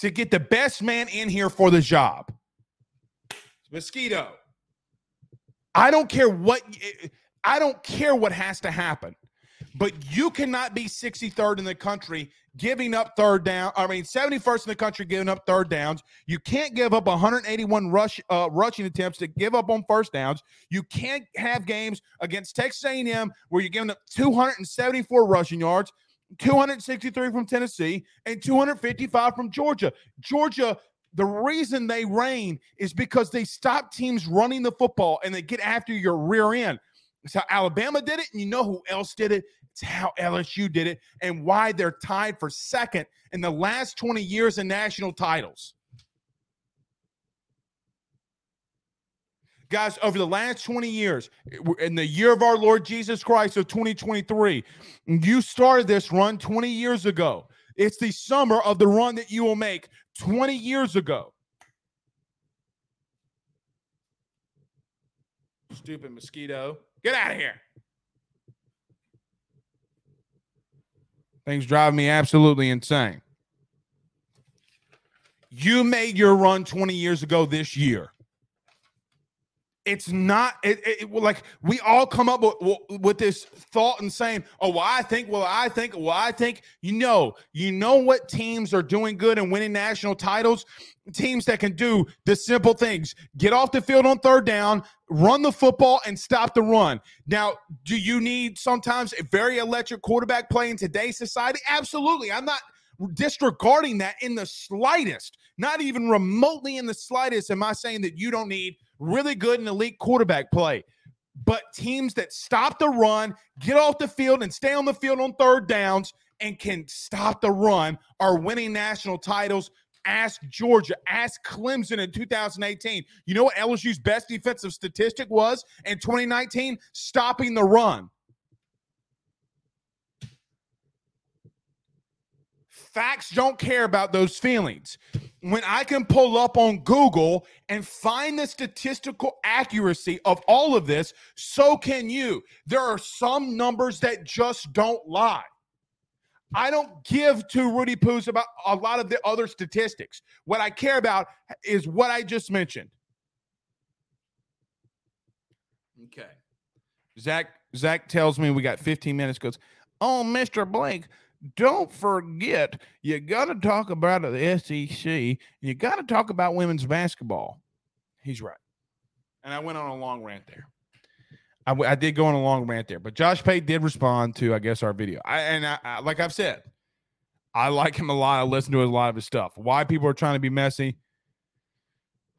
to 0.00 0.10
get 0.10 0.30
the 0.30 0.40
best 0.40 0.82
man 0.82 1.08
in 1.08 1.28
here 1.28 1.48
for 1.48 1.70
the 1.70 1.80
job. 1.80 2.32
Mosquito. 3.70 4.32
I 5.74 5.90
don't 5.90 6.08
care 6.08 6.28
what 6.28 6.62
I 7.44 7.58
don't 7.58 7.82
care 7.82 8.14
what 8.14 8.32
has 8.32 8.60
to 8.60 8.70
happen. 8.70 9.14
But 9.74 9.92
you 10.10 10.30
cannot 10.30 10.74
be 10.74 10.84
63rd 10.84 11.58
in 11.58 11.64
the 11.64 11.74
country 11.74 12.30
giving 12.56 12.94
up 12.94 13.14
third 13.16 13.44
down. 13.44 13.72
I 13.76 13.86
mean, 13.86 14.04
71st 14.04 14.66
in 14.66 14.70
the 14.70 14.76
country 14.76 15.06
giving 15.06 15.28
up 15.28 15.46
third 15.46 15.70
downs. 15.70 16.02
You 16.26 16.38
can't 16.38 16.74
give 16.74 16.92
up 16.92 17.06
181 17.06 17.90
rush 17.90 18.20
uh, 18.28 18.48
rushing 18.52 18.84
attempts 18.84 19.18
to 19.18 19.26
give 19.26 19.54
up 19.54 19.70
on 19.70 19.84
first 19.88 20.12
downs. 20.12 20.42
You 20.70 20.82
can't 20.82 21.24
have 21.36 21.64
games 21.64 22.02
against 22.20 22.54
Texas 22.54 22.84
A&M 22.84 23.32
where 23.48 23.62
you're 23.62 23.70
giving 23.70 23.90
up 23.90 23.98
274 24.10 25.26
rushing 25.26 25.60
yards, 25.60 25.90
263 26.38 27.30
from 27.30 27.46
Tennessee, 27.46 28.04
and 28.26 28.42
255 28.42 29.34
from 29.34 29.50
Georgia. 29.50 29.92
Georgia 30.20 30.76
the 31.14 31.24
reason 31.24 31.86
they 31.86 32.04
reign 32.04 32.58
is 32.78 32.92
because 32.92 33.30
they 33.30 33.44
stop 33.44 33.92
teams 33.92 34.26
running 34.26 34.62
the 34.62 34.72
football 34.72 35.20
and 35.24 35.34
they 35.34 35.42
get 35.42 35.60
after 35.60 35.92
your 35.92 36.16
rear 36.16 36.54
end. 36.54 36.78
It's 37.24 37.34
how 37.34 37.44
Alabama 37.48 38.02
did 38.02 38.18
it, 38.18 38.28
and 38.32 38.40
you 38.40 38.46
know 38.46 38.64
who 38.64 38.82
else 38.88 39.14
did 39.14 39.32
it? 39.32 39.44
It's 39.70 39.82
how 39.82 40.12
LSU 40.18 40.70
did 40.70 40.86
it, 40.86 41.00
and 41.20 41.44
why 41.44 41.72
they're 41.72 41.96
tied 42.04 42.38
for 42.38 42.50
second 42.50 43.06
in 43.32 43.40
the 43.40 43.50
last 43.50 43.96
20 43.96 44.20
years 44.20 44.58
in 44.58 44.68
national 44.68 45.12
titles. 45.12 45.74
Guys, 49.70 49.98
over 50.02 50.18
the 50.18 50.26
last 50.26 50.64
20 50.64 50.86
years, 50.86 51.30
in 51.78 51.94
the 51.94 52.04
year 52.04 52.30
of 52.32 52.42
our 52.42 52.58
Lord 52.58 52.84
Jesus 52.84 53.24
Christ 53.24 53.56
of 53.56 53.66
2023, 53.68 54.62
you 55.06 55.40
started 55.40 55.86
this 55.86 56.12
run 56.12 56.36
20 56.36 56.68
years 56.68 57.06
ago. 57.06 57.48
It's 57.76 57.96
the 57.96 58.10
summer 58.10 58.60
of 58.60 58.78
the 58.78 58.86
run 58.86 59.14
that 59.14 59.30
you 59.30 59.44
will 59.44 59.56
make 59.56 59.88
20 60.18 60.54
years 60.54 60.94
ago. 60.94 61.32
Stupid 65.72 66.12
mosquito. 66.12 66.76
Get 67.04 67.14
out 67.14 67.32
of 67.32 67.36
here. 67.36 67.60
Things 71.44 71.66
drive 71.66 71.94
me 71.94 72.08
absolutely 72.08 72.70
insane. 72.70 73.20
You 75.50 75.82
made 75.84 76.16
your 76.16 76.36
run 76.36 76.64
20 76.64 76.94
years 76.94 77.22
ago 77.22 77.44
this 77.44 77.76
year 77.76 78.11
it's 79.84 80.10
not 80.10 80.54
it, 80.62 80.78
it, 80.86 81.02
it, 81.02 81.12
like 81.12 81.42
we 81.62 81.80
all 81.80 82.06
come 82.06 82.28
up 82.28 82.42
with, 82.42 82.78
with 83.00 83.18
this 83.18 83.44
thought 83.44 84.00
and 84.00 84.12
saying 84.12 84.44
oh 84.60 84.68
well 84.68 84.84
i 84.84 85.02
think 85.02 85.28
well 85.28 85.44
i 85.46 85.68
think 85.68 85.94
well 85.96 86.10
i 86.10 86.32
think. 86.32 86.62
You 86.80 86.92
know 86.92 87.34
you 87.52 87.72
know 87.72 87.96
what 87.96 88.28
teams 88.28 88.74
are 88.74 88.82
doing 88.82 89.16
good 89.16 89.38
and 89.38 89.50
winning 89.50 89.72
national 89.72 90.14
titles? 90.14 90.64
Teams 91.12 91.44
that 91.46 91.58
can 91.58 91.74
do 91.74 92.06
the 92.26 92.36
simple 92.36 92.74
things. 92.74 93.14
Get 93.36 93.52
off 93.52 93.72
the 93.72 93.80
field 93.80 94.06
on 94.06 94.18
third 94.18 94.44
down 94.44 94.82
run 95.10 95.42
the 95.42 95.52
football 95.52 96.00
and 96.06 96.18
stop 96.18 96.54
the 96.54 96.62
run. 96.62 97.00
Now 97.26 97.54
do 97.84 97.96
you 97.96 98.20
need 98.20 98.58
sometimes 98.58 99.12
a 99.18 99.24
very 99.24 99.58
electric 99.58 100.02
quarterback 100.02 100.48
play 100.48 100.70
in 100.70 100.76
today's 100.76 101.18
society? 101.18 101.60
Absolutely. 101.68 102.30
I'm 102.32 102.44
not 102.44 102.60
disregarding 103.14 103.98
that 103.98 104.16
in 104.22 104.34
the 104.34 104.46
slightest. 104.46 105.38
Not 105.58 105.80
even 105.80 106.08
remotely 106.08 106.76
in 106.76 106.86
the 106.86 106.94
slightest 106.94 107.50
am 107.50 107.62
i 107.62 107.72
saying 107.72 108.02
that 108.02 108.18
you 108.18 108.30
don't 108.30 108.48
need 108.48 108.76
really 109.02 109.34
good 109.34 109.58
and 109.58 109.68
elite 109.68 109.98
quarterback 109.98 110.50
play. 110.52 110.84
But 111.44 111.62
teams 111.74 112.14
that 112.14 112.32
stop 112.32 112.78
the 112.78 112.88
run, 112.88 113.34
get 113.58 113.76
off 113.76 113.98
the 113.98 114.08
field, 114.08 114.42
and 114.42 114.52
stay 114.52 114.74
on 114.74 114.84
the 114.84 114.94
field 114.94 115.20
on 115.20 115.34
third 115.34 115.66
downs 115.66 116.12
and 116.40 116.58
can 116.58 116.84
stop 116.88 117.40
the 117.40 117.50
run 117.50 117.98
are 118.20 118.38
winning 118.38 118.72
national 118.72 119.18
titles. 119.18 119.70
Ask 120.04 120.40
Georgia, 120.48 120.96
ask 121.08 121.44
Clemson 121.44 121.98
in 121.98 122.10
2018. 122.10 123.04
You 123.24 123.34
know 123.34 123.44
what 123.44 123.54
LSU's 123.54 123.98
best 123.98 124.28
defensive 124.28 124.72
statistic 124.72 125.30
was 125.30 125.64
in 125.84 125.98
2019? 125.98 126.76
Stopping 126.92 127.54
the 127.54 127.62
run. 127.62 128.10
Facts 132.92 133.30
don't 133.30 133.58
care 133.58 133.84
about 133.84 134.12
those 134.12 134.36
feelings. 134.36 134.98
When 135.40 135.62
I 135.66 135.82
can 135.82 136.04
pull 136.04 136.36
up 136.36 136.58
on 136.58 136.80
Google 136.80 137.46
and 137.68 137.86
find 137.86 138.38
the 138.38 138.46
statistical 138.46 139.38
accuracy 139.44 140.20
of 140.24 140.40
all 140.46 140.76
of 140.76 140.86
this, 140.86 141.14
so 141.34 141.76
can 141.76 142.10
you. 142.10 142.42
There 142.66 142.80
are 142.80 142.98
some 142.98 143.56
numbers 143.56 143.98
that 144.00 144.24
just 144.24 144.72
don't 144.72 145.06
lie. 145.08 145.42
I 146.54 146.70
don't 146.70 147.02
give 147.04 147.48
to 147.48 147.72
Rudy 147.72 147.96
Poos 147.96 148.28
about 148.28 148.44
a 148.66 148.76
lot 148.76 149.00
of 149.00 149.08
the 149.08 149.18
other 149.24 149.46
statistics. 149.46 150.20
What 150.44 150.60
I 150.60 150.68
care 150.68 150.98
about 150.98 151.28
is 151.64 151.88
what 151.88 152.10
I 152.10 152.22
just 152.22 152.50
mentioned. 152.50 152.90
Okay. 156.04 156.28
Zach 157.18 157.54
Zach 157.74 158.06
tells 158.08 158.38
me 158.38 158.50
we 158.50 158.60
got 158.60 158.78
15 158.78 159.16
minutes. 159.16 159.38
Goes, 159.38 159.58
oh, 160.02 160.22
Mr. 160.26 160.70
Blake, 160.70 161.06
don't 161.56 161.92
forget 161.92 162.80
you 163.02 163.20
got 163.20 163.46
to 163.46 163.54
talk 163.56 163.90
about 163.90 164.22
the 164.22 164.58
SEC. 164.58 165.38
You 165.60 165.74
got 165.74 165.96
to 165.96 166.04
talk 166.04 166.30
about 166.30 166.54
women's 166.54 166.86
basketball. 166.86 167.60
He's 168.22 168.40
right. 168.40 168.56
And 169.44 169.52
I 169.52 169.58
went 169.58 169.78
on 169.78 169.90
a 169.90 169.96
long 169.96 170.22
rant 170.22 170.44
there. 170.46 170.66
I, 171.66 171.72
I 171.72 171.94
did 171.94 172.12
go 172.12 172.26
on 172.26 172.34
a 172.34 172.42
long 172.42 172.66
rant 172.66 172.88
there, 172.88 172.98
but 172.98 173.14
Josh 173.14 173.42
Pate 173.42 173.66
did 173.66 173.82
respond 173.82 174.36
to, 174.36 174.54
I 174.54 174.58
guess, 174.58 174.82
our 174.82 174.92
video. 174.92 175.20
I, 175.24 175.40
and 175.40 175.66
I, 175.66 175.78
I, 175.84 176.00
like 176.00 176.20
I've 176.20 176.32
said, 176.32 176.62
I 177.54 177.68
like 177.68 177.96
him 177.96 178.10
a 178.10 178.14
lot. 178.14 178.40
I 178.40 178.42
listen 178.42 178.72
to 178.72 178.82
a 178.82 178.84
lot 178.84 179.10
of 179.10 179.16
his 179.16 179.26
stuff. 179.26 179.52
Why 179.56 179.84
people 179.84 180.08
are 180.08 180.14
trying 180.14 180.34
to 180.34 180.40
be 180.40 180.50
messy? 180.50 180.96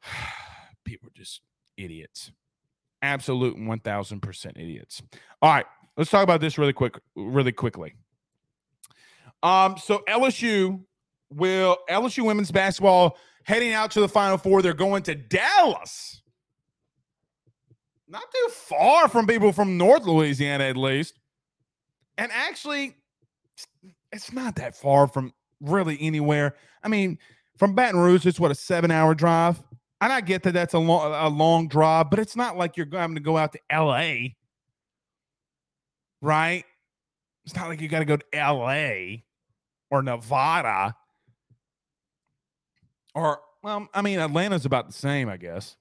people 0.84 1.08
are 1.08 1.16
just 1.16 1.40
idiots. 1.76 2.32
Absolute 3.02 3.56
1000% 3.56 4.46
idiots. 4.56 5.02
All 5.40 5.52
right, 5.52 5.66
let's 5.96 6.10
talk 6.10 6.22
about 6.22 6.40
this 6.40 6.58
really 6.58 6.72
quick, 6.72 6.98
really 7.14 7.52
quickly. 7.52 7.94
Um, 9.44 9.76
so 9.76 10.02
LSU 10.08 10.82
will 11.30 11.76
LSU 11.90 12.24
women's 12.24 12.50
basketball 12.50 13.18
heading 13.44 13.74
out 13.74 13.90
to 13.92 14.00
the 14.00 14.08
Final 14.08 14.38
Four. 14.38 14.62
They're 14.62 14.72
going 14.72 15.02
to 15.04 15.14
Dallas. 15.14 16.22
Not 18.08 18.22
too 18.22 18.48
far 18.52 19.06
from 19.08 19.26
people 19.26 19.52
from 19.52 19.76
North 19.76 20.04
Louisiana, 20.04 20.64
at 20.64 20.78
least. 20.78 21.20
And 22.16 22.32
actually, 22.32 22.96
it's 24.12 24.32
not 24.32 24.56
that 24.56 24.74
far 24.76 25.06
from 25.06 25.32
really 25.60 25.98
anywhere. 26.00 26.54
I 26.82 26.88
mean, 26.88 27.18
from 27.58 27.74
Baton 27.74 28.00
Rouge, 28.00 28.24
it's 28.24 28.40
what 28.40 28.50
a 28.50 28.54
seven-hour 28.54 29.14
drive. 29.14 29.62
And 30.00 30.12
I 30.12 30.22
get 30.22 30.42
that 30.44 30.54
that's 30.54 30.74
a 30.74 30.78
long, 30.78 31.12
a 31.12 31.28
long 31.28 31.68
drive, 31.68 32.08
but 32.08 32.18
it's 32.18 32.36
not 32.36 32.56
like 32.56 32.76
you're 32.76 32.86
having 32.92 33.16
to 33.16 33.22
go 33.22 33.36
out 33.36 33.52
to 33.52 33.58
L.A. 33.68 34.36
Right? 36.22 36.64
It's 37.44 37.54
not 37.54 37.68
like 37.68 37.80
you 37.82 37.88
got 37.88 37.98
to 37.98 38.04
go 38.06 38.16
to 38.16 38.24
L.A 38.32 39.24
or 39.90 40.02
Nevada 40.02 40.94
or 43.14 43.40
well, 43.62 43.88
I 43.94 44.02
mean 44.02 44.18
Atlanta's 44.18 44.66
about 44.66 44.86
the 44.86 44.92
same, 44.92 45.28
I 45.28 45.36
guess. 45.36 45.76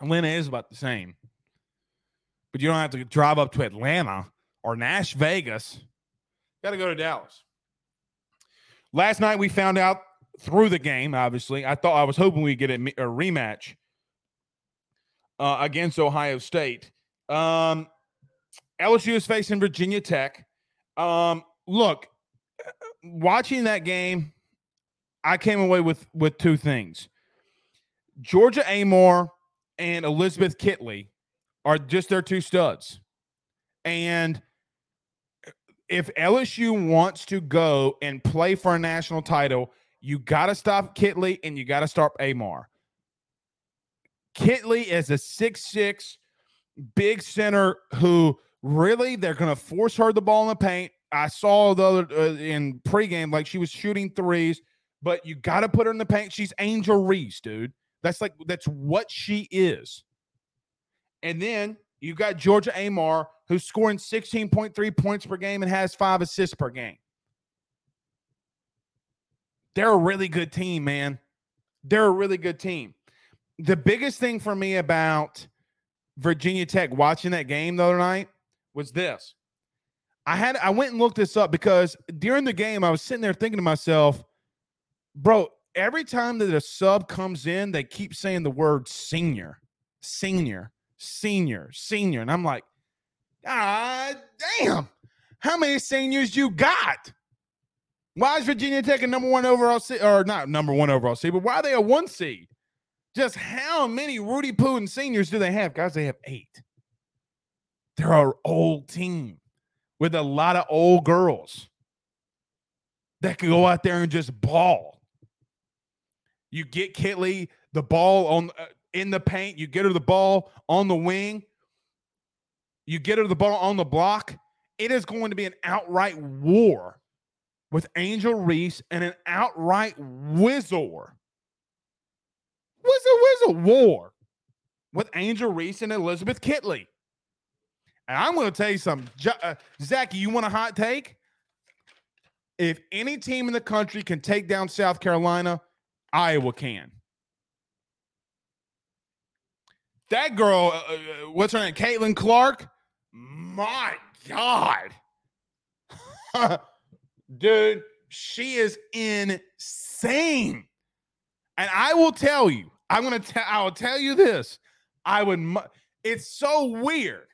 Atlanta 0.00 0.28
is 0.28 0.48
about 0.48 0.68
the 0.68 0.76
same. 0.76 1.14
But 2.52 2.60
you 2.60 2.68
don't 2.68 2.76
have 2.76 2.90
to 2.90 3.04
drive 3.04 3.38
up 3.38 3.52
to 3.52 3.62
Atlanta 3.62 4.26
or 4.62 4.76
Nash 4.76 5.14
Vegas. 5.14 5.80
Got 6.62 6.72
to 6.72 6.76
go 6.76 6.88
to 6.88 6.94
Dallas. 6.94 7.42
Last 8.92 9.20
night 9.20 9.38
we 9.38 9.48
found 9.48 9.78
out 9.78 10.02
through 10.40 10.68
the 10.68 10.78
game, 10.78 11.14
obviously. 11.14 11.64
I 11.64 11.74
thought 11.74 11.94
I 11.94 12.04
was 12.04 12.16
hoping 12.16 12.42
we'd 12.42 12.58
get 12.58 12.70
a, 12.70 12.74
a 12.74 13.06
rematch 13.06 13.76
uh, 15.38 15.58
against 15.60 15.98
Ohio 15.98 16.38
State. 16.38 16.90
Um, 17.28 17.88
LSU 18.80 19.14
is 19.14 19.26
facing 19.26 19.60
Virginia 19.60 20.00
Tech. 20.00 20.46
Um, 20.96 21.44
look, 21.66 22.06
watching 23.04 23.64
that 23.64 23.84
game, 23.84 24.32
I 25.22 25.36
came 25.36 25.60
away 25.60 25.80
with 25.80 26.06
with 26.14 26.38
two 26.38 26.56
things. 26.56 27.08
Georgia 28.20 28.62
Amoore 28.62 29.28
and 29.78 30.04
Elizabeth 30.04 30.56
Kitley 30.58 31.08
are 31.64 31.78
just 31.78 32.08
their 32.08 32.22
two 32.22 32.40
studs. 32.40 33.00
And 33.84 34.40
if 35.88 36.10
LSU 36.14 36.88
wants 36.88 37.24
to 37.26 37.40
go 37.40 37.96
and 38.02 38.22
play 38.22 38.54
for 38.54 38.74
a 38.74 38.78
national 38.78 39.22
title, 39.22 39.72
you 40.00 40.18
got 40.18 40.46
to 40.46 40.54
stop 40.54 40.96
Kitley 40.96 41.38
and 41.44 41.58
you 41.58 41.64
got 41.64 41.80
to 41.80 41.88
stop 41.88 42.16
Amoore. 42.20 42.64
Kitley 44.36 44.84
is 44.84 45.10
a 45.10 45.18
six-six 45.18 46.18
big 46.96 47.22
center 47.22 47.76
who 47.96 48.38
really 48.62 49.16
they're 49.16 49.34
going 49.34 49.54
to 49.54 49.60
force 49.60 49.96
her 49.96 50.12
the 50.12 50.22
ball 50.22 50.42
in 50.42 50.48
the 50.48 50.56
paint. 50.56 50.92
I 51.14 51.28
saw 51.28 51.74
the 51.74 51.82
other 51.82 52.06
uh, 52.12 52.34
in 52.34 52.80
pregame 52.80 53.32
like 53.32 53.46
she 53.46 53.58
was 53.58 53.70
shooting 53.70 54.10
threes, 54.10 54.60
but 55.02 55.24
you 55.24 55.34
got 55.34 55.60
to 55.60 55.68
put 55.68 55.86
her 55.86 55.90
in 55.90 55.98
the 55.98 56.06
paint. 56.06 56.32
She's 56.32 56.52
Angel 56.58 57.04
Reese, 57.04 57.40
dude. 57.40 57.72
That's 58.02 58.20
like 58.20 58.34
that's 58.46 58.66
what 58.66 59.10
she 59.10 59.48
is. 59.50 60.04
And 61.22 61.40
then 61.40 61.76
you 62.00 62.14
got 62.14 62.36
Georgia 62.36 62.70
Amoore, 62.72 63.26
who's 63.48 63.64
scoring 63.64 63.96
16.3 63.96 64.96
points 64.96 65.24
per 65.24 65.36
game 65.36 65.62
and 65.62 65.70
has 65.70 65.94
five 65.94 66.20
assists 66.20 66.54
per 66.54 66.68
game. 66.68 66.98
They're 69.74 69.90
a 69.90 69.96
really 69.96 70.28
good 70.28 70.52
team, 70.52 70.84
man. 70.84 71.18
They're 71.82 72.06
a 72.06 72.10
really 72.10 72.36
good 72.36 72.58
team. 72.58 72.94
The 73.58 73.76
biggest 73.76 74.20
thing 74.20 74.40
for 74.40 74.54
me 74.54 74.76
about 74.76 75.46
Virginia 76.18 76.66
Tech 76.66 76.92
watching 76.92 77.32
that 77.32 77.48
game 77.48 77.76
the 77.76 77.84
other 77.84 77.98
night 77.98 78.28
was 78.74 78.92
this 78.92 79.34
I 80.26 80.36
had 80.36 80.56
I 80.56 80.70
went 80.70 80.92
and 80.92 81.00
looked 81.00 81.16
this 81.16 81.36
up 81.36 81.52
because 81.52 81.96
during 82.18 82.44
the 82.44 82.52
game 82.52 82.82
I 82.82 82.90
was 82.90 83.02
sitting 83.02 83.20
there 83.20 83.34
thinking 83.34 83.58
to 83.58 83.62
myself, 83.62 84.22
bro, 85.14 85.48
every 85.74 86.04
time 86.04 86.38
that 86.38 86.54
a 86.54 86.60
sub 86.60 87.08
comes 87.08 87.46
in, 87.46 87.72
they 87.72 87.84
keep 87.84 88.14
saying 88.14 88.42
the 88.42 88.50
word 88.50 88.88
senior, 88.88 89.58
senior, 90.00 90.72
senior, 90.96 91.70
senior. 91.72 92.22
And 92.22 92.30
I'm 92.30 92.44
like, 92.44 92.64
ah, 93.46 94.14
damn, 94.58 94.88
how 95.40 95.58
many 95.58 95.78
seniors 95.78 96.34
you 96.34 96.50
got? 96.50 97.12
Why 98.14 98.38
is 98.38 98.46
Virginia 98.46 98.80
taking 98.80 99.10
number 99.10 99.28
one 99.28 99.44
overall 99.44 99.80
seed, 99.80 100.00
or 100.00 100.24
not 100.24 100.48
number 100.48 100.72
one 100.72 100.88
overall 100.88 101.16
seed, 101.16 101.32
but 101.32 101.42
why 101.42 101.56
are 101.56 101.62
they 101.62 101.72
a 101.74 101.80
one 101.80 102.06
seed? 102.06 102.48
Just 103.14 103.36
how 103.36 103.86
many 103.86 104.18
Rudy 104.18 104.52
Poo 104.52 104.86
seniors 104.86 105.30
do 105.30 105.38
they 105.38 105.52
have? 105.52 105.74
Guys, 105.74 105.94
they 105.94 106.06
have 106.06 106.16
eight. 106.24 106.62
They're 107.96 108.12
our 108.12 108.36
old 108.44 108.88
team 108.88 109.38
with 110.00 110.14
a 110.14 110.22
lot 110.22 110.56
of 110.56 110.64
old 110.68 111.04
girls 111.04 111.68
that 113.20 113.38
can 113.38 113.48
go 113.48 113.66
out 113.66 113.82
there 113.82 114.02
and 114.02 114.10
just 114.10 114.38
ball. 114.40 115.00
You 116.50 116.64
get 116.64 116.94
Kitley 116.94 117.48
the 117.72 117.82
ball 117.82 118.26
on 118.28 118.50
uh, 118.58 118.66
in 118.92 119.10
the 119.10 119.20
paint. 119.20 119.58
You 119.58 119.66
get 119.66 119.84
her 119.84 119.92
the 119.92 120.00
ball 120.00 120.52
on 120.68 120.88
the 120.88 120.94
wing. 120.94 121.42
You 122.86 122.98
get 122.98 123.18
her 123.18 123.26
the 123.26 123.34
ball 123.34 123.56
on 123.56 123.76
the 123.76 123.84
block. 123.84 124.36
It 124.78 124.90
is 124.90 125.04
going 125.04 125.30
to 125.30 125.36
be 125.36 125.46
an 125.46 125.54
outright 125.64 126.16
war 126.16 127.00
with 127.72 127.86
Angel 127.96 128.34
Reese 128.34 128.82
and 128.90 129.02
an 129.02 129.14
outright 129.26 129.94
whizzle. 129.98 131.10
Whizzle, 132.82 133.18
whizzle 133.22 133.62
war 133.62 134.12
with 134.92 135.08
Angel 135.14 135.52
Reese 135.52 135.82
and 135.82 135.92
Elizabeth 135.92 136.40
Kitley. 136.40 136.86
And 138.08 138.18
I'm 138.18 138.34
going 138.34 138.46
to 138.46 138.52
tell 138.52 138.70
you 138.70 138.78
something. 138.78 139.08
Uh, 139.42 139.54
Zachy, 139.82 140.18
you 140.18 140.30
want 140.30 140.46
a 140.46 140.50
hot 140.50 140.76
take? 140.76 141.16
If 142.58 142.80
any 142.92 143.16
team 143.16 143.46
in 143.46 143.52
the 143.52 143.60
country 143.60 144.02
can 144.02 144.20
take 144.20 144.46
down 144.46 144.68
South 144.68 145.00
Carolina, 145.00 145.60
Iowa 146.12 146.52
can. 146.52 146.92
That 150.10 150.36
girl, 150.36 150.70
uh, 150.72 150.92
uh 150.92 151.30
what's 151.30 151.52
her 151.52 151.58
name? 151.58 151.74
Caitlin 151.74 152.14
Clark. 152.14 152.68
My 153.12 153.94
God. 154.28 154.90
Dude, 157.38 157.82
she 158.08 158.54
is 158.54 158.78
insane. 158.92 160.66
And 161.56 161.70
I 161.74 161.94
will 161.94 162.12
tell 162.12 162.50
you, 162.50 162.70
I'm 162.90 163.02
going 163.02 163.20
to 163.20 163.32
tell, 163.32 163.44
I 163.48 163.62
will 163.62 163.72
tell 163.72 163.98
you 163.98 164.14
this. 164.14 164.58
I 165.04 165.22
would, 165.22 165.38
mu- 165.38 165.60
it's 166.02 166.28
so 166.28 166.66
weird 166.66 167.26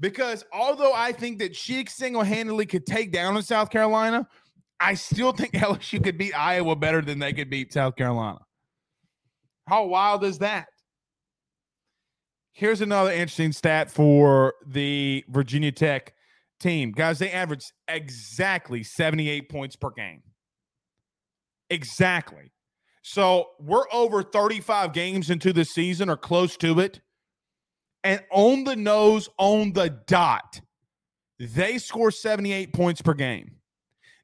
because 0.00 0.44
although 0.52 0.92
I 0.92 1.12
think 1.12 1.38
that 1.38 1.56
she 1.56 1.84
single 1.86 2.22
handedly 2.22 2.66
could 2.66 2.86
take 2.86 3.12
down 3.12 3.36
in 3.36 3.42
South 3.42 3.70
Carolina, 3.70 4.26
I 4.80 4.94
still 4.94 5.32
think 5.32 5.52
LSU 5.54 6.02
could 6.02 6.18
beat 6.18 6.38
Iowa 6.38 6.76
better 6.76 7.02
than 7.02 7.18
they 7.18 7.32
could 7.32 7.50
beat 7.50 7.72
South 7.72 7.96
Carolina. 7.96 8.38
How 9.66 9.84
wild 9.84 10.24
is 10.24 10.38
that? 10.38 10.68
Here's 12.52 12.80
another 12.80 13.12
interesting 13.12 13.52
stat 13.52 13.90
for 13.90 14.54
the 14.66 15.24
Virginia 15.28 15.70
Tech 15.70 16.14
team. 16.58 16.90
Guys, 16.90 17.18
they 17.18 17.30
average 17.30 17.64
exactly 17.86 18.82
78 18.82 19.48
points 19.48 19.76
per 19.76 19.90
game. 19.90 20.22
Exactly. 21.70 22.52
So 23.02 23.50
we're 23.60 23.84
over 23.92 24.22
35 24.22 24.92
games 24.92 25.30
into 25.30 25.52
the 25.52 25.64
season 25.64 26.10
or 26.10 26.16
close 26.16 26.56
to 26.58 26.80
it 26.80 27.00
and 28.04 28.22
on 28.30 28.64
the 28.64 28.76
nose, 28.76 29.28
on 29.38 29.72
the 29.72 29.90
dot, 30.06 30.60
they 31.38 31.78
score 31.78 32.10
78 32.10 32.72
points 32.72 33.02
per 33.02 33.14
game. 33.14 33.56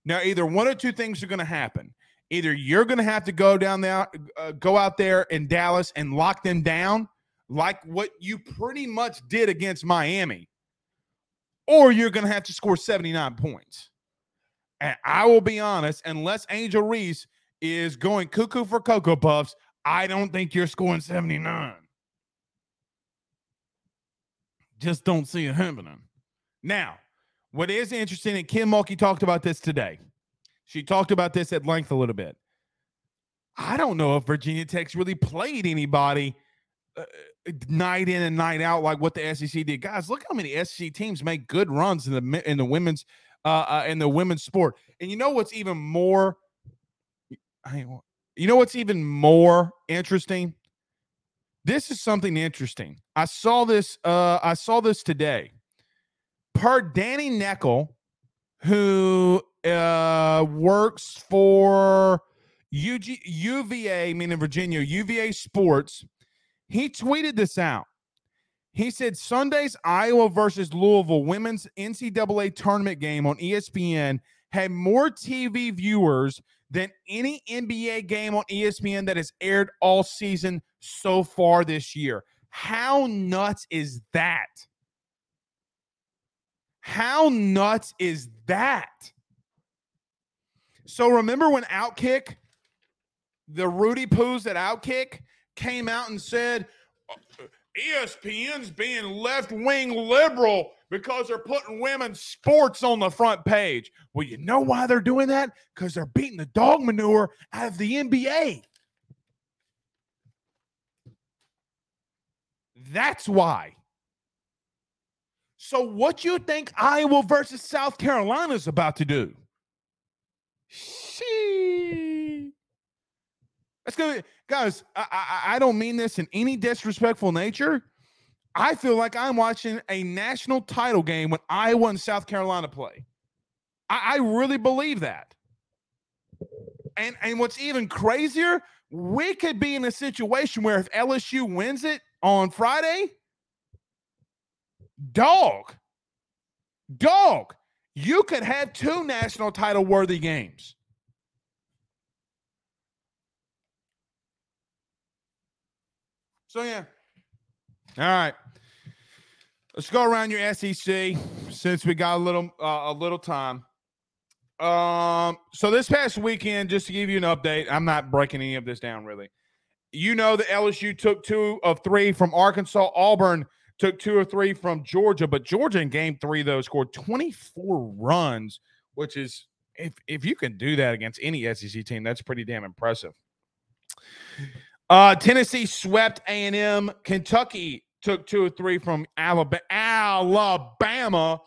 Now, 0.05 0.21
either 0.23 0.45
one 0.45 0.69
or 0.69 0.75
two 0.75 0.93
things 0.93 1.23
are 1.23 1.27
going 1.27 1.39
to 1.39 1.45
happen. 1.45 1.95
Either 2.31 2.53
you're 2.53 2.85
going 2.85 2.99
to 2.99 3.05
have 3.05 3.25
to 3.25 3.33
go 3.33 3.57
down 3.57 3.81
there, 3.81 4.07
uh, 4.37 4.53
go 4.53 4.77
out 4.77 4.97
there 4.97 5.23
in 5.23 5.47
Dallas 5.47 5.93
and 5.97 6.15
lock 6.15 6.43
them 6.43 6.63
down, 6.63 7.09
like 7.49 7.85
what 7.85 8.11
you 8.21 8.39
pretty 8.39 8.87
much 8.87 9.21
did 9.29 9.49
against 9.49 9.85
Miami, 9.85 10.49
or 11.67 11.93
you're 11.93 12.11
going 12.11 12.27
to 12.27 12.33
have 12.33 12.43
to 12.45 12.53
score 12.53 12.77
79 12.77 13.35
points. 13.37 13.91
And 14.81 14.97
I 15.05 15.27
will 15.27 15.41
be 15.41 15.61
honest, 15.61 16.03
unless 16.05 16.47
Angel 16.51 16.83
Reese 16.83 17.27
is 17.61 17.97
going 17.97 18.29
cuckoo 18.29 18.65
for 18.65 18.81
Cocoa 18.81 19.17
Puffs, 19.17 19.55
I 19.85 20.07
don't 20.07 20.33
think 20.33 20.55
you're 20.55 20.67
scoring 20.67 21.01
79. 21.01 21.75
Just 24.79 25.05
don't 25.05 25.27
see 25.27 25.47
it 25.47 25.55
happening. 25.55 26.01
Now, 26.63 26.99
what 27.53 27.71
is 27.71 27.93
interesting, 27.93 28.37
and 28.37 28.49
Kim 28.49 28.71
Mulkey 28.71 28.99
talked 28.99 29.23
about 29.23 29.43
this 29.43 29.61
today. 29.61 30.01
She 30.65 30.83
talked 30.83 31.11
about 31.11 31.33
this 31.33 31.53
at 31.53 31.67
length 31.67 31.91
a 31.91 31.95
little 31.95 32.15
bit. 32.15 32.37
I 33.57 33.77
don't 33.77 33.97
know 33.97 34.17
if 34.17 34.25
Virginia 34.25 34.65
Tech's 34.65 34.97
really 34.97 35.15
played 35.15 35.67
anybody 35.67 36.35
uh, 36.97 37.05
night 37.69 38.09
in 38.09 38.23
and 38.23 38.37
night 38.37 38.61
out 38.61 38.83
like 38.83 39.01
what 39.01 39.15
the 39.15 39.35
SEC 39.35 39.65
did. 39.67 39.81
Guys, 39.81 40.11
look 40.11 40.25
how 40.29 40.35
many 40.35 40.65
SEC 40.65 40.93
teams 40.93 41.23
make 41.23 41.47
good 41.47 41.71
runs 41.71 42.09
in 42.09 42.15
the 42.15 42.51
in 42.51 42.57
the 42.57 42.65
women's 42.65 43.05
uh, 43.45 43.49
uh 43.49 43.85
in 43.87 43.99
the 43.99 44.09
women's 44.09 44.43
sport. 44.43 44.75
And 45.01 45.11
you 45.11 45.17
know 45.17 45.31
what's 45.31 45.53
even 45.53 45.77
more 45.77 46.39
you 48.37 48.47
know 48.47 48.57
what's 48.57 48.75
even 48.75 49.05
more 49.05 49.71
interesting? 49.89 50.55
This 51.65 51.91
is 51.91 52.01
something 52.01 52.37
interesting. 52.37 53.01
I 53.17 53.25
saw 53.25 53.65
this 53.65 53.99
uh 54.05 54.39
I 54.43 54.55
saw 54.55 54.81
this 54.81 55.03
today. 55.03 55.53
Per 56.53 56.83
Danny 56.83 57.31
Neckel, 57.31 57.89
who 58.65 59.43
uh 59.65 60.45
works 60.49 61.25
for 61.29 62.21
UG, 62.75 63.05
UVA, 63.25 64.15
meaning 64.15 64.39
Virginia, 64.39 64.81
UVA 64.81 65.33
Sports, 65.33 66.05
he 66.69 66.89
tweeted 66.89 67.37
this 67.37 67.57
out. 67.57 67.87
He 68.73 68.91
said 68.91 69.17
Sunday's 69.17 69.77
Iowa 69.85 70.29
versus 70.29 70.75
Louisville 70.75 71.25
women's 71.25 71.69
NCAA 71.79 72.55
tournament 72.57 72.99
game 72.99 73.25
on 73.27 73.37
ESPN 73.37 74.19
had 74.51 74.73
more 74.73 75.09
TV 75.11 75.73
viewers 75.73 76.43
than 76.71 76.91
any 77.09 77.41
NBA 77.49 78.09
game 78.09 78.35
on 78.35 78.43
ESPN 78.51 79.07
that 79.07 79.17
has 79.17 79.33
aired 79.41 79.71
all 79.81 80.03
season 80.03 80.61
so 80.85 81.23
far 81.23 81.65
this 81.65 81.97
year. 81.97 82.25
How 82.51 83.07
nuts 83.09 83.67
is 83.71 84.01
that? 84.13 84.49
How 86.81 87.29
nuts 87.31 87.95
is 87.99 88.29
that? 88.47 89.13
So 90.87 91.09
remember 91.09 91.49
when 91.51 91.65
Outkick, 91.65 92.37
the 93.49 93.69
Rudy 93.69 94.07
Poos 94.07 94.47
at 94.47 94.57
Outkick 94.57 95.21
came 95.57 95.89
out 95.89 96.11
and 96.11 96.21
said, 96.21 96.67
uh, 97.11 97.45
ESPN's 97.77 98.71
being 98.71 99.05
left 99.05 99.51
wing 99.51 99.91
liberal 99.91 100.71
because 100.91 101.29
they're 101.29 101.39
putting 101.39 101.81
women's 101.81 102.21
sports 102.21 102.85
on 102.85 103.01
the 103.01 103.11
front 103.11 103.45
page. 103.45 103.91
Well, 104.13 104.27
you 104.27 104.37
know 104.39 104.61
why 104.61 104.87
they're 104.87 105.01
doing 105.01 105.29
that? 105.29 105.51
Because 105.75 105.95
they're 105.95 106.07
beating 106.07 106.39
the 106.39 106.47
dog 106.47 106.83
manure 106.83 107.31
out 107.53 107.69
of 107.69 107.79
the 107.79 107.95
NBA. 107.95 108.63
That's 112.93 113.29
why. 113.29 113.77
So, 115.57 115.81
what 115.81 116.25
you 116.25 116.39
think 116.39 116.73
Iowa 116.77 117.23
versus 117.27 117.63
South 117.63 117.97
Carolina 117.97 118.55
is 118.55 118.67
about 118.67 118.97
to 118.97 119.05
do? 119.05 119.35
She. 120.67 122.53
That's 123.85 123.97
gonna, 123.97 124.23
guys. 124.49 124.85
I, 124.95 125.07
I 125.11 125.55
I 125.55 125.59
don't 125.59 125.79
mean 125.79 125.97
this 125.97 126.19
in 126.19 126.29
any 126.33 126.57
disrespectful 126.57 127.33
nature. 127.33 127.83
I 128.55 128.75
feel 128.75 128.97
like 128.97 129.17
I'm 129.17 129.37
watching 129.37 129.81
a 129.89 130.03
national 130.03 130.61
title 130.63 131.03
game 131.03 131.31
when 131.31 131.41
Iowa 131.49 131.89
and 131.89 132.01
South 132.01 132.27
Carolina 132.27 132.69
play. 132.69 133.05
I, 133.89 134.15
I 134.15 134.17
really 134.19 134.59
believe 134.59 135.01
that. 135.01 135.35
And 136.97 137.17
and 137.23 137.39
what's 137.39 137.61
even 137.61 137.89
crazier, 137.89 138.63
we 138.91 139.35
could 139.35 139.59
be 139.59 139.75
in 139.75 139.85
a 139.85 139.91
situation 139.91 140.63
where 140.63 140.79
if 140.79 140.91
LSU 140.91 141.53
wins 141.53 141.85
it 141.85 142.01
on 142.25 142.49
Friday, 142.49 143.11
dog, 145.13 145.75
dog, 146.97 147.55
you 147.95 148.23
could 148.23 148.43
have 148.43 148.73
two 148.73 149.05
national 149.05 149.53
title 149.53 149.85
worthy 149.85 150.19
games. 150.19 150.75
So 156.47 156.63
yeah. 156.63 156.85
All 157.99 158.05
right. 158.05 158.35
Let's 159.77 159.91
go 159.91 160.05
around 160.05 160.31
your 160.31 160.55
SEC 160.55 161.17
since 161.51 161.85
we 161.85 161.95
got 161.95 162.17
a 162.17 162.23
little 162.23 162.49
uh, 162.59 162.85
a 162.87 162.93
little 162.95 163.19
time. 163.19 163.65
Um, 164.61 165.37
so 165.53 165.71
this 165.71 165.91
past 165.91 166.17
weekend, 166.17 166.71
just 166.71 166.87
to 166.87 166.93
give 166.93 167.11
you 167.11 167.19
an 167.19 167.25
update, 167.25 167.67
I'm 167.71 167.85
not 167.85 168.11
breaking 168.11 168.41
any 168.41 168.55
of 168.55 168.65
this 168.65 168.81
down 168.81 169.05
really. 169.05 169.29
You 169.95 170.15
know 170.15 170.37
that 170.37 170.47
LSU 170.49 170.97
took 170.97 171.23
two 171.23 171.61
of 171.63 171.83
three 171.85 172.13
from 172.13 172.35
Arkansas. 172.35 172.91
Auburn 172.95 173.47
took 173.79 173.99
two 173.99 174.17
or 174.17 174.25
three 174.25 174.53
from 174.53 174.83
Georgia, 174.85 175.27
but 175.27 175.45
Georgia 175.45 175.81
in 175.81 175.89
game 175.89 176.19
three, 176.21 176.43
though, 176.43 176.61
scored 176.61 176.93
24 176.93 177.95
runs, 177.99 178.61
which 178.95 179.17
is 179.17 179.47
if 179.77 179.93
if 180.07 180.25
you 180.25 180.37
can 180.37 180.57
do 180.57 180.77
that 180.77 180.95
against 180.95 181.19
any 181.23 181.53
SEC 181.55 181.85
team, 181.85 182.03
that's 182.03 182.23
pretty 182.23 182.45
damn 182.45 182.65
impressive. 182.65 183.13
Uh, 184.91 185.15
Tennessee 185.15 185.67
swept 185.67 186.21
A&M. 186.29 186.91
Kentucky 187.05 187.85
took 188.03 188.27
two 188.27 188.45
or 188.45 188.51
three 188.51 188.79
from 188.79 189.07
Alabama. 189.17 189.63
Alabama. 189.71 191.41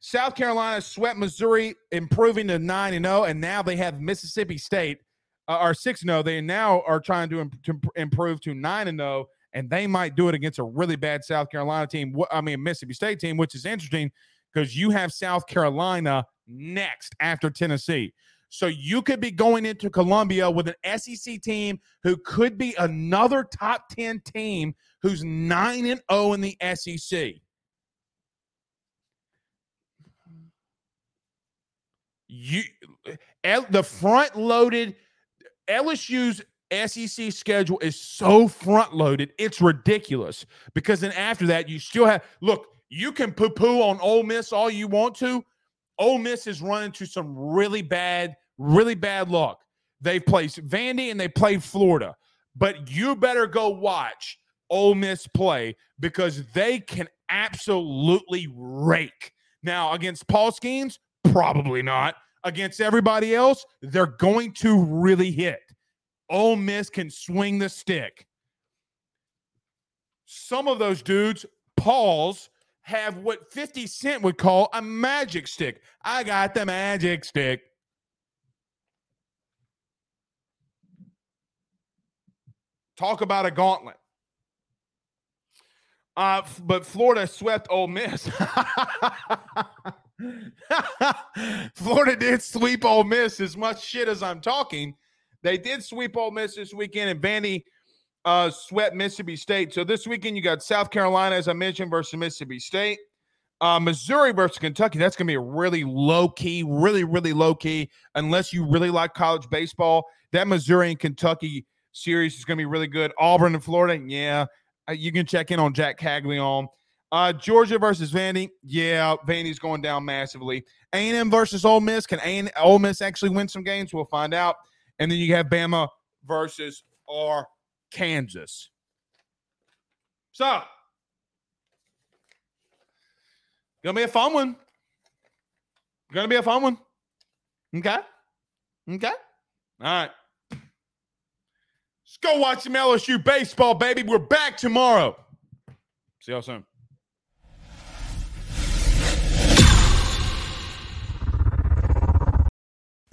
South 0.00 0.34
Carolina 0.34 0.80
swept 0.82 1.18
Missouri, 1.18 1.74
improving 1.90 2.46
to 2.48 2.58
9 2.58 2.94
and 2.94 3.04
0, 3.06 3.24
and 3.24 3.40
now 3.40 3.62
they 3.62 3.76
have 3.76 4.00
Mississippi 4.00 4.58
State 4.58 4.98
uh, 5.48 5.58
or 5.60 5.74
6 5.74 6.00
0. 6.00 6.22
They 6.22 6.40
now 6.40 6.82
are 6.86 7.00
trying 7.00 7.28
to, 7.30 7.40
imp- 7.40 7.62
to 7.64 7.80
improve 7.96 8.40
to 8.42 8.54
9 8.54 8.88
and 8.88 8.98
0, 8.98 9.26
and 9.52 9.68
they 9.70 9.86
might 9.86 10.16
do 10.16 10.28
it 10.28 10.34
against 10.34 10.58
a 10.58 10.64
really 10.64 10.96
bad 10.96 11.24
South 11.24 11.50
Carolina 11.50 11.86
team. 11.86 12.16
I 12.30 12.40
mean, 12.40 12.62
Mississippi 12.62 12.94
State 12.94 13.20
team, 13.20 13.36
which 13.36 13.54
is 13.54 13.66
interesting 13.66 14.10
because 14.52 14.76
you 14.76 14.90
have 14.90 15.12
South 15.12 15.46
Carolina 15.46 16.26
next 16.46 17.14
after 17.20 17.50
Tennessee. 17.50 18.12
So 18.54 18.66
you 18.66 19.02
could 19.02 19.18
be 19.18 19.32
going 19.32 19.66
into 19.66 19.90
Columbia 19.90 20.48
with 20.48 20.68
an 20.68 20.98
SEC 20.98 21.42
team 21.42 21.80
who 22.04 22.16
could 22.16 22.56
be 22.56 22.72
another 22.78 23.42
top 23.42 23.88
10 23.88 24.20
team 24.20 24.76
who's 25.02 25.24
9 25.24 25.86
and 25.86 26.00
0 26.10 26.34
in 26.34 26.40
the 26.40 26.56
SEC. 26.74 27.34
You 32.28 32.62
the 33.70 33.82
front 33.82 34.36
loaded 34.36 34.94
LSU's 35.68 36.42
SEC 36.72 37.32
schedule 37.32 37.78
is 37.80 37.98
so 38.00 38.48
front 38.48 38.94
loaded, 38.94 39.32
it's 39.38 39.60
ridiculous. 39.60 40.44
Because 40.74 41.00
then 41.00 41.12
after 41.12 41.46
that, 41.46 41.68
you 41.68 41.78
still 41.78 42.06
have 42.06 42.24
look, 42.40 42.66
you 42.88 43.12
can 43.12 43.32
poo 43.32 43.50
poo 43.50 43.80
on 43.82 43.98
Ole 44.00 44.22
Miss 44.22 44.52
all 44.52 44.70
you 44.70 44.88
want 44.88 45.14
to. 45.16 45.44
Ole 45.98 46.18
Miss 46.18 46.46
is 46.46 46.60
running 46.60 46.92
to 46.92 47.06
some 47.06 47.36
really 47.36 47.82
bad 47.82 48.36
really 48.58 48.94
bad 48.94 49.30
luck. 49.30 49.60
They've 50.00 50.24
played 50.24 50.50
Vandy 50.50 51.10
and 51.10 51.18
they 51.18 51.28
played 51.28 51.62
Florida, 51.62 52.14
but 52.54 52.90
you 52.90 53.16
better 53.16 53.46
go 53.46 53.70
watch 53.70 54.38
Ole 54.70 54.94
Miss 54.94 55.26
play 55.26 55.76
because 55.98 56.44
they 56.52 56.78
can 56.80 57.08
absolutely 57.28 58.48
rake. 58.54 59.32
Now, 59.62 59.92
against 59.92 60.28
Paul 60.28 60.52
Skenes, 60.52 60.98
probably 61.24 61.82
not. 61.82 62.16
Against 62.44 62.80
everybody 62.80 63.34
else, 63.34 63.64
they're 63.80 64.06
going 64.06 64.52
to 64.54 64.78
really 64.84 65.30
hit. 65.30 65.60
Ole 66.28 66.56
Miss 66.56 66.90
can 66.90 67.10
swing 67.10 67.58
the 67.58 67.68
stick. 67.68 68.26
Some 70.26 70.68
of 70.68 70.78
those 70.78 71.02
dudes, 71.02 71.46
Paul's, 71.76 72.50
have 72.82 73.16
what 73.18 73.50
50 73.50 73.86
Cent 73.86 74.22
would 74.22 74.36
call 74.36 74.68
a 74.74 74.82
magic 74.82 75.48
stick. 75.48 75.80
I 76.02 76.22
got 76.22 76.52
the 76.52 76.66
magic 76.66 77.24
stick. 77.24 77.62
Talk 82.96 83.22
about 83.22 83.46
a 83.46 83.50
gauntlet. 83.50 83.96
Uh, 86.16 86.42
but 86.62 86.84
Florida 86.86 87.26
swept 87.26 87.68
Ole 87.70 87.88
Miss. 87.88 88.30
Florida 91.74 92.16
did 92.16 92.42
sweep 92.42 92.84
Ole 92.84 93.04
Miss 93.04 93.40
as 93.40 93.56
much 93.56 93.84
shit 93.84 94.08
as 94.08 94.22
I'm 94.22 94.40
talking. 94.40 94.94
They 95.42 95.58
did 95.58 95.84
sweep 95.84 96.16
Ole 96.16 96.30
Miss 96.30 96.54
this 96.54 96.72
weekend, 96.72 97.10
and 97.10 97.20
Vandy 97.20 97.64
uh, 98.24 98.50
swept 98.50 98.94
Mississippi 98.94 99.36
State. 99.36 99.74
So 99.74 99.84
this 99.84 100.06
weekend 100.06 100.36
you 100.36 100.42
got 100.42 100.62
South 100.62 100.90
Carolina, 100.90 101.36
as 101.36 101.48
I 101.48 101.52
mentioned, 101.52 101.90
versus 101.90 102.18
Mississippi 102.18 102.58
State. 102.58 102.98
Uh, 103.60 103.78
Missouri 103.78 104.32
versus 104.32 104.58
Kentucky. 104.58 104.98
That's 104.98 105.16
going 105.16 105.26
to 105.26 105.30
be 105.30 105.36
a 105.36 105.40
really 105.40 105.84
low 105.84 106.28
key, 106.28 106.64
really, 106.66 107.04
really 107.04 107.32
low 107.32 107.54
key. 107.54 107.90
Unless 108.14 108.52
you 108.52 108.66
really 108.66 108.90
like 108.90 109.14
college 109.14 109.48
baseball, 109.48 110.04
that 110.32 110.48
Missouri 110.48 110.90
and 110.90 110.98
Kentucky 110.98 111.64
series 111.92 112.36
is 112.36 112.44
going 112.44 112.58
to 112.58 112.60
be 112.60 112.66
really 112.66 112.88
good. 112.88 113.12
Auburn 113.18 113.54
and 113.54 113.62
Florida, 113.62 114.02
yeah. 114.06 114.46
Uh, 114.88 114.92
you 114.92 115.12
can 115.12 115.24
check 115.24 115.50
in 115.50 115.60
on 115.60 115.72
Jack 115.72 115.98
Caglianone. 115.98 116.66
Uh, 117.14 117.32
Georgia 117.32 117.78
versus 117.78 118.10
Vandy, 118.10 118.50
yeah, 118.64 119.14
Vandy's 119.24 119.60
going 119.60 119.80
down 119.80 120.04
massively. 120.04 120.64
A&M 120.92 121.30
versus 121.30 121.64
Ole 121.64 121.80
Miss, 121.80 122.08
can 122.08 122.18
A&M, 122.18 122.48
Ole 122.56 122.80
Miss 122.80 123.00
actually 123.00 123.28
win 123.28 123.46
some 123.46 123.62
games? 123.62 123.94
We'll 123.94 124.04
find 124.04 124.34
out. 124.34 124.56
And 124.98 125.08
then 125.08 125.18
you 125.18 125.32
have 125.36 125.46
Bama 125.46 125.86
versus 126.26 126.82
or 127.06 127.46
Kansas. 127.92 128.68
So, 130.32 130.60
gonna 133.84 133.94
be 133.94 134.02
a 134.02 134.08
fun 134.08 134.32
one. 134.32 134.56
Gonna 136.12 136.26
be 136.26 136.34
a 136.34 136.42
fun 136.42 136.62
one. 136.62 136.78
Okay. 137.76 137.98
Okay. 138.90 139.06
All 139.06 139.14
right. 139.86 140.10
Let's 140.50 142.18
go 142.20 142.38
watch 142.38 142.62
some 142.62 142.74
LSU 142.74 143.22
baseball, 143.22 143.74
baby. 143.74 144.02
We're 144.02 144.18
back 144.18 144.56
tomorrow. 144.56 145.16
See 146.18 146.32
y'all 146.32 146.42
soon. 146.42 146.64